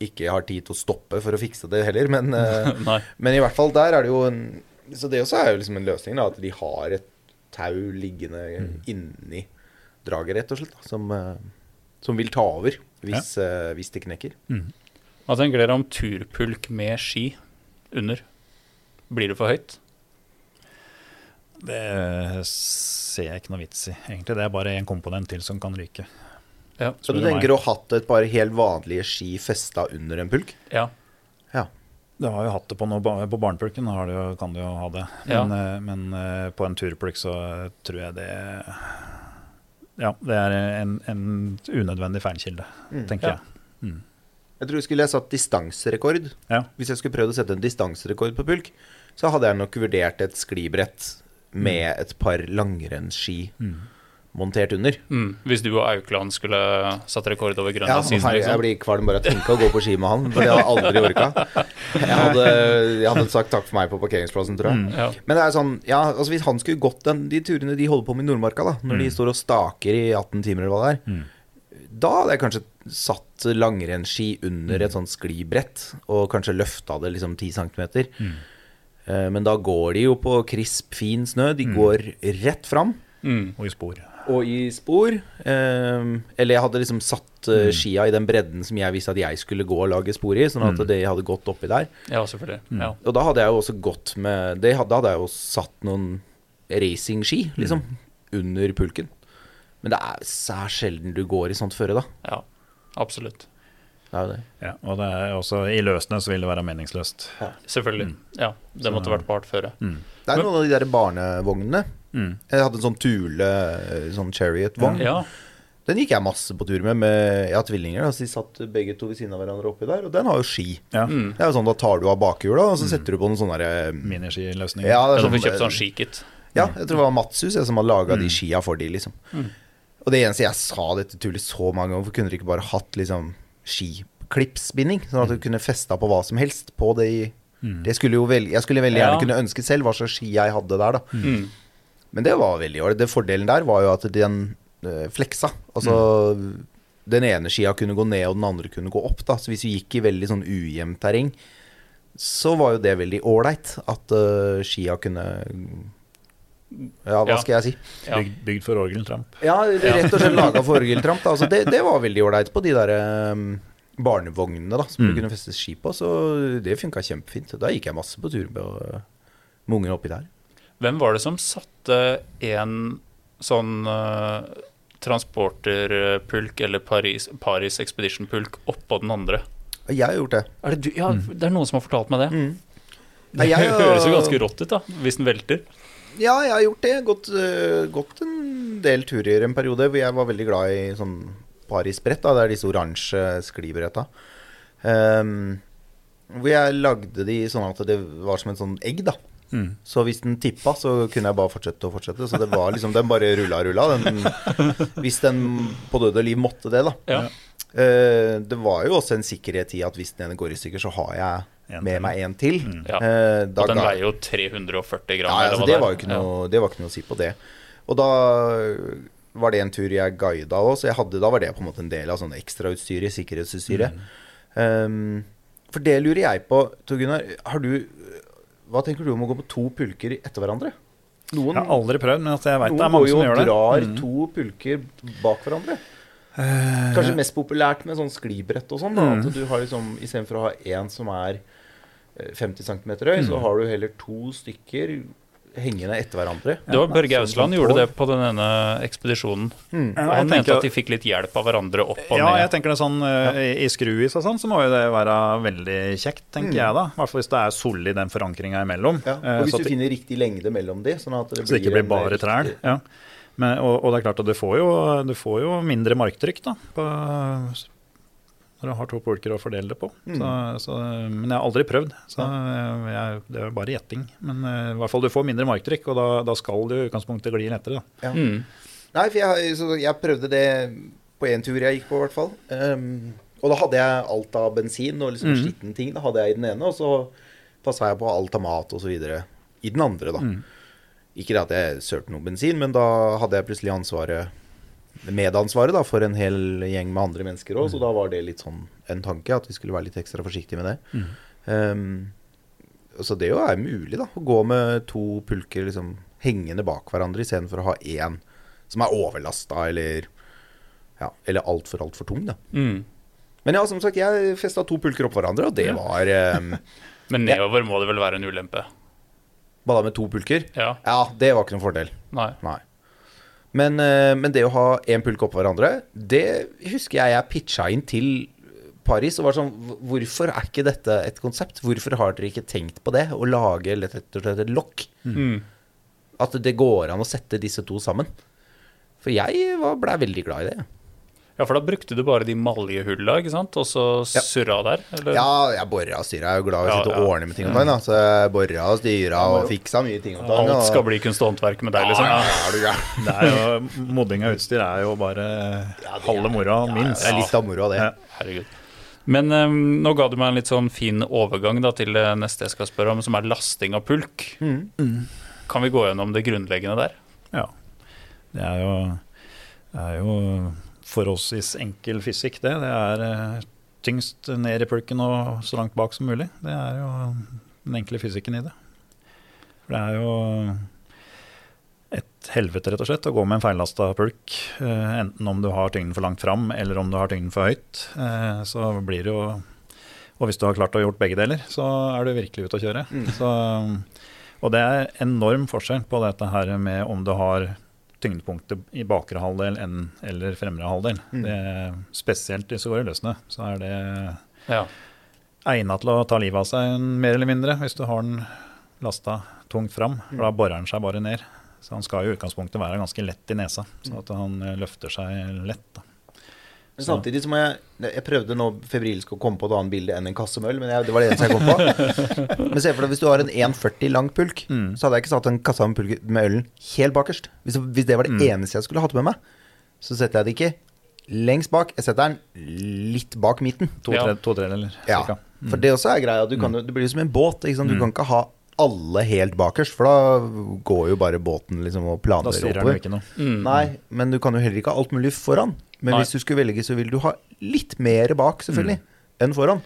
[0.00, 3.40] ikke har tid til å stoppe for å fikse det heller, men, eh, men i
[3.42, 4.62] hvert fall der er det jo en
[4.92, 7.04] Så det også er jo liksom en løsning, da, at de har et
[7.52, 8.80] tau liggende Mm.
[8.90, 9.44] inni
[10.04, 11.36] draget, rett og slett, da, som, eh,
[12.02, 14.32] som vil ta over hvis, eh, hvis det knekker.
[15.28, 17.36] Hva tenker dere om turpulk med ski
[17.92, 18.18] under?
[19.12, 19.78] Blir det for høyt?
[21.60, 24.36] Det ser jeg ikke noe vits i, egentlig.
[24.38, 26.06] Det er bare en komponent til som kan ryke.
[26.80, 26.94] Ja.
[27.04, 30.54] Så du tenker å hatt et par helt vanlige ski festa under en pulk?
[30.72, 30.88] ja.
[31.52, 31.66] Ja.
[32.20, 34.68] Du har jo hatt det på, noe, på barnepulken, har du, jo- kan du jo
[34.76, 35.06] ha det.
[35.26, 35.80] Men, ja.
[35.80, 37.32] men eh, på en turpulk så
[37.82, 38.26] tror jeg det
[40.00, 41.22] Ja, det er en, en
[41.68, 43.06] unødvendig feilkilde, Mm.
[43.08, 43.34] tenker Ja.
[43.38, 43.90] jeg.
[43.90, 44.02] Mm.
[44.60, 46.62] Jeg tror skulle jeg satt distanserekord Ja.
[46.76, 48.70] Hvis jeg skulle prøvd å sette en distanserekord på pulk,
[49.16, 51.22] så hadde jeg nok vurdert et sklibrett
[51.52, 53.74] med et par langrennsski Mm.
[54.32, 54.92] montert under.
[55.10, 55.36] Mm.
[55.44, 56.54] Hvis du og Aukland skulle
[57.10, 58.60] satt rekord over Ja, Grønlandsisen, herre, jeg liksom.
[58.60, 60.60] blir kvalm bare av å tenke å gå på ski med han, for det hadde
[60.62, 61.46] jeg aldri orka.
[61.98, 62.44] Jeg hadde,
[63.02, 64.78] jeg hadde sagt takk for meg på parkeringsplassen, tror jeg.
[64.84, 64.92] Mm.
[64.94, 65.08] Ja.
[65.26, 68.06] Men det er sånn, ja, altså hvis han skulle gått den, de turene de holder
[68.06, 70.84] på med i Nordmarka, da, når de står og staker i 18 timer eller hva
[70.86, 71.24] det er, Mm.
[71.98, 77.34] da hadde jeg kanskje satt langrennsski under et sånt sklibrett, og kanskje løfta det liksom
[77.36, 78.06] 10 cm.
[79.10, 79.14] Mm.
[79.24, 81.52] Eh, Men da går de jo på krisp, fin snø.
[81.58, 83.50] De går rett fram Mm.
[83.58, 83.94] Og i spor.
[84.28, 85.12] og i spor.
[85.12, 86.04] Eh,
[86.38, 89.36] Eller jeg hadde liksom satt eh, skia i den bredden som jeg visste at jeg
[89.42, 91.88] skulle gå og lage spor i, sånn at de hadde gått oppi der.
[92.08, 92.60] ja, selvfølgelig.
[92.80, 92.94] Ja.
[93.04, 96.20] Og da hadde jeg jo også gått med det, Da hadde jeg jo satt noen
[96.70, 97.82] racingski, liksom,
[98.32, 99.08] under pulken.
[99.82, 102.02] Men det er særs sjelden du går i sånt føre, da.
[102.28, 102.42] ja,
[102.96, 103.46] absolutt.
[104.10, 104.38] Det er det.
[104.60, 107.28] Ja, og det er også i løsene så vil det være meningsløst.
[107.70, 108.14] Selvfølgelig.
[108.38, 109.70] Ja, det Så- måtte vært på føre.
[109.80, 109.98] Mm.
[110.26, 111.84] Det er noen av de der barnevognene.
[112.12, 112.38] Mm.
[112.50, 113.50] Jeg hadde en sånn Tule
[114.16, 114.98] sånn chariot-vogn.
[115.00, 115.22] Ja,
[115.86, 116.96] Den gikk jeg masse på tur med.
[116.98, 119.86] med jeg har tvillinger, Altså så de satt begge to ved siden av hverandre oppi
[119.86, 120.04] der.
[120.04, 120.78] Og den har jo ski.
[120.92, 121.06] Ja.
[121.06, 121.36] mm.
[121.36, 123.38] Det er jo sånn, Da tar du av bakhjula, og så setter du på noen
[123.38, 124.86] sånne der, Miniskiløsninger.
[124.86, 126.22] Ja, det er sånn, du kjøpt sånn skikit.
[126.54, 128.30] Ja, jeg tror det var Matshus jeg, som hadde laga de Mm.
[128.30, 129.12] skia for de, liksom.
[129.32, 129.50] Mm.
[130.06, 132.60] Og det eneste jeg sa dette tullet så mange ganger, hvorfor kunne dere ikke bare
[132.62, 133.34] hatt liksom
[133.70, 135.02] skiklipsbinding?
[135.10, 137.20] Sånn at du kunne festa på hva som helst på det i
[137.60, 137.82] Mm.
[137.84, 139.20] det skulle jo vel, Jeg skulle veldig gjerne Ja.
[139.20, 141.00] kunne ønske selv hva slags ski jeg hadde der, da.
[141.12, 141.48] Mm.
[142.14, 142.96] Men det var veldig ålreit.
[142.96, 145.50] Det Fordelen der var jo at den øh, fleksa.
[145.76, 146.32] Altså
[147.06, 149.22] den ene skia kunne gå ned, og den andre kunne gå opp.
[149.26, 151.32] da Så hvis vi gikk i veldig sånn ujevnt terreng,
[152.16, 155.44] så var jo det veldig ålreit at øh, skia kunne
[156.70, 157.36] Ja, hva Ja.
[157.42, 157.72] skal jeg si?
[158.06, 158.18] Ja.
[158.20, 159.26] Bygd, bygd for orgeltramp.
[159.42, 161.24] Ja, rett og slett laga for orgeltramp.
[161.26, 162.92] Altså, det, det var veldig ålreit på de der
[163.34, 163.60] um,
[163.98, 165.10] barnevognene da som Mm.
[165.14, 165.90] du kunne festes ski på.
[165.92, 167.56] Så det funka kjempefint.
[167.58, 169.02] Da gikk jeg masse på tur med,
[169.66, 170.28] med ungene oppi der.
[170.80, 173.00] Hvem var det som satte en
[173.40, 174.46] sånn uh,
[175.00, 179.42] transporterpulk eller Paris, Paris Expedition-pulk oppå den andre?
[179.90, 180.42] Jeg har gjort det.
[180.62, 180.90] Er det, du?
[180.96, 182.30] Ja, det er noen som har fortalt meg det.
[182.30, 182.50] Mm.
[183.30, 185.60] Det Nei, jeg- høres jo ganske rått ut, da, hvis den velter.
[186.18, 186.94] Ja, jeg har gjort det.
[187.06, 188.36] Gått, uh, gått en
[188.82, 191.16] del turer en periode hvor jeg var veldig glad i sånn
[191.70, 192.22] Paris-brett.
[192.24, 194.06] da, Det er disse oransje sklibretta.
[194.82, 195.60] Um,
[196.40, 199.16] hvor jeg lagde de sånn at det var som en sånn egg, da.
[199.50, 199.74] Mm.
[199.82, 202.28] Så hvis den tippa, så kunne jeg bare fortsette og fortsette.
[202.30, 203.86] Så det var liksom, den bare rulla og rulla.
[203.96, 204.20] Den,
[205.02, 205.44] hvis den
[205.90, 206.96] på død og liv måtte det, da.
[207.10, 207.22] Ja.
[207.70, 210.82] Uh, det var jo også en sikkerhet i at hvis den ene går i stykker,
[210.82, 211.48] så har jeg
[211.78, 212.58] En med meg en til.
[212.66, 212.82] Mm.
[212.88, 212.96] Ja.
[212.98, 215.30] Eh, da Og den ga- veier jo 340 gram.
[215.30, 217.34] ja, altså, det var ikke noe, det var ikke noe å si på det.
[217.88, 218.08] Og da
[219.40, 221.78] var det en tur jeg guida òg, så hadde, da var det på en måte
[221.84, 223.94] en del av sånn ekstrautstyret, sikkerhetsutstyret.
[224.56, 225.24] Um,
[225.70, 227.22] for det lurer jeg på, Tor Gunnar.
[227.46, 227.86] Har du
[228.70, 230.72] Hva tenker du om å gå på to pulker etter hverandre?
[231.34, 233.20] Noen, Jeg har aldri prøvd, men at jeg vet det er mange går jo som
[233.20, 233.46] og gjør det.
[233.46, 233.96] drar Mm.
[234.00, 234.80] to pulker
[235.22, 235.78] bak hverandre.
[236.38, 238.94] Eh, Kanskje mest populært med sånn sklibrett og sånn.
[238.94, 239.26] Mm.
[239.26, 241.40] At du har liksom Istedenfor å ha én som er
[242.34, 243.42] 50 cm høy, så Mm.
[243.42, 245.02] har du heller to stykker
[245.56, 246.58] hengende etter hverandre.
[246.64, 248.44] Det var Børge Ausland gjorde det på den ene
[248.86, 249.48] ekspedisjonen.
[249.72, 249.96] Mm.
[249.96, 252.70] Han mente tenker- at de fikk litt hjelp av hverandre opp og Ja, jeg tenker
[252.70, 256.54] det sånn eh, i, skruis og sånn, så må jo det være veldig kjekt, tenker
[256.54, 256.60] Mm.
[256.62, 256.84] jeg da.
[256.86, 259.02] I hvert fall hvis det er solid den forankringa imellom.
[259.04, 261.58] Ja, Eh, og hvis du at, finner riktig lengde mellom de, sånn at det, så
[261.58, 262.54] det ikke blir bare trær.
[262.62, 262.78] Ja.
[263.36, 266.42] Men, og, og det er klart at du får jo, du får jo mindre marktrykk
[266.44, 266.86] da, på,
[268.60, 269.88] når du har to pulker å fordele det på.
[270.04, 270.18] Mm.
[270.20, 270.30] Så,
[270.66, 270.74] så,
[271.08, 272.26] men jeg har aldri prøvd, så
[272.92, 274.02] jeg, det er bare gjetting.
[274.20, 276.84] Men uh, i hvert fall du får mindre marktrykk, og da, da skal du i
[276.90, 277.80] utgangspunktet gli lettere.
[278.04, 278.12] Ja.
[278.12, 278.42] Mm.
[278.96, 280.44] Nei, for jeg, så jeg prøvde det
[281.20, 282.30] på én tur jeg gikk på, i hvert fall.
[282.52, 282.86] Um,
[283.40, 285.36] og da hadde jeg alt av bensin og liksom Mm.
[285.44, 285.92] skitten ting.
[285.96, 286.90] Da hadde jeg i den ene, og så
[287.64, 288.90] passa jeg på alt av mat osv.
[288.92, 290.20] i den andre, da.
[290.20, 290.42] Mm.
[291.20, 292.84] Ikke det at jeg sølte noe bensin, men da
[293.20, 294.28] hadde jeg plutselig ansvaret
[295.10, 296.36] medansvaret da, for en hel
[296.68, 299.54] gjeng med andre mennesker òg, så da var det litt sånn en tanke at vi
[299.56, 300.76] skulle være litt ekstra forsiktige med det.
[300.92, 301.10] Mm.
[301.46, 304.08] Um, så det jo er mulig, da.
[304.12, 308.18] Å gå med to pulker liksom hengende bak hverandre istedenfor å ha én
[308.70, 310.08] som er overlasta eller
[311.00, 312.34] ja, eller altfor, altfor tung, da.
[312.52, 312.82] Mm.
[313.48, 315.76] Men ja, som sagt, jeg festa to pulker opp hverandre, og det Ja.
[315.78, 316.52] var um,
[317.14, 318.66] Men nedover må det vel være en ulempe?
[319.64, 320.44] Hva da med to pulker?
[320.54, 320.74] Ja.
[320.84, 321.90] Ja, det var ikke noen fordel.
[322.16, 322.28] Nei.
[322.44, 322.58] Nei.
[323.56, 327.70] Men, eh, men det å ha én pulk oppå hverandre, det husker jeg jeg pitcha
[327.72, 328.10] inn til
[328.86, 329.50] Paris og var sånn
[329.86, 331.60] Hvorfor er ikke dette et konsept?
[331.64, 333.08] Hvorfor har dere ikke tenkt på det?
[333.12, 334.86] Å lage rett og slett et lokk?
[335.04, 335.40] Mm.
[336.20, 338.08] At det går an å sette disse to sammen.
[339.00, 340.66] For jeg blei ble veldig glad i det.
[341.40, 343.56] Ja, for da brukte du bare de maljehulla, ikke sant?
[343.56, 344.20] Og så Ja.
[344.20, 344.82] surra der?
[344.92, 345.14] Eller?
[345.16, 346.20] Ja, jeg bora og styra.
[346.20, 347.66] Jeg er jo glad i å Ja, sitte og ordne med ting og tang.
[347.66, 347.76] da.
[347.80, 350.48] Så jeg bora og styra og fiksa mye ting og tang.
[350.50, 352.04] Alt og- skal bli kunst og håndverk med deg, liksom?
[352.04, 352.20] Ja,
[352.60, 352.74] ja.
[353.06, 355.24] Det er jo, modding av utstyr er jo bare
[356.04, 357.02] halve moroa, minst.
[357.02, 357.78] Det er litt av moroa, det.
[357.80, 357.90] Ja.
[358.20, 358.44] Herregud.
[359.06, 362.40] Men um, nå ga du meg en litt sånn fin overgang da, til det neste
[362.44, 364.36] jeg skal spørre om, som er lasting av pulk.
[364.42, 365.06] Mm.
[365.48, 366.92] Kan vi gå gjennom det grunnleggende der?
[367.32, 367.46] Ja.
[368.34, 368.98] Det er jo,
[369.72, 370.52] det er jo
[370.90, 372.56] forholdsvis enkel fysikk, det.
[372.62, 373.46] Det er eh,
[373.86, 376.26] tyngst ned i pulken og så langt bak som mulig.
[376.44, 376.90] Det er jo
[377.64, 378.52] den enkle fysikken i det.
[379.64, 380.12] For det er jo
[381.90, 384.34] et helvete, rett og slett, å gå med en feillasta pulk.
[384.62, 387.48] eh, enten om du har tyngden for langt fram, eller om du har tyngden for
[387.50, 387.86] høyt.
[387.96, 389.42] eh, så blir det jo
[390.20, 391.64] Og hvis du har klart å gjort begge deler, så
[391.96, 392.82] er du virkelig ute å kjøre.
[393.16, 393.28] Så,
[394.44, 397.56] og det er enorm forskjell på dette her med om du har
[398.00, 401.00] tyngdepunktet i bakre halvdel enn, eller fremre halvdel.
[401.12, 401.22] Mm.
[401.26, 401.38] Det,
[401.96, 403.72] spesielt hvis det går i løsene, så er det
[404.50, 404.64] Ja.
[405.46, 408.24] egna til å ta livet av seg mer eller mindre, hvis du har den
[408.80, 410.00] lasta tungt fram.
[410.10, 411.20] For da borer den seg bare ned.
[411.60, 415.44] Så han skal i utgangspunktet være ganske lett i nesa, så at han løfter seg
[415.44, 415.66] lett.
[415.76, 415.82] Da.
[416.80, 417.58] Men samtidig så må jeg
[417.94, 420.58] Jeg prøvde nå febrilsk å komme på et annet bilde enn en kasse med øl,
[420.60, 422.46] men jeg, det var det eneste jeg kom på.
[422.52, 424.74] Men se for deg hvis du har en 1,40 lang pulk, Mm.
[424.76, 426.42] så hadde jeg ikke satt en kasse med, pulk, med ølen
[426.76, 427.30] helt bakerst.
[427.44, 428.20] Hvis, hvis det var det Mm.
[428.28, 429.14] eneste jeg skulle hatt med meg,
[429.80, 430.50] så setter jeg det ikke
[431.30, 431.72] lengst bak.
[431.76, 432.18] Jeg setter den
[432.92, 433.70] litt bak midten.
[433.86, 434.04] To, Ja.
[434.04, 435.18] tre, to tredeler, Ja, cirka.
[435.48, 436.28] for det også er greia.
[436.28, 437.40] Du kan, du det blir jo som en båt.
[437.48, 437.70] Ikke sant?
[437.72, 438.24] Du kan ikke ha
[438.60, 442.62] alle helt bakerst, for da går jo bare båten liksom og Da planer styrer den
[442.62, 442.76] oppover.
[442.76, 443.02] jo ikke noe.
[443.16, 443.42] Mm.
[443.46, 445.56] Nei, men du kan jo heller ikke ha alt mulig foran.
[445.80, 446.02] Men Nei.
[446.02, 448.80] hvis du skulle velge, så vil du ha litt mer bak, selvfølgelig,
[449.24, 449.62] enn foran.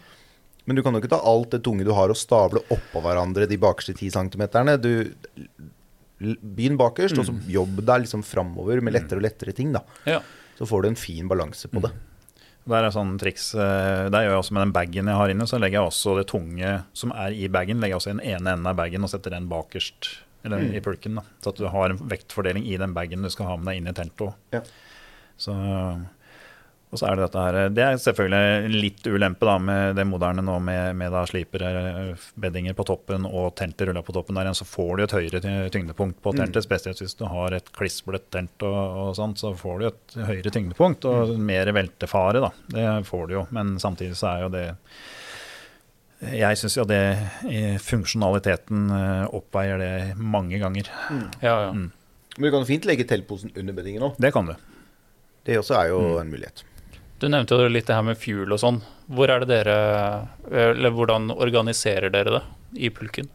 [0.64, 3.49] Men du kan jo ikke ta alt det tunge du har og stable oppå hverandre
[3.51, 4.78] de bakerste ti centimeterne.
[4.80, 5.05] Du
[6.24, 9.82] Begynn bakerst, og så jobb deg liksom framover med lettere og lettere ting, da.
[10.09, 10.20] Ja.
[10.57, 11.90] Så får du en fin balanse på det.
[12.65, 15.47] Det er sånn triks eh, Det gjør jeg også med den bagen jeg har inne.
[15.49, 18.25] Så legger jeg også det tunge som er i bagen, legger jeg også i den
[18.25, 20.15] ene enden av bagen og setter den bakerst.
[20.45, 21.17] Eller i pulken.
[21.17, 23.81] da Så at du har en vektfordeling i den bagen du skal ha med deg
[23.81, 24.35] inn i teltet òg.
[24.53, 24.61] Ja.
[25.41, 25.55] Så,
[26.95, 30.45] og så er det dette her Det er selvfølgelig litt ulempe da med det moderne
[30.47, 31.72] nå med, med da slipere,
[32.38, 35.42] beddinger på toppen og teltet rulla på toppen der igjen, så får du et høyere
[35.74, 36.66] tyngdepunkt på teltet.
[36.66, 40.55] Spesielt hvis du har et klissbløtt telt og, og sånt, så får du et høyere
[40.55, 42.53] tyngdepunkt og mer veltefare, da.
[42.70, 44.66] Det får du jo, men samtidig så er jo det
[46.24, 47.03] jeg syns jo det
[47.84, 50.88] funksjonaliteten eh, oppveier det mange ganger.
[51.42, 51.72] ja, ja.
[51.74, 51.90] Mm.
[52.34, 54.16] Men du kan jo fint legge teltposen under beddingen òg.
[54.18, 54.55] Det kan du.
[55.47, 56.64] Det også er jo en mulighet.
[57.23, 58.81] Du nevnte jo litt det her med fuel og sånn.
[59.07, 59.75] Hvor er det dere
[60.51, 62.43] Eller hvordan organiserer dere det
[62.87, 63.29] i pulken?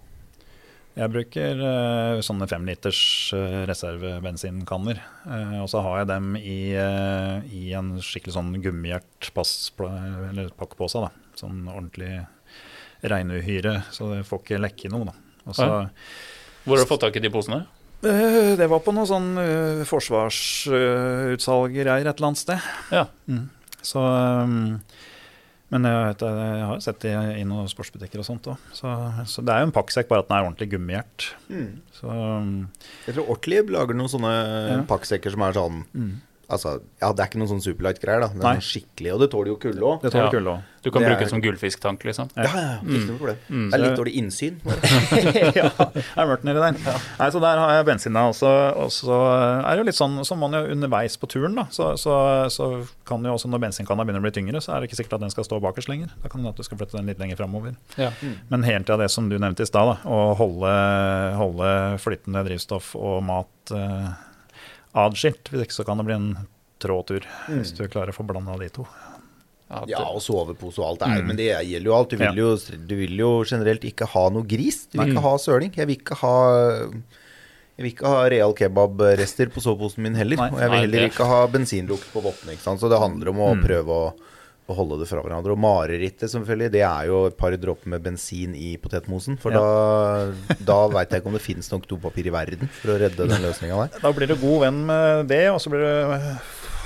[1.00, 3.00] Jeg bruker uh, sånne femliters
[3.32, 4.98] uh, reservebensinkanner.
[5.24, 11.00] Uh, og så har jeg dem i, uh, i en skikkelig sånn gummihjert pakkepose.
[11.06, 11.10] da.
[11.40, 12.26] Sånn ordentlig
[13.00, 15.04] regnuhyre, så det får ikke lekke noe.
[15.08, 15.14] da.
[15.46, 15.88] Også, Ja.
[16.66, 17.60] Hvor har du fått tak i de posene?
[18.04, 19.30] Eh, det var på noe sånn
[19.88, 22.60] forsvarsutsalggreier et eller annet sted.
[22.92, 23.06] Ja.
[23.32, 23.48] Mm.
[23.86, 24.80] Så um,
[25.70, 28.58] Men jeg, vet, jeg har sett det i noen sportsbutikker og sånt òg.
[28.74, 28.90] Så,
[29.30, 31.28] så det er jo en pakksekk, bare at den er ordentlig gummihjert.
[32.00, 32.56] Så um,
[33.06, 34.34] Jeg tror Ortlieb lager noen sånne
[34.72, 34.80] Ja.
[34.90, 36.10] pakksekker som er sånn mm.
[36.50, 38.30] Altså, ja, det er ikke noen sånn superlight-greier, da.
[38.34, 38.56] men Nei.
[38.66, 40.02] skikkelig, og det tåler jo kulde òg.
[40.02, 40.32] det tåler Ja.
[40.34, 40.62] kulde òg.
[40.82, 42.30] Du kan Det bruke er- det som gullfisktank, liksom.
[42.38, 42.78] Ja, ja, ja.
[42.80, 43.38] Ikke noe problem.
[43.52, 43.66] Mm.
[43.70, 44.56] Det er litt dårlig innsyn.
[45.60, 47.02] ja, det er mørkt nedi der.
[47.20, 48.16] Nei, så der har jeg bensin
[48.80, 49.14] og så
[49.68, 52.16] er det jo litt sånn, så man jo underveis på turen, da, så, så,
[52.50, 52.70] så
[53.06, 55.26] kan jo også når bensinkanna begynner å bli tyngre, så er det ikke sikkert at
[55.28, 56.16] den skal stå bakerst lenger.
[56.24, 57.76] Da kan det at du skal flytte den litt lenger framover.
[58.00, 58.10] Ja.
[58.50, 60.74] Men helt til det som du nevnte i stad, å holde,
[61.38, 64.10] holde flytende drivstoff og mat eh,
[64.98, 65.52] adskilt.
[65.52, 66.30] Hvis ikke så kan det bli en
[66.80, 68.88] trå tur, hvis du klarer å få blanda de to.
[69.70, 71.26] Ja, Ja, og sovepose og alt det er.
[71.28, 72.10] Men det gjelder jo alt.
[72.10, 72.50] Du vil jo,
[72.90, 74.88] du vil jo generelt ikke ha noe gris.
[74.90, 75.76] Du vil ikke ha søling.
[75.78, 76.36] Jeg vil ikke ha
[77.80, 80.36] jeg vil ikke ha real kebab-rester på soveposen min heller.
[80.42, 80.50] Nei.
[80.52, 82.58] og jeg vil heller ikke ha bensinlukt på vottene.
[82.60, 84.10] Så det handler om å prøve å,
[84.74, 85.56] å holde det fra hverandre.
[85.56, 89.40] Og marerittet, selvfølgelig, det er jo et par dråper med bensin i potetmosen.
[89.42, 90.30] For da,
[90.66, 93.46] da veit jeg ikke om det finnes nok dopapir i verden for å redde den
[93.46, 94.02] løsninga der.
[94.06, 96.26] Da blir du god venn med det, og så blir du,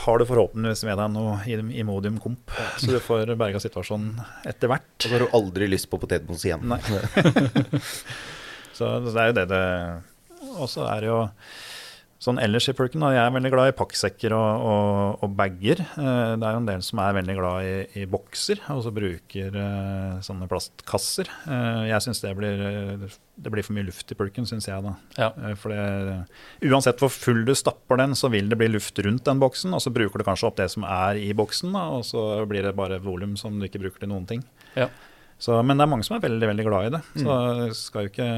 [0.04, 1.38] har du forhåpentligvis med deg noe
[1.84, 4.18] Imodium komp, så du får berga situasjonen
[4.50, 4.90] etter hvert.
[5.00, 6.66] Og så har du aldri lyst på potetmos igjen.
[6.68, 6.82] Nei.
[8.74, 9.66] Så det er jo det det
[10.58, 11.20] Og så er det jo
[12.24, 15.82] Sånn ellers i pulken, da, Jeg er veldig glad i pakksekker og, og, og bager.
[15.84, 18.94] Eh, det er jo en del som er veldig glad i, i bokser, og så
[18.96, 21.28] bruker eh, sånne plastkasser.
[21.44, 24.86] Eh, jeg syns det, det blir for mye luft i pulken, syns jeg.
[24.86, 24.96] da.
[25.20, 25.30] Ja.
[25.60, 26.16] For det,
[26.70, 29.76] Uansett hvor full du stapper den, så vil det bli luft rundt den boksen.
[29.76, 32.64] Og så bruker du kanskje opp det som er i boksen, da, og så blir
[32.64, 34.48] det bare volum som du ikke bruker til noen ting.
[34.80, 34.88] Ja.
[35.44, 37.06] Så, men det er mange som er veldig veldig glad i det.
[37.20, 37.80] Så mm.
[37.84, 38.34] skal jo ikke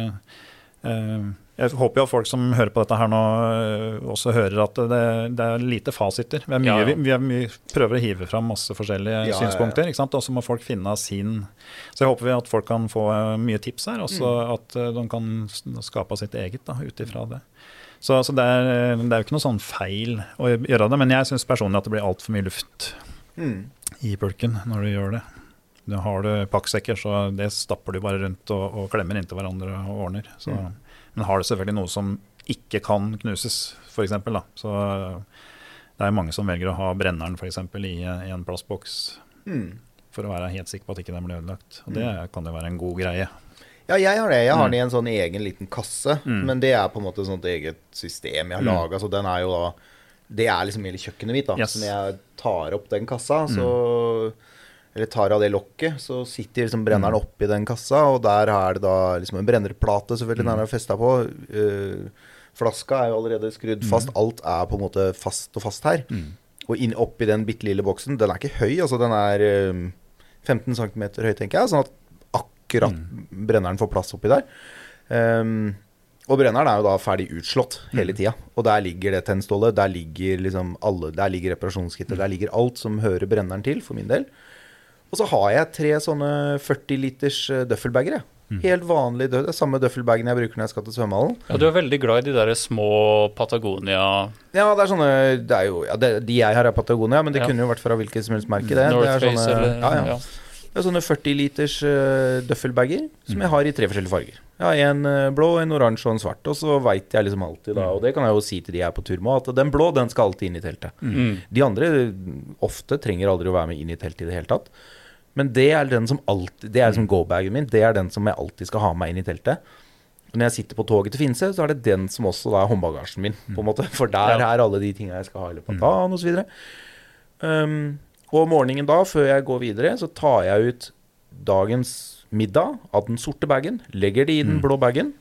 [0.89, 3.20] eh, Jeg håper jo at folk som hører på dette her nå,
[3.56, 5.03] eh, også hører at det,
[5.39, 6.43] det er lite fasiter.
[6.43, 6.88] Vi, er mye, Ja, ja.
[6.89, 7.14] Vi, vi
[7.45, 9.39] er prøver å hive fram masse forskjellige Ja, ja, ja.
[9.39, 9.88] synspunkter.
[9.88, 10.08] ikke?
[10.10, 11.45] Og så må folk finne sin
[11.95, 14.53] Så jeg håper vi at folk kan få eh, mye tips her, og mm.
[14.58, 15.32] at eh, de kan
[15.86, 17.41] skape sitt eget ut ifra det.
[18.03, 21.16] Så, så det, er, det er jo ikke noe sånn feil å gjøre det, men
[21.16, 22.91] jeg syns personlig at det blir altfor mye luft
[23.36, 23.66] Mm.
[23.99, 25.22] i pulken når du gjør det.
[25.91, 29.76] Da har du pakksekker, så det stapper du bare rundt og, og klemmer inntil hverandre
[29.86, 30.30] og ordner.
[30.41, 30.56] Så,
[31.16, 32.20] Men har du selvfølgelig noe som
[32.51, 34.72] ikke kan knuses, f.eks., da, så
[35.97, 39.78] det er mange som velger å ha brenneren for eksempel, i, i en plastboks Mm.
[40.11, 41.82] for å være helt sikker på at ikke den blir ødelagt.
[41.86, 43.28] Og det kan jo være en god greie.
[43.88, 44.39] Ja, jeg har det.
[44.47, 44.72] Jeg har Mm.
[44.72, 46.20] den i en sånn egen liten kasse.
[46.26, 48.74] Men det er på en måte et sånt eget system jeg har Mm.
[48.74, 48.97] laga.
[48.99, 49.74] Så den er jo da
[50.28, 51.45] Det er liksom hele kjøkkenet mitt.
[51.45, 51.76] da Yes.
[51.76, 54.34] Så når jeg tar opp den kassa, så
[54.95, 57.19] Eller tar av det lokket, så sitter liksom brenneren Mm.
[57.21, 60.51] oppi den kassa, og der er det da liksom en brennerplate, selvfølgelig, Mm.
[60.55, 61.09] den er festa på.
[61.51, 62.09] Uh,
[62.55, 64.09] flaska er jo allerede skrudd fast.
[64.15, 66.05] Alt er på en måte fast og fast her.
[66.69, 69.91] Og inn oppi den bitte lille boksen, den er ikke høy, altså den er eh,
[70.47, 71.69] 15 cm høy, tenker jeg.
[71.69, 71.91] Sånn at
[72.33, 72.95] akkurat
[73.29, 74.43] brenneren får plass oppi der.
[75.09, 75.75] Um,
[76.27, 78.33] og brenneren er jo da ferdig utslått hele tida.
[78.57, 82.77] Og der ligger det tennstålet, der ligger liksom alle Der ligger reparasjonskittet, der ligger alt
[82.81, 84.25] som hører brenneren til, for min del.
[85.12, 86.30] Og så har jeg tre sånne
[86.64, 88.60] 40 liters eh, døffelbager, Mm.
[88.62, 89.47] Helt vanlig død.
[89.58, 91.32] Samme døffelbagen jeg bruker når jeg skal til svømmehallen.
[91.49, 95.08] Ja, du er veldig glad i de der små Patagonia Ja, det er sånne
[95.49, 97.47] det er jo, ja, det, De jeg har, er Patagonia, men det Ja.
[97.49, 98.70] kunne jo vært fra hvilket som helst merke.
[98.70, 100.18] Det, det er sånne, eller ja, ja.
[100.76, 104.38] Det er sånne 40 liters uh, døffelbager som jeg har i tre forskjellige farger.
[104.64, 106.47] Har en eh, blå, en oransje og en svart.
[106.47, 108.82] Og så veit jeg liksom alltid, da, og det kan jeg jo si til de
[108.84, 110.95] jeg er på tur med, at den blå den skal alltid inn i teltet.
[111.03, 111.32] Mm.
[111.58, 114.51] De andre mm, ofte trenger aldri å være med inn i teltet i det hele
[114.51, 114.72] tatt.
[115.36, 117.68] Men det er den som alltid Det er liksom go-bagen min.
[117.68, 119.76] Det er den som jeg alltid skal ha med meg inn i teltet.
[120.32, 122.64] Og når jeg sitter på toget til Finse, så er det den som også da
[122.64, 123.36] er håndbagasjen min.
[123.51, 125.84] på en måte For der er alle de tinga jeg skal ha i løpet av
[125.84, 126.41] dagen osv.
[127.43, 127.78] Um,
[128.32, 130.89] og morgenen da, før jeg går videre, så tar jeg ut
[131.45, 131.91] dagens
[132.32, 135.13] middag av den sorte bagen, legger det i den blå bagen.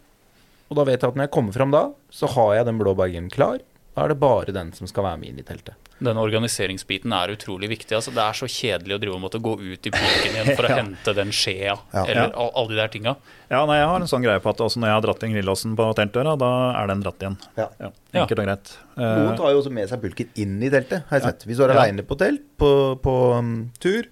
[0.71, 2.95] Og da vet jeg at når jeg kommer fram da, så har jeg den blå
[2.97, 3.59] bagen klar.
[3.95, 5.77] Da er det bare den som skal være med inn i teltet.
[6.03, 7.95] Den organiseringsbiten er utrolig viktig.
[7.95, 10.67] Altså, det er så kjedelig å drive og måtte gå ut i pulken igjen for
[10.67, 10.79] å Ja.
[10.81, 12.03] hente den skjea, Ja.
[12.03, 12.49] eller Ja.
[12.59, 13.15] alle de der tinga.
[13.53, 15.33] Ja, nei, Jeg har en sånn greie på at også når jeg har dratt inn
[15.37, 16.51] grillåsen på teltdøra, da
[16.83, 17.39] er den dratt igjen.
[17.57, 17.69] Ja.
[17.79, 18.25] Ja, Ja.
[18.25, 18.77] Enkelt og greit.
[18.97, 21.47] Noen Eh, tar jo også med seg pulken inn i teltet, har jeg sett.
[21.47, 21.81] Hvis du er Ja.
[21.85, 24.03] aleine på telt, på, på um, tur.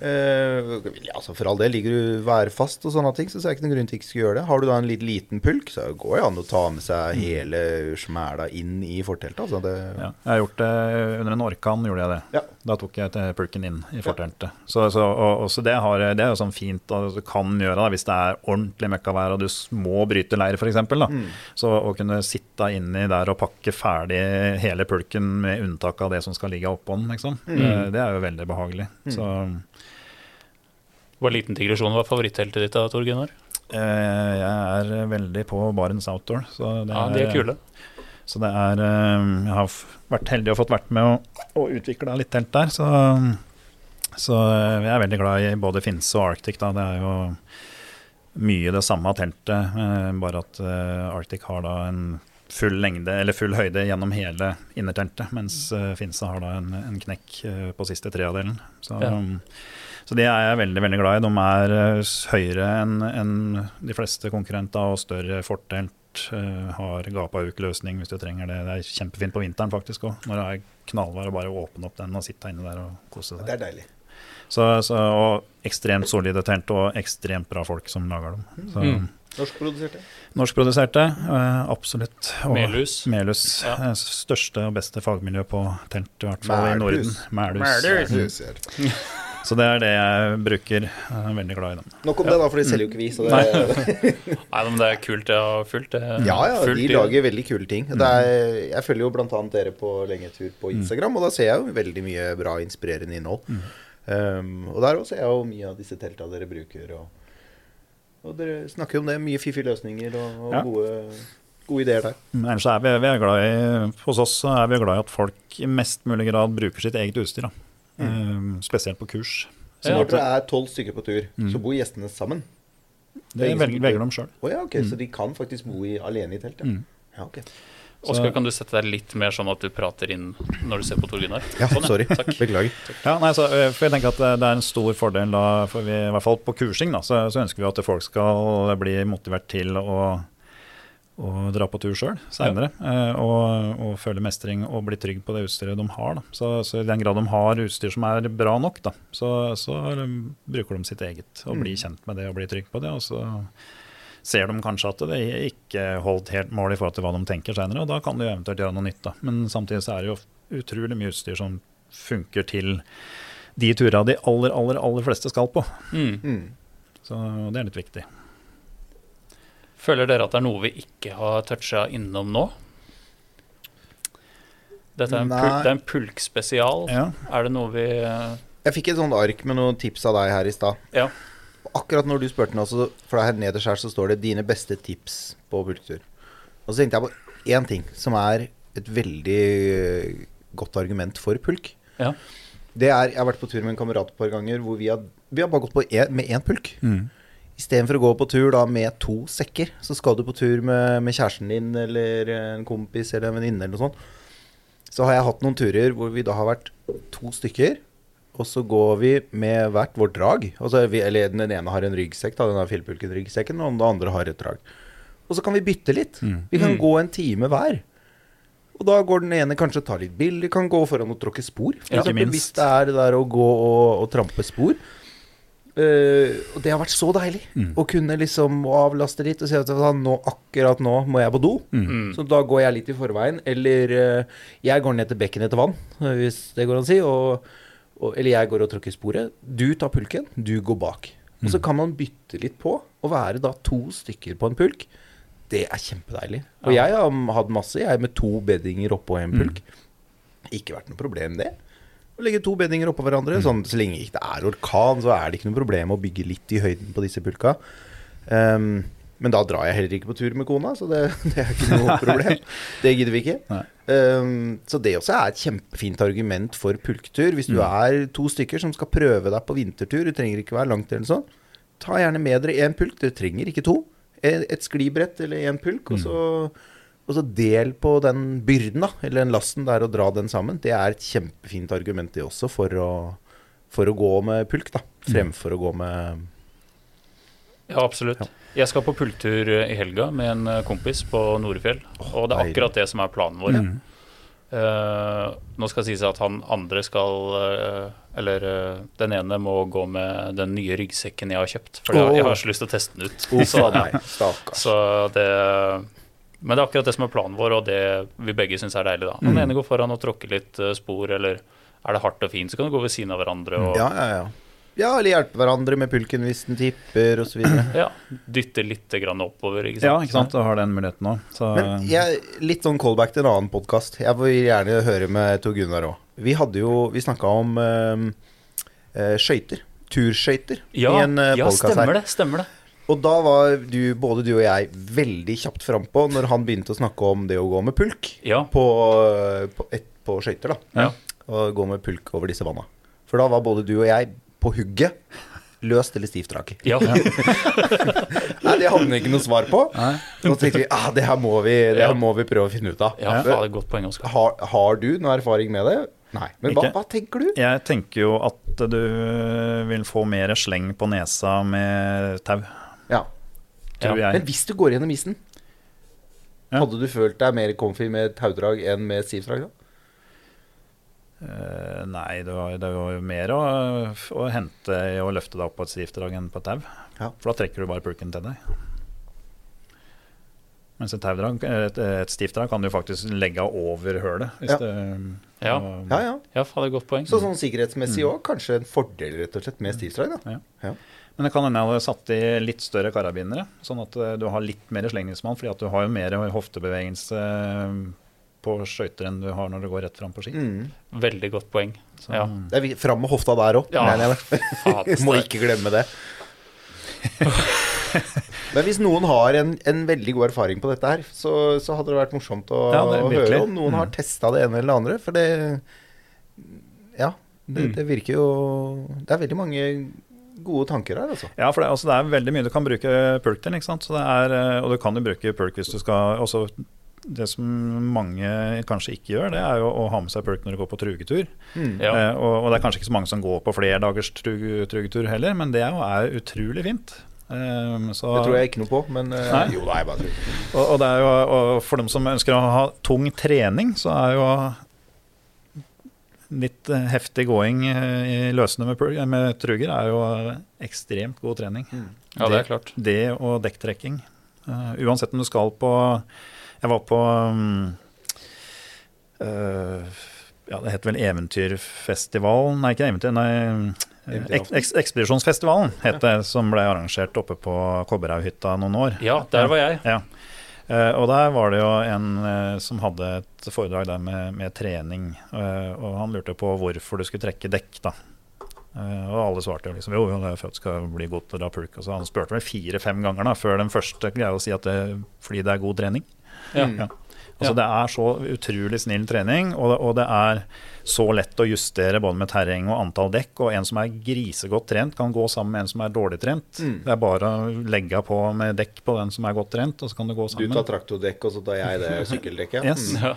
[0.00, 0.10] Ja.
[0.10, 3.66] Eh, altså For all del, ligger du værfast og sånne ting, så er det ikke
[3.66, 4.46] noen grunn til ikke skulle gjøre det.
[4.48, 7.20] Har du da en litt liten pulk, så går det an å ta med seg
[7.20, 7.62] hele
[8.00, 9.42] smæla inn i forteltet.
[9.46, 10.10] Altså det, ja.
[10.24, 10.70] Jeg har gjort det
[11.20, 12.20] under en orkan, gjorde jeg det.
[12.38, 12.44] Ja.
[12.70, 14.56] Da tok jeg pulken inn i forteltet.
[14.66, 17.54] Så, så, og, og, så det, har, det er jo sånn fint at du kan
[17.60, 20.80] gjøre da, hvis det er ordentlig møkkavær og du må bryte leir f.eks.
[20.90, 21.22] Mm.
[21.58, 24.20] Så å kunne sitte inni der og pakke ferdig
[24.62, 27.38] hele pulken med unntak av det som skal ligge oppå den, liksom.
[27.46, 27.56] Mm.
[27.60, 28.90] det, det er jo veldig behagelig.
[29.10, 29.30] Så
[31.20, 31.92] Bare liten digresjon.
[31.92, 33.32] Hva er favorittheltet ditt da, Tor Gunnar?
[33.70, 34.46] eh, jeg
[34.90, 36.46] er veldig på Barents Outdoor.
[36.50, 37.56] Så det Ja, de er kule.
[38.30, 39.70] Så det er eh, Jeg har
[40.10, 41.12] vært heldig og fått vært med å,
[41.60, 42.86] å utvikle litt telt der, så,
[44.18, 46.58] så eh, jeg er veldig glad i både Finse og Arctic.
[46.62, 46.72] Da.
[46.74, 47.12] Det er jo
[48.40, 52.02] mye det samme teltet, eh, bare at eh, Arctic har da en
[52.50, 55.68] full lengde, eller full høyde gjennom hele innerteltet, mens
[55.98, 58.56] Finse har da en, en knekk eh, på siste tredjedelen.
[58.82, 59.12] Så, Ja.
[60.10, 61.22] Så de er jeg veldig veldig glad i.
[61.22, 63.32] De er eh, høyere enn en
[63.78, 65.94] de fleste konkurrenter og større fortelt.
[66.34, 68.56] eh, har gapaukløsning hvis du trenger det.
[68.66, 70.26] Det er kjempefint på vinteren faktisk òg.
[70.26, 73.36] Når det er knallvær, å bare åpne opp den og sitte inne der og kose
[73.38, 73.46] seg.
[73.46, 73.86] det er deilig.
[74.50, 78.68] Så, så, og ekstremt solide telt og ekstremt bra folk som lager dem.
[78.74, 79.08] Så, Mm.
[79.38, 80.00] Norskproduserte.
[80.34, 82.32] Norskproduserte, eh, absolutt.
[82.50, 82.96] Og Melhus.
[83.06, 83.44] Melhus.
[83.62, 83.92] Ja.
[83.94, 85.62] Største og beste fagmiljø på
[85.94, 87.14] telt, i hvert fall i Norden.
[87.30, 87.84] Mælhus.
[87.86, 88.42] Mælhus.
[89.40, 89.46] Mm.
[89.48, 90.84] Så det er det jeg bruker.
[90.86, 91.92] Jeg er veldig glad i dem.
[92.04, 93.06] Nok om det, da, for de selger jo ikke vi.
[93.16, 95.30] Så det, Nei, men det er kult.
[95.32, 96.02] Jeg har fulgt det.
[96.28, 97.86] ja, ja, fullt, de lager veldig kule ting.
[97.88, 99.40] Det er, jeg følger jo bl.a.
[99.54, 103.40] dere på Lengetur på Instagram, og da ser jeg jo veldig mye bra inspirerende innhold.
[104.10, 106.92] Um, og der også ser jeg jo mye av disse telta dere bruker.
[106.98, 107.08] Og,
[108.28, 109.18] og dere snakker jo om det.
[109.24, 110.62] Mye fiffige løsninger og, og Ja.
[110.68, 110.92] gode,
[111.70, 112.20] gode ideer der.
[112.36, 113.50] Men ellers er vi, vi er glad i,
[114.04, 117.16] hos oss er vi glad i at folk i mest mulig grad bruker sitt eget
[117.24, 117.48] utstyr.
[117.48, 117.52] Da.
[118.00, 119.46] Eh, spesielt på kurs.
[119.80, 121.52] Så når dere er tolv stykker på tur, Mm.
[121.52, 122.42] så bor gjestene sammen?
[123.34, 124.28] Det velger, velger de sjøl.
[124.42, 126.58] Oh, ja, ok, så de kan faktisk bo i, alene i telt?
[126.60, 126.66] Ja.
[126.66, 126.84] Mm.
[127.16, 127.42] ja, okay.
[128.02, 130.30] Oskar, kan du sette deg litt mer sånn at du prater inn
[130.64, 131.42] når du ser på Tor Gunnar?
[131.60, 132.06] Ja, Sånn, sorry.
[132.08, 132.30] Takk.
[132.40, 132.70] Beklager.
[133.04, 135.42] Ja, nei, så, eh, for jeg tenker at det det er en stor fordel da,
[135.68, 138.72] for vi, i hvert fall på kursing, da, så, så ønsker vi at folk skal
[138.80, 139.98] bli motivert til å,
[141.20, 142.70] å dra på tur sjøl seinere.
[143.20, 146.16] Og, og føle mestring og bli trygg på det utstyret de har.
[146.18, 146.24] Da.
[146.36, 149.30] Så, så i den grad de har utstyr som er bra nok, da, så,
[149.60, 152.82] så um, bruker de sitt eget og blir kjent med det og blir trygg på
[152.82, 152.92] det.
[152.96, 153.22] Og så
[154.26, 155.20] ser de kanskje at det
[155.50, 158.26] ikke holdt helt mål i forhold til hva de tenker seinere, og da kan de
[158.26, 159.02] jo eventuelt gjøre noe nytt.
[159.06, 159.14] Da.
[159.26, 161.60] Men samtidig så er det jo utrolig mye utstyr som
[161.90, 162.80] funker til
[163.60, 165.64] de turene de aller, aller, aller fleste skal på.
[165.92, 166.16] Mm.
[166.22, 166.42] Mm.
[167.06, 167.18] Så
[167.50, 168.04] det er litt viktig.
[169.80, 172.44] Føler dere at det er noe vi ikke har toucha innom nå?
[175.00, 176.86] Dette er en, pul det er en pulkspesial.
[176.92, 177.04] Ja.
[177.32, 178.34] Er det noe vi eh,
[178.66, 180.80] Jeg fikk et sånt ark med noen tips av deg her i stad.
[180.96, 181.06] Ja.
[181.76, 182.66] Akkurat når du spurte nå,
[183.08, 186.04] for her nederst her så står det 'dine beste tips på pulktur'.
[186.66, 189.40] Og så tenkte jeg på én ting som er et veldig
[189.76, 190.26] eh,
[190.56, 191.72] godt argument for pulk.
[191.98, 192.12] Ja.
[192.76, 194.90] Det er, Jeg har vært på tur med en kamerat et par ganger hvor vi
[194.92, 195.00] har,
[195.30, 196.74] vi har bare gått på en, med én pulk.
[196.82, 197.08] Mm.
[197.60, 201.02] Istedenfor å gå på tur da med to sekker, så skal du på tur med,
[201.04, 204.00] med kjæresten din eller en kompis eller en venninne eller noe sånt.
[204.90, 206.70] Så har jeg hatt noen turer hvor vi da har vært
[207.14, 207.76] to stykker,
[208.40, 210.46] og så går vi med hvert vårt drag.
[210.62, 214.14] Altså vi, eller den ene har en ryggsekk, da, den har Filpulken-ryggsekken, og den andre
[214.14, 214.58] har et drag.
[215.28, 216.18] Og så kan vi bytte litt.
[216.24, 216.38] Mm.
[216.50, 216.80] Vi kan Mm.
[216.80, 217.82] gå en time hver.
[218.80, 221.44] Og da går den ene kanskje og tar litt bilder, kan gå foran og tråkke
[221.44, 221.76] spor.
[221.84, 222.00] For Ja.
[222.00, 224.74] eksempel, hvis det er det der å gå og, og trampe spor.
[225.80, 227.70] Eh, og det har vært så deilig Mm.
[227.78, 231.20] å kunne liksom avlaste litt og si at «Vet du hva, nå, akkurat nå må
[231.22, 231.52] jeg på do.
[231.72, 232.14] mm.
[232.16, 233.40] Så da går jeg litt i forveien.
[233.46, 234.24] Eller uh,
[234.66, 236.98] jeg går ned til bekken etter vann, eh, hvis det går an å si.
[237.00, 237.46] Og,
[238.00, 239.32] og, eller jeg går og tråkker sporet.
[239.40, 241.12] Du tar pulken, du går bak.
[241.42, 242.74] Og så kan man bytte litt på.
[243.00, 244.84] Å være da to stykker på en pulk,
[245.48, 246.42] det er kjempedeilig.
[246.66, 246.84] Og Ja.
[246.86, 249.62] jeg har hatt masse, jeg, med to beddinger oppå en pulk.
[250.52, 251.54] Ikke vært noe problem, det.
[252.20, 253.40] Å legge to beddinger oppå hverandre.
[253.44, 256.28] Sånn, så lenge ikke det er orkan, så er det ikke noe problem å bygge
[256.28, 257.56] litt i høyden på disse pulka.
[258.28, 258.82] Um,
[259.20, 261.02] men da drar jeg heller ikke på tur med kona, så det,
[261.32, 262.40] det er ikke noe problem.
[262.84, 263.60] Det gidder vi ikke.
[263.90, 267.36] Ehm, så det også er et kjempefint argument for pulktur.
[267.36, 270.72] Hvis du er to stykker som skal prøve deg på vintertur, du trenger ikke være
[270.72, 271.26] langt eller sånn,
[271.80, 272.96] ta gjerne med dere én pulk.
[273.00, 273.82] Dere trenger ikke to.
[274.24, 276.16] Et et sklibrett eller én pulk, og så,
[277.08, 280.60] og så del på den byrden, da, eller den lasten der, og dra den sammen.
[280.62, 282.90] Det er et kjempefint argument, det også, for å,
[283.72, 284.84] for å gå med pulk, da.
[285.08, 286.26] Fremfor å gå med
[287.70, 288.22] Ja, absolutt.
[288.54, 291.78] Jeg skal på pulktur i helga med en eh, kompis på Norefjell.
[292.12, 293.58] Og det er akkurat det som er planen vår.
[293.58, 293.76] Mm.
[294.50, 297.84] Uh, nå skal det sies at han andre skal uh,
[298.18, 301.82] Eller uh, den ene må gå med den nye ryggsekken jeg har kjøpt.
[301.86, 303.28] For jeg, jeg har så lyst til å teste den ut.
[303.30, 303.44] Oh,
[304.10, 304.74] Så, så
[305.14, 305.28] det
[306.42, 307.80] Men det er akkurat det som er planen vår, og det
[308.18, 309.06] vi begge syns er deilig.
[309.10, 309.34] da Når Mm.
[309.34, 311.40] den ene går foran og tråkker litt eh, spor, eller
[311.84, 313.90] er det hardt og fint, så kan du gå ved siden av hverandre og Ja,
[313.94, 314.28] ja, ja.
[314.78, 317.42] Ja, eller hjelpe hverandre med pulken hvis den tipper, osv.
[317.74, 317.88] ja,
[318.30, 319.66] dytte litt grann oppover.
[319.68, 319.84] Ikke sant?
[319.90, 320.30] Ja, ikke sant.
[320.32, 321.18] Du har den muligheten òg.
[321.34, 323.98] Så Men jeg, litt sånn callback til en annen podkast.
[324.00, 325.96] Jeg vil gjerne høre med Tor Gunnar òg.
[326.16, 329.60] Vi hadde jo Vi snakka om uh, skøyter.
[329.90, 330.60] Turskøyter.
[330.72, 332.00] Ja, i en uh, ja stemmer her.
[332.00, 332.04] det.
[332.08, 332.46] Stemmer det.
[332.90, 336.78] Og da var du, både du og jeg veldig kjapt frampå når han begynte å
[336.80, 338.42] snakke om det å gå med pulk Ja.
[338.50, 338.64] på,
[339.06, 340.56] eh, på, et- på skøyter.
[340.56, 340.90] da Ja.
[341.30, 342.64] Og gå med pulk over disse vanna.
[343.06, 344.10] For da var både du og jeg
[344.42, 344.96] på hugget.
[345.62, 346.54] Løst eller stivt drag.
[346.64, 346.78] Ja.
[346.80, 349.60] Nei, det hadde vi ikke noe svar på.
[349.76, 349.92] Nei.
[350.22, 352.72] Så tenkte vi ah, det her må vi, det her må vi prøve å finne
[352.72, 352.94] ut av.
[352.98, 354.08] ja, faen, det er godt poeng, Oskar.
[354.14, 355.78] Har, har du noe erfaring med det?
[356.16, 356.30] Nei.
[356.42, 357.28] Men hva, hva tenker du?
[357.38, 358.80] Jeg tenker jo at du
[359.68, 362.40] vil få mer sleng på nesa med tau,
[362.90, 363.04] Ja.
[363.80, 364.24] tror Men jeg.
[364.28, 365.16] hvis du går gjennom isen,
[366.50, 366.58] Ja.
[366.64, 369.46] hadde du følt deg mer comfy med taudrag enn med stivdrag?
[369.46, 369.50] da?
[371.20, 373.40] Uh, nei, det var, det var jo mer å,
[374.16, 376.62] å hente i å løfte deg opp på et stivdrag enn på et tau.
[376.98, 377.10] Ja.
[377.20, 378.36] For da trekker du bare pulken til deg.
[380.80, 384.30] Mens et, taudrag, et, et stivdrag kan du faktisk legge over hølet.
[384.40, 384.56] Hvis Ja.
[384.62, 384.70] det,
[385.44, 385.56] Ja.
[385.58, 386.14] og- Ja, ja.
[386.34, 387.04] Ja, faen, det er godt poeng.
[387.06, 390.74] Så sånn sikkerhetsmessig òg, kanskje en fordel rett og slett med stivdrag, da.
[391.20, 394.24] Men det kan hende jeg hadde satt i litt større karabinere, sånn at eh, du
[394.32, 395.36] har litt mer slengningsmann.
[395.36, 397.74] fordi at du har jo mer hoftebevegelse eh,
[398.40, 400.32] på skøyter enn du har når du går rett fram på ski.
[400.32, 400.70] Mm.
[401.02, 401.74] Veldig godt poeng.
[402.00, 402.24] Så, Ja.
[402.24, 403.68] Det er fram med hofta der òg.
[403.76, 403.84] Ja.
[405.04, 405.84] Må ikke glemme det.
[408.54, 411.32] Men hvis noen har en, en veldig god erfaring på dette her, så,
[411.62, 413.94] så hadde det vært morsomt å, Ja, å høre om noen har Mm.
[413.94, 414.96] testa det ene eller det andre.
[415.04, 415.26] For det
[416.98, 417.12] Ja,
[417.46, 417.74] det, Mm.
[417.76, 418.26] det virker jo
[419.04, 419.62] Det er veldig mange
[420.44, 421.30] gode tanker her, altså.
[421.38, 422.92] Ja, for det, altså, det er veldig mye du kan bruke
[423.24, 423.56] perk til.
[423.56, 423.86] ikke sant?
[423.86, 426.46] Så det er, eh, og du kan jo bruke perk hvis du skal også,
[427.00, 427.44] Det som
[427.94, 428.28] mange
[428.68, 430.78] kanskje ikke gjør, det er jo å ha med seg perk når du går på
[430.82, 431.30] trugetur.
[431.54, 431.78] Mm.
[431.80, 431.94] Ja.
[431.96, 434.42] Eh, og, og det er kanskje ikke så mange som går på flere dagers trug,
[434.68, 436.92] trugetur heller, men det er jo er utrolig fint.
[437.30, 439.44] Um, så, Det tror jeg ikke noe på, men eh, Nei.
[439.54, 440.14] Jo, nei, bare tror.
[440.50, 443.92] Og, og, det er jo, og for dem som ønsker å ha tung trening, så
[443.94, 444.24] er jo
[446.30, 450.00] litt eh, heftig gåing eh, i løsene med, med truger er jo
[450.62, 451.66] ekstremt god trening.
[452.16, 452.72] Ja, det er klart.
[452.76, 454.00] Det og dekktrekking.
[454.48, 455.70] Uh, uansett om du skal på
[456.62, 457.66] Jeg var på um,
[459.20, 459.98] uh,
[460.48, 463.26] Ja, det het vel Eventyrfestivalen Nei, ikke Eventyr, nei.
[464.08, 467.54] eh, Eks eks Ekspedisjonsfestivalen het det, som ble arrangert oppe på
[467.92, 468.96] Kobberhaughytta noen år.
[469.04, 469.78] Ja, der var jeg.
[469.84, 470.00] Ja.
[470.70, 474.54] Eh, og der var det jo en eh, som hadde et foredrag der med, med
[474.54, 475.10] trening.
[475.34, 477.94] eh, og han lurte på hvorfor du skulle trekke dekk, da.
[478.78, 481.08] Eh, og alle svarte jo liksom jo, jo, det er for at du skal bli
[481.10, 481.74] godt å dra pulk.
[481.74, 484.68] Og så han spurte vel fire-fem ganger da, før den første greia å si at
[484.68, 484.78] det
[485.26, 486.06] fordi det er god trening.
[486.54, 486.68] Ja.
[486.70, 486.78] Mm.
[486.84, 486.90] Ja.
[487.40, 490.42] Altså Det er så utrolig snill trening, og det, og det er
[490.90, 493.32] så lett å justere både med terreng og antall dekk.
[493.46, 496.60] Og en som er grisegodt trent, kan gå sammen med en som er dårlig trent.
[496.60, 496.74] Mm.
[496.84, 499.92] Det er bare å legge på med dekk på den som er godt trent, og
[499.92, 500.52] så kan det gå sammen.
[500.52, 502.66] Du tar traktordekk, og så tar jeg det sykkeldekket.
[502.68, 502.90] Yes.
[502.92, 503.06] Mm.
[503.06, 503.14] Ja.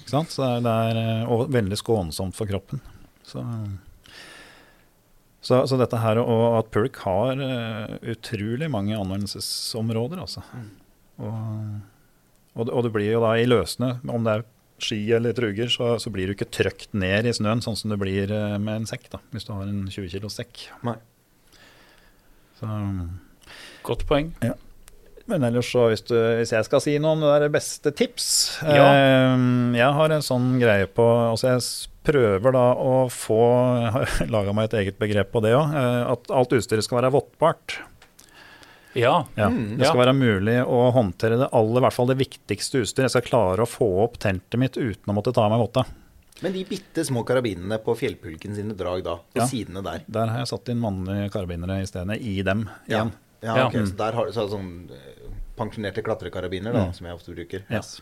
[0.00, 0.32] Ikke sant?
[0.32, 2.80] Så det er, det er, eh, og veldig skånsomt for kroppen.
[3.26, 3.42] Så,
[5.42, 10.46] så, så dette her, og at Perk har eh, utrolig mange anvendelsesområder, altså.
[11.20, 11.76] Og,
[12.56, 14.44] og, og det blir jo da i løsene, om det er
[14.82, 17.96] ski eller truger, så, så blir du ikke trøkt ned i snøen, sånn som det
[18.02, 20.66] blir eh, med en sekk, da, hvis du har en 20 kilos sekk.
[20.84, 20.96] Nei.
[22.60, 22.68] Så,
[23.86, 24.30] Godt poeng.
[25.26, 28.26] men ellers så, hvis, du, hvis jeg skal si noe om det der beste tips
[28.62, 28.86] Ja.
[28.94, 29.34] eh,
[29.76, 31.64] Jeg har en sånn greie på Altså jeg
[32.06, 33.38] prøver da å få
[33.82, 35.74] Jeg har laga meg et eget begrep på det òg.
[36.14, 37.80] at alt utstyret skal være vottbart.
[38.96, 39.26] Ja.
[39.36, 39.46] Ja.
[39.52, 40.04] Mm, det skal ja.
[40.06, 43.06] være mulig å håndtere det aller, i hvert fall det viktigste utstyret.
[43.10, 45.84] Jeg skal klare å få opp teltet mitt uten å måtte ta av meg votta.
[46.44, 49.46] Men de bitte små karabinene på fjellpulken sine drag da, på Ja.
[49.48, 53.12] sidene der Der har jeg satt inn mannlige karabinere i stedet, i dem igjen.
[53.42, 53.66] ja, Ja.
[53.68, 56.94] ok, så der har du så sånn eh, pensjonerte klatrekarabiner, da, Mm.
[56.94, 57.62] som jeg ofte bruker.
[57.70, 58.00] Yes.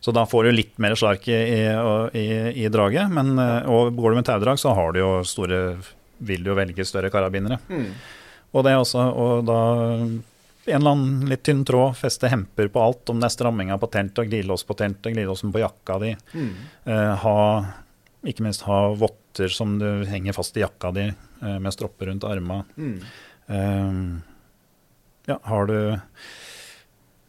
[0.00, 3.08] Så da får du litt mer slark i, i, i, i draget.
[3.10, 5.78] Men, eh, og går du med taudrag, så har du jo store
[6.20, 7.58] Vil du jo velge større karabinere.
[7.68, 7.88] Mm.
[8.54, 9.60] Og det er også Og da
[10.64, 13.10] en eller annen litt tynn tråd, feste hemper på alt.
[13.10, 16.14] Om det er stramminga på og glidelås på teltet, glidelåsen på jakka di.
[16.32, 16.54] Mm.
[16.84, 17.64] Eh, ha
[18.24, 21.12] Ikke minst ha votter som du henger fast i jakka di,
[21.42, 22.64] eh, med stropper rundt arma.
[22.76, 23.00] Mm.
[23.46, 23.92] Eh,
[25.26, 26.00] ja, har du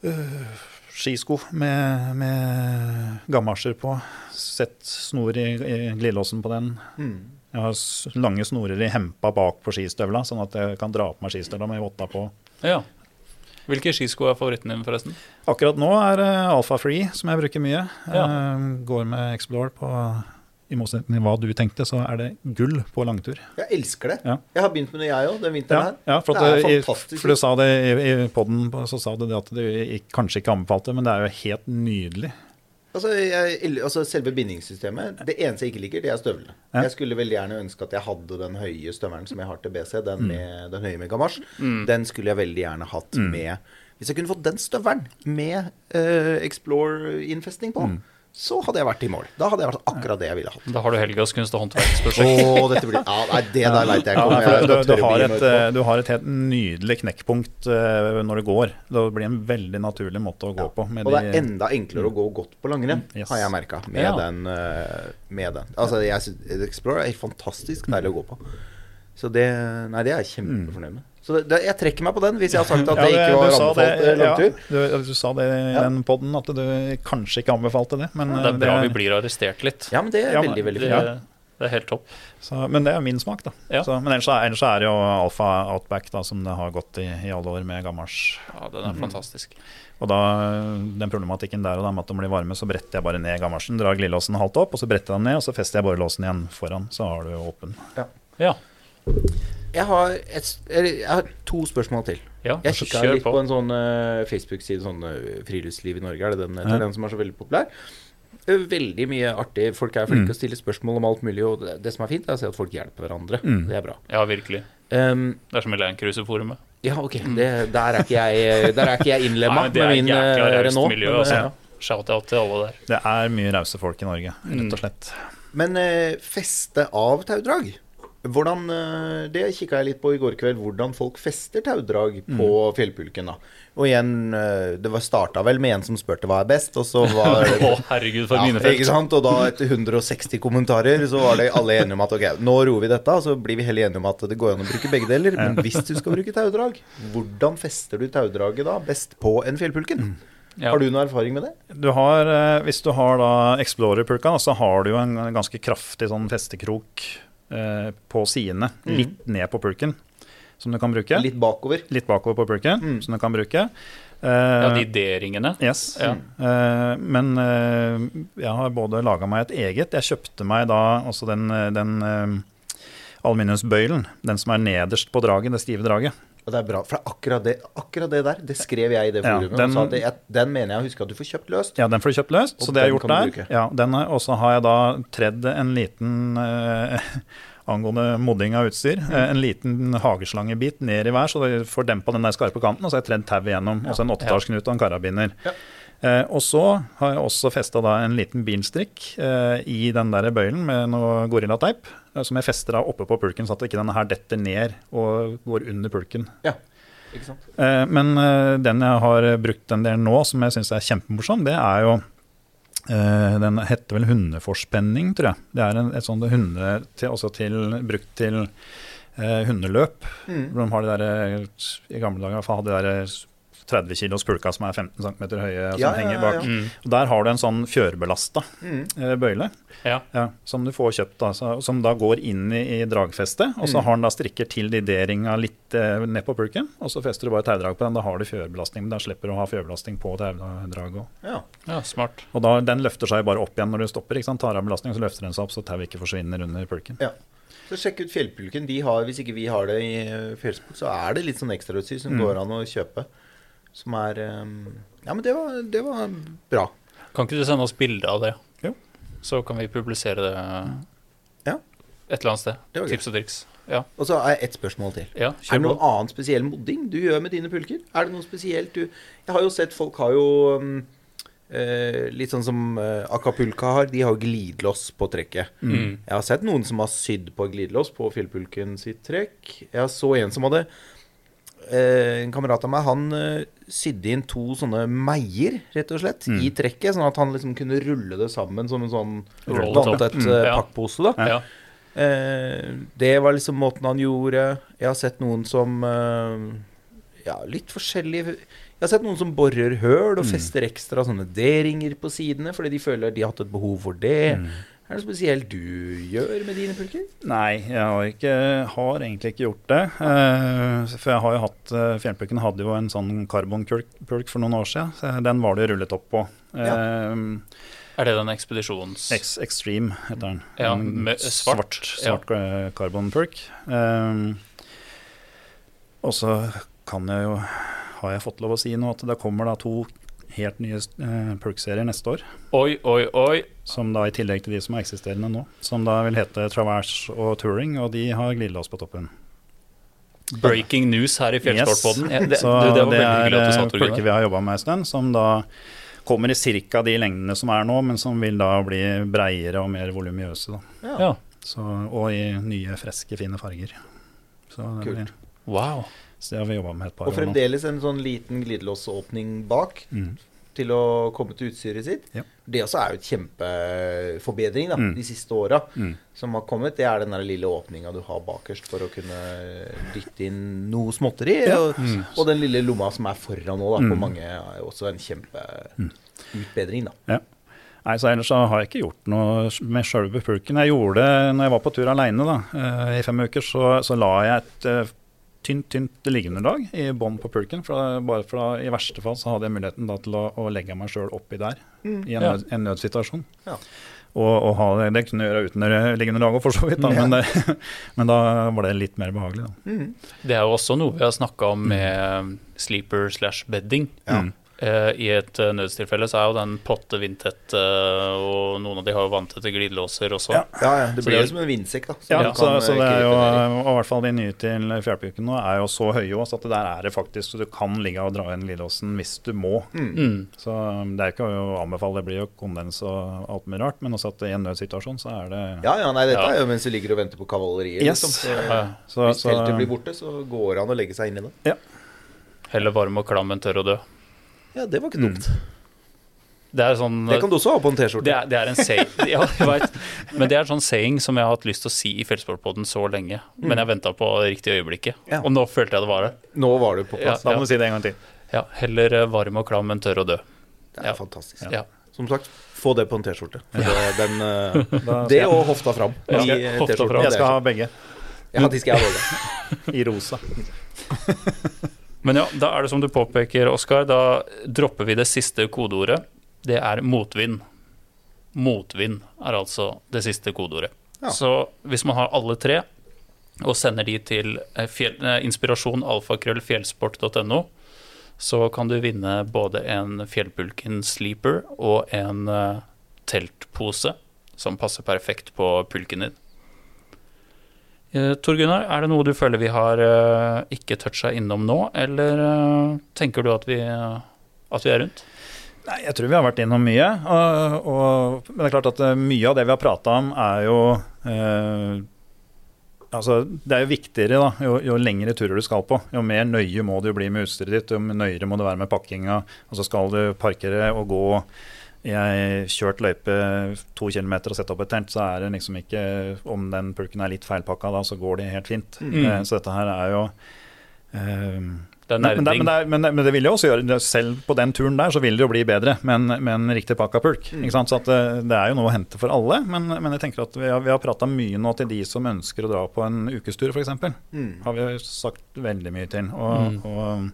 [0.04, 0.48] eh,
[0.96, 4.00] skisko med, med gammasjer på,
[4.32, 6.78] sett snor i, i glidelåsen på den.
[6.98, 7.35] Mm.
[7.56, 11.24] Jeg har lange snorer i hempa bak på skistøvla, sånn at jeg kan dra på
[11.24, 12.28] meg skistøvla med votta på.
[12.66, 12.82] ja.
[13.66, 15.16] Hvilke skisko er favoritten din, forresten?
[15.50, 17.80] Akkurat nå er det Alpha Free som jeg bruker mye.
[18.14, 18.26] Ja.
[18.28, 19.90] Eh, går med Explore på
[20.70, 22.28] I motsetning til hva du tenkte, så er det
[22.58, 23.42] gull på langtur.
[23.58, 24.20] Jeg elsker det.
[24.26, 24.36] Ja.
[24.54, 25.98] Jeg har begynt med det, jeg òg, den Ja, her.
[26.06, 27.22] ja for, det er det, i, fantastisk.
[27.24, 29.64] for du sa det i, i poden, så sa du det at du
[30.14, 32.32] kanskje ikke anbefalte, men det er jo helt nydelig.
[32.96, 36.54] Altså, jeg, altså Selve bindingssystemet Det eneste jeg ikke liker, det er støvlene.
[36.74, 36.82] Ja.
[36.86, 39.72] Jeg skulle veldig gjerne ønske at jeg hadde den høye støvelen som jeg har til
[39.76, 39.94] BC.
[40.06, 40.28] Den, Mm.
[40.32, 41.40] med, den høye med gamasj.
[41.90, 43.58] Den skulle jeg veldig gjerne hatt med
[44.00, 48.02] Hvis jeg kunne fått den støvelen med uh, Explore-innfesting på, Mm.
[48.36, 49.28] Så hadde jeg vært i mål.
[49.40, 50.66] Da hadde jeg vært akkurat det jeg ville hatt.
[50.76, 52.42] Da har du Helgas kunst- og håndverksprosjekt.
[52.74, 55.46] dette blir ja, Nei, det der veit jeg ikke Ja, du, du, har et, på.
[55.48, 58.74] eh, du har et helt nydelig knekkpunkt eh, når du går.
[58.92, 60.88] Det blir en veldig naturlig måte å gå på.
[60.92, 63.30] Med Og det er enda enklere å gå godt på langrenn, Mm, yes.
[63.32, 63.82] har jeg merka.
[63.88, 64.12] Med, Ja.
[64.20, 65.72] den, eh, med den.
[65.78, 66.36] Altså, jeg
[66.68, 68.38] Explorer er fantastisk deilig å gå på.
[69.16, 69.48] Så det
[69.96, 71.04] Nei, det er jeg kjempefornøyd med.
[71.26, 73.14] Så det, det, jeg trekker meg på den, hvis jeg har sagt at Ja, det
[73.18, 74.60] ikke var anbefalt det, eh, langtur.
[74.70, 75.86] Ja, du, du sa det i Ja.
[75.88, 76.66] den poden at du
[77.08, 78.10] kanskje ikke anbefalte det.
[78.14, 79.88] Men, Det eh, er bra vi blir arrestert litt.
[79.92, 81.24] Ja, men det er Ja, veldig, veldig Det, fint.
[81.58, 82.06] det er helt topp.
[82.46, 83.52] så, men det er min smak, da.
[83.74, 83.82] Ja.
[83.88, 87.02] Så, men ellers, er- ellers er det jo Alfa Outback, da, som det har gått
[87.02, 88.20] i, i alle år med gammars.
[88.54, 89.58] Ja, den er fantastisk.
[90.04, 90.20] Og da,
[91.02, 93.40] den problematikken der og da med at de blir varme, så bretter jeg bare ned
[93.42, 95.88] gammasjen, drar glidelåsen halvt opp, og så bretter jeg den ned, og så fester jeg
[95.90, 97.74] borrelåsen igjen foran, så har du åpen.
[97.96, 98.06] åpen.
[98.38, 98.54] Ja.
[99.76, 102.20] Jeg har, et, jeg har to spørsmål til.
[102.46, 106.22] ja Jeg så kikka litt på, en sånn uh, Facebook-side, sånn uh, Friluftsliv i Norge,
[106.24, 106.78] er det den heter?
[106.78, 106.84] Ja.
[106.86, 107.68] Den som er så veldig populær.
[108.48, 109.72] Eh, Veldig mye artig.
[109.76, 110.30] Folk er flinke Mm.
[110.30, 112.40] til å stille spørsmål om alt mulig, og det, det som er fint, er å
[112.40, 113.40] se at folk hjelper hverandre.
[113.44, 113.68] Mm.
[113.72, 113.96] Det er bra.
[114.12, 114.64] Ja, virkelig.
[114.94, 116.58] Um, Det er som i Landcruiser-forumet.
[116.86, 117.16] Ja, ok.
[117.36, 120.60] Det, der, er ikke jeg, der er ikke jeg innlemma Nei, med er min eh,
[120.68, 120.92] Renault.
[120.94, 121.40] miljø, men, altså.
[121.42, 121.80] ja.
[121.86, 122.78] Shout-out til alle der.
[122.94, 124.60] Det er mye rause folk i Norge, Mm.
[124.62, 125.10] rett og slett.
[125.56, 127.74] Men uh, feste av taudrag
[128.32, 132.50] hvordan, eh, Det kikka jeg litt på i går kveld, hvordan folk fester taudrag på
[132.78, 133.26] fjellpulken.
[133.26, 133.36] da
[133.78, 136.86] Og igjen, eh, det var starta vel med en som spurte hva er best, og
[136.86, 138.78] så var Å, herregud, for ja, minefelt.
[138.80, 139.14] ikke sant?
[139.14, 142.82] Og da, etter 160 kommentarer, så var det alle enige om at ok, nå roer
[142.82, 144.92] vi dette, og så blir vi heller enige om at det går an å bruke
[144.94, 145.36] begge deler.
[145.36, 146.80] Men hvis du skal bruke taudrag,
[147.14, 150.16] hvordan fester du taudraget da best på en fjellpulken?
[150.56, 150.72] Ja.
[150.72, 151.54] Har du noe erfaring med det?
[151.84, 156.08] Du har, eh, hvis du har da Explorer-pulka, så har du jo en ganske kraftig
[156.08, 157.04] sånn festekrok
[158.10, 159.92] på sidene, litt ned på pulken,
[160.58, 161.20] som du kan bruke.
[161.22, 161.84] Litt bakover.
[161.94, 163.02] Litt bakover på pulken, Mm.
[163.06, 163.70] som du kan bruke.
[164.24, 165.52] Ja, Eh, de D-ringene.
[165.62, 165.98] Yes.
[166.02, 166.16] Ja.
[166.40, 168.00] Uh, men uh,
[168.40, 171.92] jeg har både laga meg et eget Jeg kjøpte meg da også den, eh, den
[172.02, 172.80] eh,
[173.26, 174.06] aluminiumsbøylen.
[174.26, 176.14] Den som er nederst på draget, det stive draget.
[176.46, 179.24] Og det er bra, for akkurat det, akkurat det der, det skrev jeg i det
[179.26, 181.50] Ja, den- og sa at jeg, den mener jeg å huske at du får kjøpt
[181.50, 181.78] løst.
[181.82, 183.48] Ja, den får du kjøpt løst, så det jeg har gjort der.
[183.50, 183.66] Ja,
[184.14, 184.76] Og så har jeg da
[185.12, 187.00] tredd en liten eh,
[187.68, 189.00] Angående modding av utstyr.
[189.12, 192.86] Eh, En liten hageslangebit ned i hver, så du får dempa den der skarpe kanten.
[192.86, 193.82] Og så har jeg tredd tauet igjennom.
[193.90, 195.32] Og så en åttetallsknute og en karabiner.
[195.44, 195.52] Ja.
[196.06, 196.62] Eh, og så
[197.00, 201.88] har jeg også festa en liten bilstrikk eh, i den der bøylen med noe gorillateip.
[202.14, 204.76] Eh, som jeg fester da oppe på pulken, så at ikke denne her detter ned
[204.94, 206.28] og går under pulken.
[206.46, 206.54] Ja,
[207.16, 207.48] ikke sant?
[207.58, 208.14] Eh, Men
[208.62, 211.94] den jeg har brukt en del nå, som jeg syns er kjempemorsom, det er jo
[211.98, 215.46] eh, Den heter vel hundeforspenning, tror jeg.
[215.58, 220.06] Det er en, et sånt hunde til, også til, brukt til eh, hundeløp.
[220.28, 220.52] Mm.
[220.54, 221.48] De har de der,
[221.90, 223.16] I gamle dager hadde de der
[223.68, 226.34] 30 kilos pulka som er 15 cm høye, som Ja, ja, henger ja, bak.
[226.36, 226.42] ja.
[226.42, 226.70] Mm.
[226.86, 228.84] Og Der har du en sånn fjørbelasta Mm.
[229.02, 229.52] eh, bøyle.
[229.84, 230.02] Ja.
[230.14, 233.58] Ja, som du får kjøpt, da, så, som da går inn i, i dragfestet.
[233.58, 233.84] Og så Mm.
[233.84, 236.68] har den da strikker til de D-ringa litt eh, ned på pulken.
[236.82, 237.94] Og så fester du bare taudrag på den.
[237.94, 238.84] Da har du fjørbelastning.
[238.84, 241.08] Men da slipper du å ha fjørbelastning på taudraget òg.
[241.24, 241.42] Ja.
[241.68, 241.82] ja.
[242.34, 244.16] Og da, den løfter seg bare opp igjen når du stopper.
[244.18, 244.42] ikke sant?
[244.42, 246.98] Tar av belastning, så løfter den seg opp så tauet ikke forsvinner under pulken.
[247.02, 247.12] ja.
[247.66, 248.68] Så sjekk ut Fjellpulken.
[248.68, 251.50] De har, hvis ikke vi har det i eh, Fjellsport, så er det litt sånn
[251.50, 252.20] ekstrautstyr som Mm.
[252.22, 253.06] går an å kjøpe.
[253.76, 254.44] Som er eh,
[255.06, 256.10] Ja, men det var, det var
[256.52, 256.68] bra.
[257.16, 258.34] Kan ikke du sende oss bilde av det?
[258.64, 258.72] Jo.
[259.26, 260.36] Så kan vi publisere det
[261.52, 261.60] Ja.
[262.10, 262.64] et eller annet sted.
[262.90, 263.38] Tips og triks.
[263.68, 265.06] Ja, Og så har jeg ett spørsmål til.
[265.18, 265.82] ja Er det noe på.
[265.88, 267.80] annen spesiell modding du gjør med dine pulker?
[267.96, 270.26] Er det noe spesielt du Jeg har jo sett folk har jo
[270.62, 270.86] um,
[271.50, 273.86] eh, Litt sånn som eh, Acapulca har.
[273.90, 275.50] De har jo glidelås på trekket.
[275.66, 275.98] Mm.
[276.06, 279.66] Jeg har sett noen som har sydd på glidelås på fjellpulken sitt trekk.
[279.74, 280.68] Jeg så en som hadde
[281.72, 286.42] En kamerat av meg, han eh, sydde inn to sånne meier, rett og slett, Mm.
[286.46, 286.94] i trekket.
[286.96, 289.14] Sånn at han liksom kunne rulle det sammen som en sånn
[289.48, 290.62] vanntett Mm, eh, ja.
[290.62, 291.04] pakkpose.
[291.04, 291.42] da Ja.
[291.96, 294.60] Eh, det var liksom måten han gjorde.
[294.80, 296.62] Jeg har sett noen som eh,
[297.26, 301.96] Ja, litt forskjellig Jeg har sett noen som borer høl og fester ekstra sånne D-ringer
[301.96, 304.38] på sidene fordi de føler de har hatt et behov for det.
[304.86, 305.58] Er det noe spesielt du
[306.12, 307.08] gjør med dine pulker?
[307.26, 308.34] Nei, jeg har, ikke,
[308.70, 309.80] har egentlig ikke gjort det.
[309.98, 314.60] Uh, for jeg har jo hatt uh, Fjernpulken hadde jo en sånn karbonpulk for noen
[314.60, 314.94] år siden.
[315.00, 316.22] Så den var det jo rullet opp på.
[316.54, 317.26] Eh,
[317.96, 319.10] Er det den ekspedisjons...
[319.16, 320.40] Ex Extreme heter den.
[320.62, 323.42] Ja, med svart, svart, svart karbonpulk.
[323.66, 324.22] Eh,
[326.06, 326.38] og så
[326.86, 327.38] kan jeg jo
[328.04, 329.80] Har jeg fått lov å si nå at det kommer da to
[330.36, 332.24] helt nye uh, pulkserier neste år.
[332.56, 333.44] Oi, oi, oi.
[333.68, 335.46] Som da i tillegg til de som er eksisterende nå.
[335.66, 339.10] Som da vil hete Traverse og Touring, og de har glidelås på toppen.
[340.42, 342.12] Breaking news her i Fjellsportpodden.
[342.12, 344.88] Ja, det, Så det det er det, Tor pulker vi har jobba med en stund,
[344.90, 345.44] som da
[346.06, 346.36] kommer i
[346.70, 346.82] ca.
[346.82, 350.58] de lengdene som er nå, men som vil da bli breiere og mer volumiøse.
[350.86, 350.98] Ja.
[351.00, 351.12] Ja.
[351.94, 353.74] Og i nye, friske, fine farger.
[354.50, 354.96] Så det, Kult.
[354.96, 355.14] blir,
[355.46, 355.86] Wow.
[356.20, 357.14] Så det har vi jobba med et par år nå.
[357.14, 360.18] Og fremdeles en sånn liten glidelåsåpning bak Mm.
[360.56, 362.04] til å komme til utstyret sitt.
[362.16, 362.22] Ja.
[362.48, 364.94] Det også er jo et kjempeforbedring da, Mm.
[364.96, 365.96] de siste åra Mm.
[366.16, 366.76] som har kommet.
[366.78, 370.92] Det er den der lille åpninga du har bakerst for å kunne dytte inn noe
[370.92, 371.46] småtteri.
[371.48, 371.58] Ja.
[371.60, 372.06] Og, Mm.
[372.18, 374.00] og den lille lomma som er foran nå, da, for Mm.
[374.00, 377.20] mange, er jo også en kjempeutbedring, da.
[377.86, 380.58] Nei, så Ellers så har jeg ikke gjort noe med sjølve pulken.
[380.58, 383.42] Jeg gjorde det når jeg var på tur aleine i fem uker.
[383.46, 384.86] Så, så la jeg et eh,
[385.46, 387.62] tynt tynt liggeunderlag i bånn på pulken.
[387.66, 390.24] For da, bare for da, I verste fall så hadde jeg muligheten da, til å,
[390.42, 392.24] å legge meg sjøl oppi der i en, Ja.
[392.26, 393.24] nød, en nødsituasjon.
[393.46, 393.60] Ja.
[394.16, 395.66] Og, og ha det, det kunne jeg gjøre uten
[396.00, 397.04] liggeunderlag for så vidt, da, Ja.
[397.04, 397.56] men, det,
[398.00, 398.18] men da
[398.56, 399.46] var det litt mer behagelig.
[399.50, 399.72] Da.
[399.74, 399.90] Mhm.
[400.24, 403.90] Det er jo også noe vi har snakka om med sleeper slash bedding.
[404.08, 404.22] Ja.
[404.26, 404.34] Mm.
[404.58, 408.86] Eh, I et eh, nødstilfelle så er jo den potte vindtett, eh, og noen av
[408.88, 410.32] de har jo vanntette glidelåser også.
[410.32, 410.44] Ja.
[410.62, 410.86] Ja, ja.
[410.96, 411.96] Det blir jo som en vindsekk, da.
[412.00, 415.28] som Ja, så, så det er jo, og i hvert fall de nye til fjærpjuken
[415.28, 417.76] nå er jo så høye også, at det der er det faktisk så du kan
[417.84, 419.60] ligge og dra inn glidelåsen hvis du må.
[419.76, 420.30] Mm.
[420.40, 423.84] Så um, det er ikke å anbefale, det blir jo kondens og alt mulig rart,
[423.84, 426.32] men også at i en nødsituasjon så er det Ja, ja, nei, dette Ja.
[426.32, 427.84] er jo mens du ligger og venter på kavaleriet.
[427.84, 428.06] Yes.
[428.08, 428.16] Liksom.
[428.24, 428.62] Så, Ja.
[428.88, 431.58] så, hvis teltet blir borte, så går det an å legge seg inn i det.
[432.56, 433.92] Heller varm og klam enn tørr og død.
[434.56, 435.14] Ja, det var ikke Mm.
[435.14, 435.30] dumt.
[436.56, 438.06] Det er sånn Det kan du også ha på en T-skjorte.
[438.08, 439.74] Det, det er en saying ja, jeg vet.
[440.16, 442.06] Men det er en sånn saying som jeg har hatt lyst til å si i
[442.08, 443.20] Fjellsportpodden så lenge.
[443.38, 445.20] Men jeg venta på det riktige øyeblikket, Ja.
[445.20, 446.14] og nå følte jeg det var det.
[446.40, 447.24] Nå var du på Ja, plass.
[447.24, 447.96] Da må du si det en gang til.
[448.32, 450.22] Ja, Heller eh, varm og klam enn tørr og død.
[450.76, 450.94] Det er Ja.
[450.94, 451.52] fantastisk.
[451.52, 451.64] Ja.
[451.92, 453.42] Som sagt, få det på en T-skjorte.
[453.52, 455.94] Det- Den, eh, det og hofta fram.
[456.08, 456.88] Ja, i hofta T-skjorten.
[456.88, 457.04] fram.
[457.04, 457.70] jeg skal ha begge
[458.34, 459.76] Ja, de skal jeg holde.
[459.80, 460.20] i rosa.
[462.06, 463.88] Men ja, da er det som du påpeker, Oskar.
[463.90, 466.04] Da dropper vi det siste kodeordet.
[466.46, 467.40] Det er motvind.
[468.38, 470.70] Motvind er altså det siste kodeordet.
[471.02, 471.10] Ja.
[471.10, 471.32] Så
[471.66, 472.60] hvis man har alle tre,
[473.42, 477.42] og sender de til eh, fjell, eh, inspirasjon alfakrøllfjellsport.no,
[478.22, 482.62] så kan du vinne både en Fjellpulken sleeper og en eh,
[483.10, 483.96] teltpose
[484.40, 486.16] som passer perfekt på pulken din.
[487.96, 491.60] Eh, Tor Gunnar, er det noe du føler vi har eh, ikke toucha innom nå,
[491.80, 495.06] eller eh, tenker du at vi, at vi er rundt?
[495.66, 496.90] Nei, jeg tror vi har vært innom mye.
[497.10, 500.48] Og, og, men det er klart at mye av det vi har prata om, er
[500.50, 500.62] jo
[501.10, 501.84] eh,
[502.96, 505.82] Altså, det er jo viktigere da, jo, jo lengre turer du skal på.
[505.92, 508.70] Jo mer nøye må du bli med utstyret ditt, jo nøyere må du være med
[508.72, 509.18] pakkinga.
[509.50, 511.02] Og så skal du parkere og gå
[511.94, 513.16] ei kjørt løype
[513.78, 515.84] to kilometer og satt opp et tent, så er det liksom ikke
[516.26, 518.80] Om den pulken er litt feilpakka, da, så går det helt fint.
[518.82, 519.06] Mm.
[519.06, 520.04] Eh, så dette her er jo
[520.94, 521.40] eh,
[521.86, 523.80] Det er men, men, det, men, det, men, det- men det vil jo også gjøre
[523.80, 527.00] Selv på den turen der så vil det jo bli bedre med en, riktig pakka
[527.04, 527.30] pulk.
[527.32, 527.44] Mm.
[527.46, 527.70] Ikke sant?
[527.70, 528.00] Så at det,
[528.32, 529.44] det er jo noe å hente for alle.
[529.46, 532.06] Men, men jeg tenker at vi har, vi har prata mye nå til de som
[532.10, 533.70] ønsker å dra på en ukestur, f.eks.
[534.12, 534.32] Mm.
[534.48, 536.10] Har vi sagt veldig mye til.
[536.10, 536.62] Og, Mm.
[536.66, 537.12] og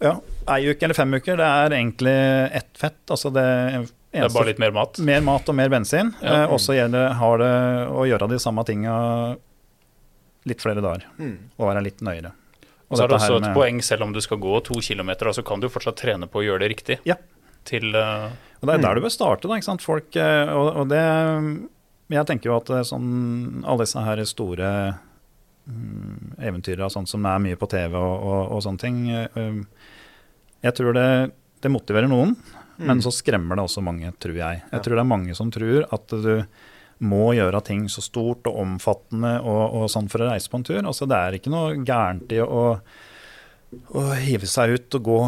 [0.00, 0.16] ja,
[0.48, 2.14] ei uke eller fem uker, det er egentlig
[2.52, 2.98] ett fett.
[3.10, 3.44] Altså det
[4.12, 4.98] Det er bare litt mer mat.
[4.98, 6.14] mer mat og mer bensin.
[6.22, 6.44] Ja.
[6.44, 7.52] Eh, og så har det
[7.90, 9.36] å gjøre de samme tinga
[10.46, 11.06] litt flere dager.
[11.18, 11.36] Mm.
[11.58, 12.32] Og være litt nøyere.
[12.90, 15.26] Og så er det også et med- poeng, selv om du skal gå to kilometer,
[15.32, 16.98] så kan du fortsatt trene på å gjøre det riktig.
[17.04, 17.14] Ja.
[17.64, 18.28] Til uh,
[18.60, 18.82] Og det er Mm.
[18.82, 19.54] der du bør starte, da.
[19.56, 19.82] ikke sant?
[19.82, 21.00] Folk, eh, og, og det
[22.10, 24.98] Jeg tenker jo at eh, sånn, alle disse her store
[25.66, 28.98] mm, eventyrene sånn som er mye på TV og, og, og sånne ting
[29.34, 29.66] um,
[30.64, 31.08] Jeg tror det,
[31.64, 32.34] det motiverer noen,
[32.80, 34.62] men så skremmer det også mange, tror jeg.
[34.64, 34.82] Jeg Ja.
[34.82, 36.46] tror det er mange som tror at du
[37.04, 40.64] må gjøre ting så stort og omfattende og, og sånn for å reise på en
[40.66, 40.80] tur.
[40.86, 42.62] Altså, det er ikke noe gærent i å,
[43.94, 45.18] å hive seg ut og gå,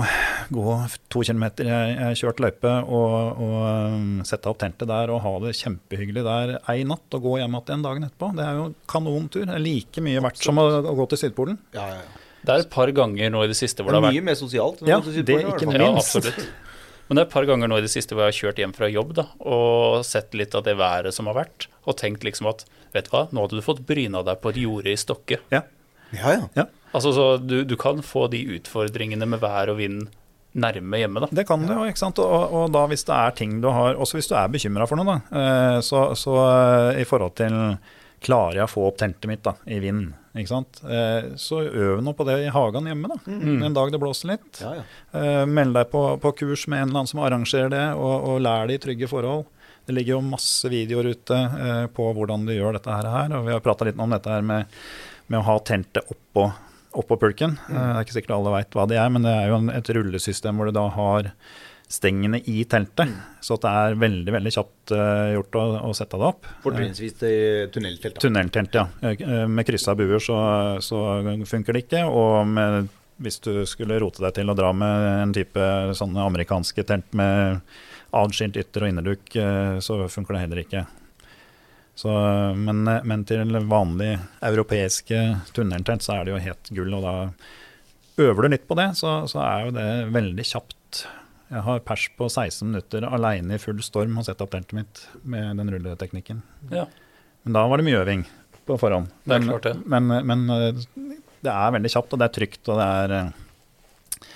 [0.55, 0.75] gå
[1.13, 3.57] to kilometer i kjørt løype og, og
[3.93, 7.59] um, sette opp teltet der og ha det kjempehyggelig der ei natt og gå hjem
[7.61, 8.31] igjen dagen etterpå.
[8.39, 9.45] Det er jo kanontur.
[9.51, 11.59] Det er like mye verdt som å, å gå til Sydpolen.
[11.77, 12.23] Ja, ja, ja.
[12.47, 14.27] Det er et par ganger nå i det siste hvor Det det har vært mye
[14.31, 14.83] mer sosialt.
[14.87, 15.81] Ja, det, det er ikke fall.
[15.83, 16.17] Ja, minst.
[16.17, 16.49] absolutt.
[17.07, 18.75] Men det er et par ganger nå i det siste hvor jeg har kjørt hjem
[18.75, 22.49] fra jobb da, og sett litt av det været som har vært, og tenkt liksom
[22.51, 22.65] at
[22.97, 25.39] vet du hva, nå hadde du fått bryna deg på et jorde i Stokke.
[25.55, 25.63] Ja.
[26.15, 26.67] Ja, ja.
[26.95, 30.07] Altså, så du, du kan få de utfordringene med vær og vind
[30.57, 31.29] nærme hjemme, da.
[31.35, 32.19] Det kan du jo, ikke sant.
[32.23, 34.97] Og, og da hvis det er ting du har Også hvis du er bekymra for
[34.97, 35.41] noe, da.
[35.43, 37.59] eh, Så, så eh, i forhold til
[38.25, 40.15] Klarer jeg å få opp teltet mitt da, i vind?
[40.37, 40.81] Ikke sant?
[40.85, 43.17] Eh, Så øv nå på det i hagen hjemme, da.
[43.27, 43.63] Mm.
[43.71, 44.61] En dag det blåser litt.
[44.61, 44.85] ja, ja.
[45.17, 48.41] Eh, Meld deg på, på kurs med en eller annen som arrangerer det, og, og
[48.45, 49.47] lær det i trygge forhold.
[49.87, 53.31] Det ligger jo masse videoer ute eh, på hvordan du gjør dette her.
[53.39, 54.67] Og vi har prata litt om dette her med,
[55.31, 56.49] med å ha teltet oppå,
[56.97, 57.55] oppå pulken.
[57.69, 57.77] Mm.
[57.77, 60.59] det er ikke sikkert alle veit hva det er, men det er jo et rullesystem
[60.59, 61.31] hvor du da har
[61.89, 63.13] stengene i teltet.
[63.45, 66.49] Så det er veldig veldig kjapt eh, gjort å, å sette det opp.
[66.65, 67.15] Fortrinnsvis
[67.75, 68.17] tunneltelt.
[68.17, 68.23] da.
[68.25, 68.87] Tunneltent, ja.
[69.07, 70.37] Eh, Med kryssa buer så,
[70.83, 71.01] så
[71.47, 72.03] funker det ikke.
[72.11, 72.89] Og med,
[73.23, 75.69] hvis du skulle rote deg til å dra med en type
[75.99, 77.61] sånne amerikanske telt med
[78.17, 80.87] adskilt ytter- og innerduk, eh, så funker det heller ikke.
[81.97, 82.11] Så,
[82.61, 85.21] men, men til vanlig europeiske
[85.57, 87.15] tunneltelt så er det jo helt gull, og da
[88.27, 91.07] øver du litt på det, så, så er jo det veldig kjapt.
[91.47, 95.03] Jeg har pers på 16 minutter aleine i full storm og sett opp teltet mitt
[95.23, 96.43] med den rulleteknikken.
[96.73, 96.89] Ja.
[97.47, 98.25] Men da var det mye øving
[98.67, 99.13] på forhånd.
[99.23, 99.77] Det er klart det.
[99.87, 100.83] men, men eh,
[101.47, 104.31] det er veldig kjapt, og det er trygt, og det er eh,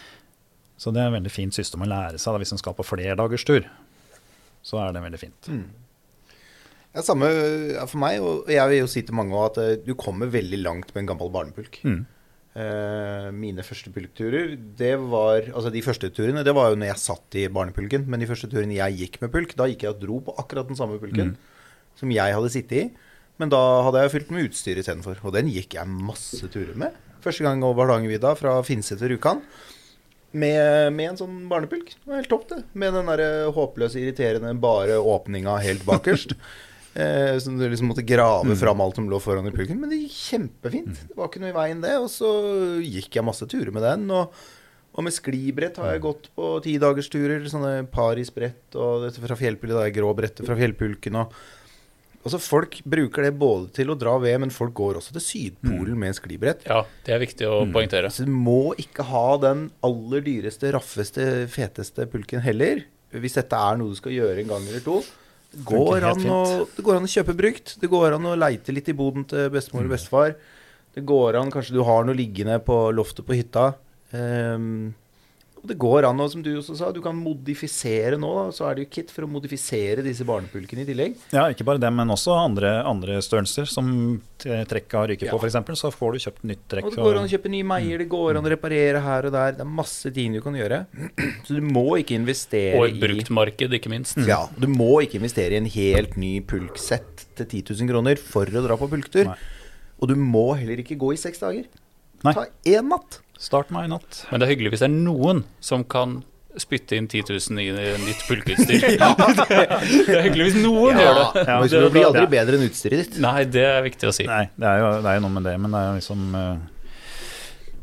[0.81, 2.87] Så det er et veldig fint system å lære seg da, hvis en skal på
[2.87, 3.67] flerdagerstur.
[4.63, 5.51] Så er det veldig fint.
[5.51, 5.67] Mm.
[6.95, 7.29] Ja, samme
[7.87, 10.63] for meg, og jeg vil jo si til mange også at eh, du kommer veldig
[10.63, 11.83] langt med en gammel barnepulk.
[11.83, 12.05] Mm.
[12.51, 17.03] Eh, mine første pulkturer, det var Altså de første turene, det var jo når jeg
[17.05, 18.09] satt i barnepulken.
[18.11, 20.67] Men de første turene jeg gikk med pulk, da gikk jeg og dro på akkurat
[20.67, 21.37] den samme pulken
[21.99, 22.85] som jeg hadde sittet i.
[23.41, 25.21] Men da hadde jeg fylt med utstyr istedenfor.
[25.23, 26.97] Og den gikk jeg masse turer med.
[27.25, 29.43] Første gang over Hardangervidda, fra Finse til Rjukan.
[30.31, 31.95] Med, med en sånn barnepulk.
[31.95, 32.61] Det var helt topp, det.
[32.79, 36.37] Med den derre håpløse, irriterende bare åpninga helt bakerst.
[36.95, 39.79] Eh, så du liksom måtte grave fram alt som lå foran i pulken.
[39.81, 41.05] Men det gikk kjempefint.
[41.11, 41.95] Det var ikke noe i veien, det.
[42.03, 42.31] Og så
[42.83, 44.09] gikk jeg masse turer med den.
[44.15, 44.35] Og,
[44.91, 47.47] og med sklibrett har jeg gått på tidagersturer.
[47.51, 49.79] Sånne parisbrett og dette fra fjellpulken.
[49.79, 51.21] Det grå brettet fra fjellpulken.
[51.23, 51.39] Og,
[52.25, 55.95] altså Folk bruker det både til å dra ved, men folk går også til Sydpolen
[56.03, 56.67] med sklibrett.
[56.67, 58.11] Ja, det er viktig å poengtere.
[58.11, 62.83] Så du må ikke ha den aller dyreste, raffeste, feteste pulken heller.
[63.15, 65.01] Hvis dette er noe du skal gjøre en gang eller to.
[65.51, 66.41] Går, an å,
[66.77, 67.75] det går an å kjøpe brukt.
[67.83, 70.37] Det går an å leite litt i boden til bestemor og bestefar.
[70.95, 73.73] Det går an, kanskje du har noe liggende på loftet på hytta.
[74.15, 74.93] Ehm,
[75.61, 78.31] og det går an, og som du også sa, du kan modifisere nå.
[78.39, 81.19] Da, så er det jo kit for å modifisere disse barnepulkene i tillegg.
[81.37, 83.91] Ja, ikke bare det, men også andre, andre størrelser, som
[84.41, 85.35] trekket trekka ryker Ja.
[85.37, 85.81] på f.eks.
[85.81, 86.89] Så får du kjøpt nytt trekk.
[86.89, 89.33] Og det går an å kjøpe nye meier, det går an å reparere her og
[89.37, 89.53] der.
[89.59, 90.87] Det er masse ting du kan gjøre.
[91.47, 94.17] Så du må ikke investere i Og et brukt bruktmarked, ikke minst.
[94.29, 98.49] Ja, Du må ikke investere i en helt ny pulksett til 10 000 kroner for
[98.49, 99.29] å dra på pulktur.
[99.29, 99.37] Nei.
[100.01, 101.69] Og du må heller ikke gå i seks dager.
[102.25, 102.33] Nei.
[102.37, 103.21] Ta én natt.
[103.41, 104.25] Start meg i natt.
[104.31, 106.19] Men det er hyggelig hvis det er noen som kan
[106.61, 107.69] spytte inn 10 000 i
[108.03, 108.83] nytt pulkeutstyr.
[108.99, 111.45] det er hyggelig hvis noen gjør det.
[111.47, 113.21] Ja, hvis det- blir aldri bedre enn utstyret ditt.
[113.23, 114.27] Nei, det er viktig å si.
[114.29, 116.27] Nei, det er, jo, det er jo noe med det, men det er jo liksom
[116.41, 116.53] eh,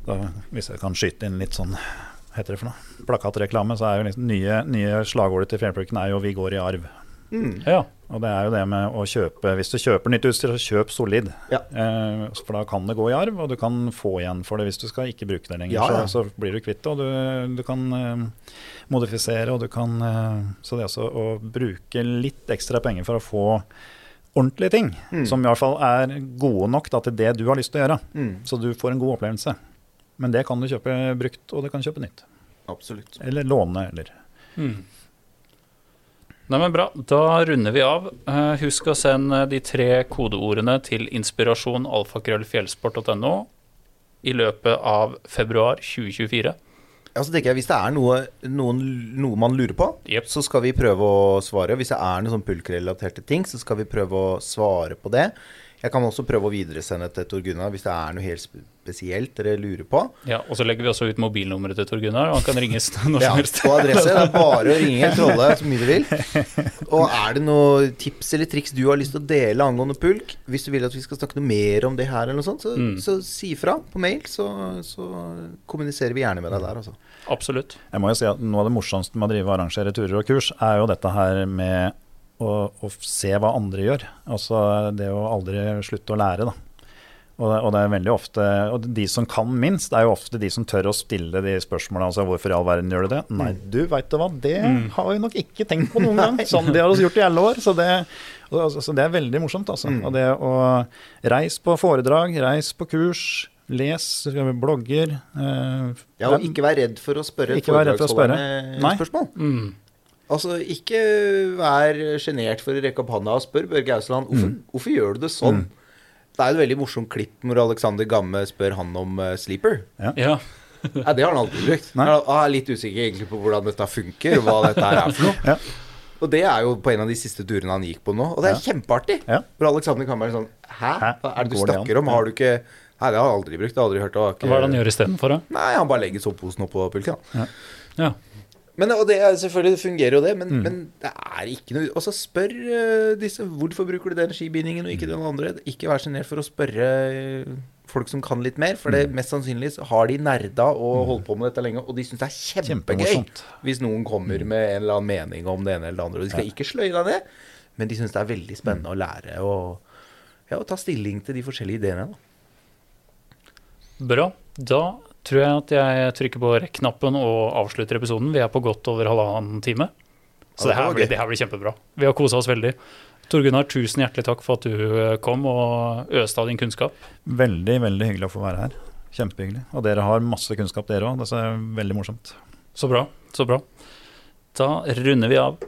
[0.07, 0.19] da,
[0.53, 1.73] Hvis jeg kan skyte inn litt sånn
[2.37, 3.05] heter det for noe?
[3.07, 6.61] Plakatreklame, så er jo liksom nye, nye slagordet til Fjellpulken er jo 'Vi går i
[6.61, 6.85] arv'.
[7.31, 7.53] Mm.
[7.65, 7.81] Ja.
[8.09, 10.91] Og det er jo det med å kjøpe Hvis du kjøper nytt utstyr, så kjøp
[10.95, 11.27] solid.
[11.51, 11.59] Ja.
[11.75, 14.69] Eh, for da kan det gå i arv, og du kan få igjen for det
[14.69, 15.75] hvis du skal ikke bruke det lenger.
[15.75, 16.05] Ja, ja.
[16.07, 18.23] Så, så blir du kvitt det, og du, du kan eh,
[18.95, 23.23] modifisere, og du kan eh, Så det også å bruke litt ekstra penger for å
[23.23, 23.45] få
[24.37, 25.25] ordentlige ting, Mm.
[25.27, 27.87] som i hvert fall er gode nok da, til det du har lyst til å
[27.87, 28.33] gjøre, Mm.
[28.45, 29.55] så du får en god opplevelse.
[30.19, 32.23] Men det kan du kjøpe brukt, og du kan kjøpe nytt.
[32.69, 33.17] Absolutt.
[33.21, 34.11] Eller låne, eller
[34.57, 34.83] Mm.
[36.47, 36.91] Nei, men Bra.
[36.95, 38.05] Da runder vi av.
[38.27, 43.33] Eh, husk å sende de tre kodeordene til inspirasjon alfakrøllfjellsport.no
[44.23, 46.53] i løpet av februar 2024.
[47.17, 48.79] Ja, så tenker jeg Hvis det er noe, noen,
[49.19, 50.29] noe man lurer på, yep.
[50.31, 51.75] så skal vi prøve å svare.
[51.75, 55.31] Hvis det er noen sånn pulkrelaterte ting, så skal vi prøve å svare på det.
[55.77, 59.33] Jeg kan også prøve å videresende til Tor Gunnar hvis det er noe helt spesielt
[59.37, 59.99] dere lurer på.
[60.25, 62.87] Ja, Og så legger vi også ut mobilnummeret til Tor Gunnar, og han kan ringes
[63.05, 63.59] når som helst.
[63.61, 64.05] Ja, på adresse.
[64.07, 66.07] Det er bare å ringe Trolle så mye du vil.
[66.87, 70.33] Og er det noe tips eller triks du har lyst til å dele angående pulk,
[70.49, 72.65] hvis du vil at vi skal snakke noe mer om det her, eller noe sånt,
[72.65, 72.95] så, Mm.
[73.01, 74.47] så si ifra på mail, så,
[74.85, 75.05] så
[75.69, 76.93] kommuniserer vi gjerne med deg der, altså.
[77.33, 77.77] Absolutt.
[77.91, 80.19] Jeg må jo si at Noe av det morsomste med å drive og arrangere turer
[80.21, 81.97] og kurs, er jo dette her med
[82.43, 84.07] å, å se hva andre gjør.
[84.29, 84.61] Altså
[84.97, 86.55] det å aldri slutte å lære, da.
[87.37, 88.43] Og det, og det er veldig ofte
[88.73, 92.07] Og de som kan minst, er jo ofte de som tør å stille de spørsmålene.
[92.09, 93.19] Altså hvorfor i all verden gjør du det?
[93.37, 94.55] Nei, du veit du hva, det
[94.95, 96.39] har vi nok ikke tenkt på noen gang.
[96.49, 97.61] Sånn de har oss gjort i alle år.
[97.61, 97.85] Så det,
[98.49, 99.93] altså, så det er veldig morsomt, altså.
[100.01, 100.55] Og det å
[101.29, 103.21] reise på foredrag, reise på kurs,
[103.69, 104.05] les
[104.57, 105.19] blogger.
[105.37, 108.33] Eh, Ja, og ikke vær redd for å spørre Ikke vær redd for å spørre.
[108.33, 109.29] foredragsholderne spørsmål.
[109.37, 109.67] Mm.
[110.29, 110.99] Altså, ikke
[111.55, 114.61] vær sjenert for å rekke opp handa og spør Børge Ausland hvorfor, Mm.
[114.73, 115.65] hvorfor gjør du det sånn.
[116.37, 119.79] Det er jo et veldig morsomt klipp hvor Alexander Gamme spør han om uh, sleeper.
[119.97, 120.11] Ja.
[120.93, 121.95] Nei, det har han aldri brukt.
[121.97, 122.05] Nei.
[122.11, 125.29] Han er litt usikker egentlig på hvordan dette funker, og hva dette her er for
[125.31, 125.37] noe.
[125.53, 125.57] Ja.
[126.17, 128.41] Og det er jo på en av de siste turene han gikk på nå, og
[128.41, 129.19] det er kjempeartig.
[129.29, 129.43] Ja.
[129.69, 130.47] Alexander Gamme er sånn
[130.79, 130.93] Hæ?
[131.21, 132.07] Hva er det du Går det snakker om?
[132.09, 132.51] Har du ikke
[132.97, 133.73] Nei, det har jeg aldri brukt.
[133.75, 134.13] Det har jeg aldri hørt.
[134.15, 134.47] Det har ikke...
[134.49, 135.37] Hva er det han gjør istedenfor, da?
[135.53, 137.19] Nei, han bare legger soppposen opp på pulken.
[137.37, 137.45] Ja.
[137.99, 138.07] Ja.
[138.77, 140.61] Men og det er selvfølgelig det fungerer jo det, men, Mm.
[140.63, 144.85] men det er ikke noe Og så spør eh, disse hvorfor bruker du den skibindingen
[144.85, 145.55] og ikke den andre.
[145.65, 147.55] Ikke vær sjenert for å spørre eh,
[147.89, 148.97] folk som kan litt mer, for Mm.
[148.99, 152.03] det mest sannsynlig så har de nerda og holdt på med dette lenge, og de
[152.03, 153.43] syns det er kjempegøy Kjempemorsomt.
[153.63, 156.19] hvis noen kommer med en eller annen mening om det ene eller det andre.
[156.21, 157.21] Og de skal ikke sløye deg ned,
[157.77, 159.79] men de syns det er veldig spennende å lære og,
[160.51, 162.09] ja, å ta stilling til de forskjellige ideene.
[162.11, 164.05] Da.
[164.05, 164.31] Bra.
[164.59, 164.81] Da
[165.27, 168.31] tror jeg at jeg trykker på rekk-knappen og avslutter episoden.
[168.35, 169.89] Vi er på godt over halvannen time.
[170.57, 171.73] Så Ja, det det her, blir, det her blir kjempebra.
[171.99, 172.73] Vi har kosa oss veldig.
[173.29, 174.73] Tor Gunnar, tusen hjertelig takk for at du
[175.03, 176.95] eh, kom og øste av din kunnskap.
[177.27, 178.77] Veldig, veldig hyggelig å få være her.
[179.17, 179.65] Kjempehyggelig.
[179.75, 181.19] Og dere har masse kunnskap, dere òg.
[181.19, 182.33] Det er veldig morsomt.
[182.77, 183.03] Så bra.
[183.35, 183.59] Så bra.
[184.57, 185.59] Da runder vi av.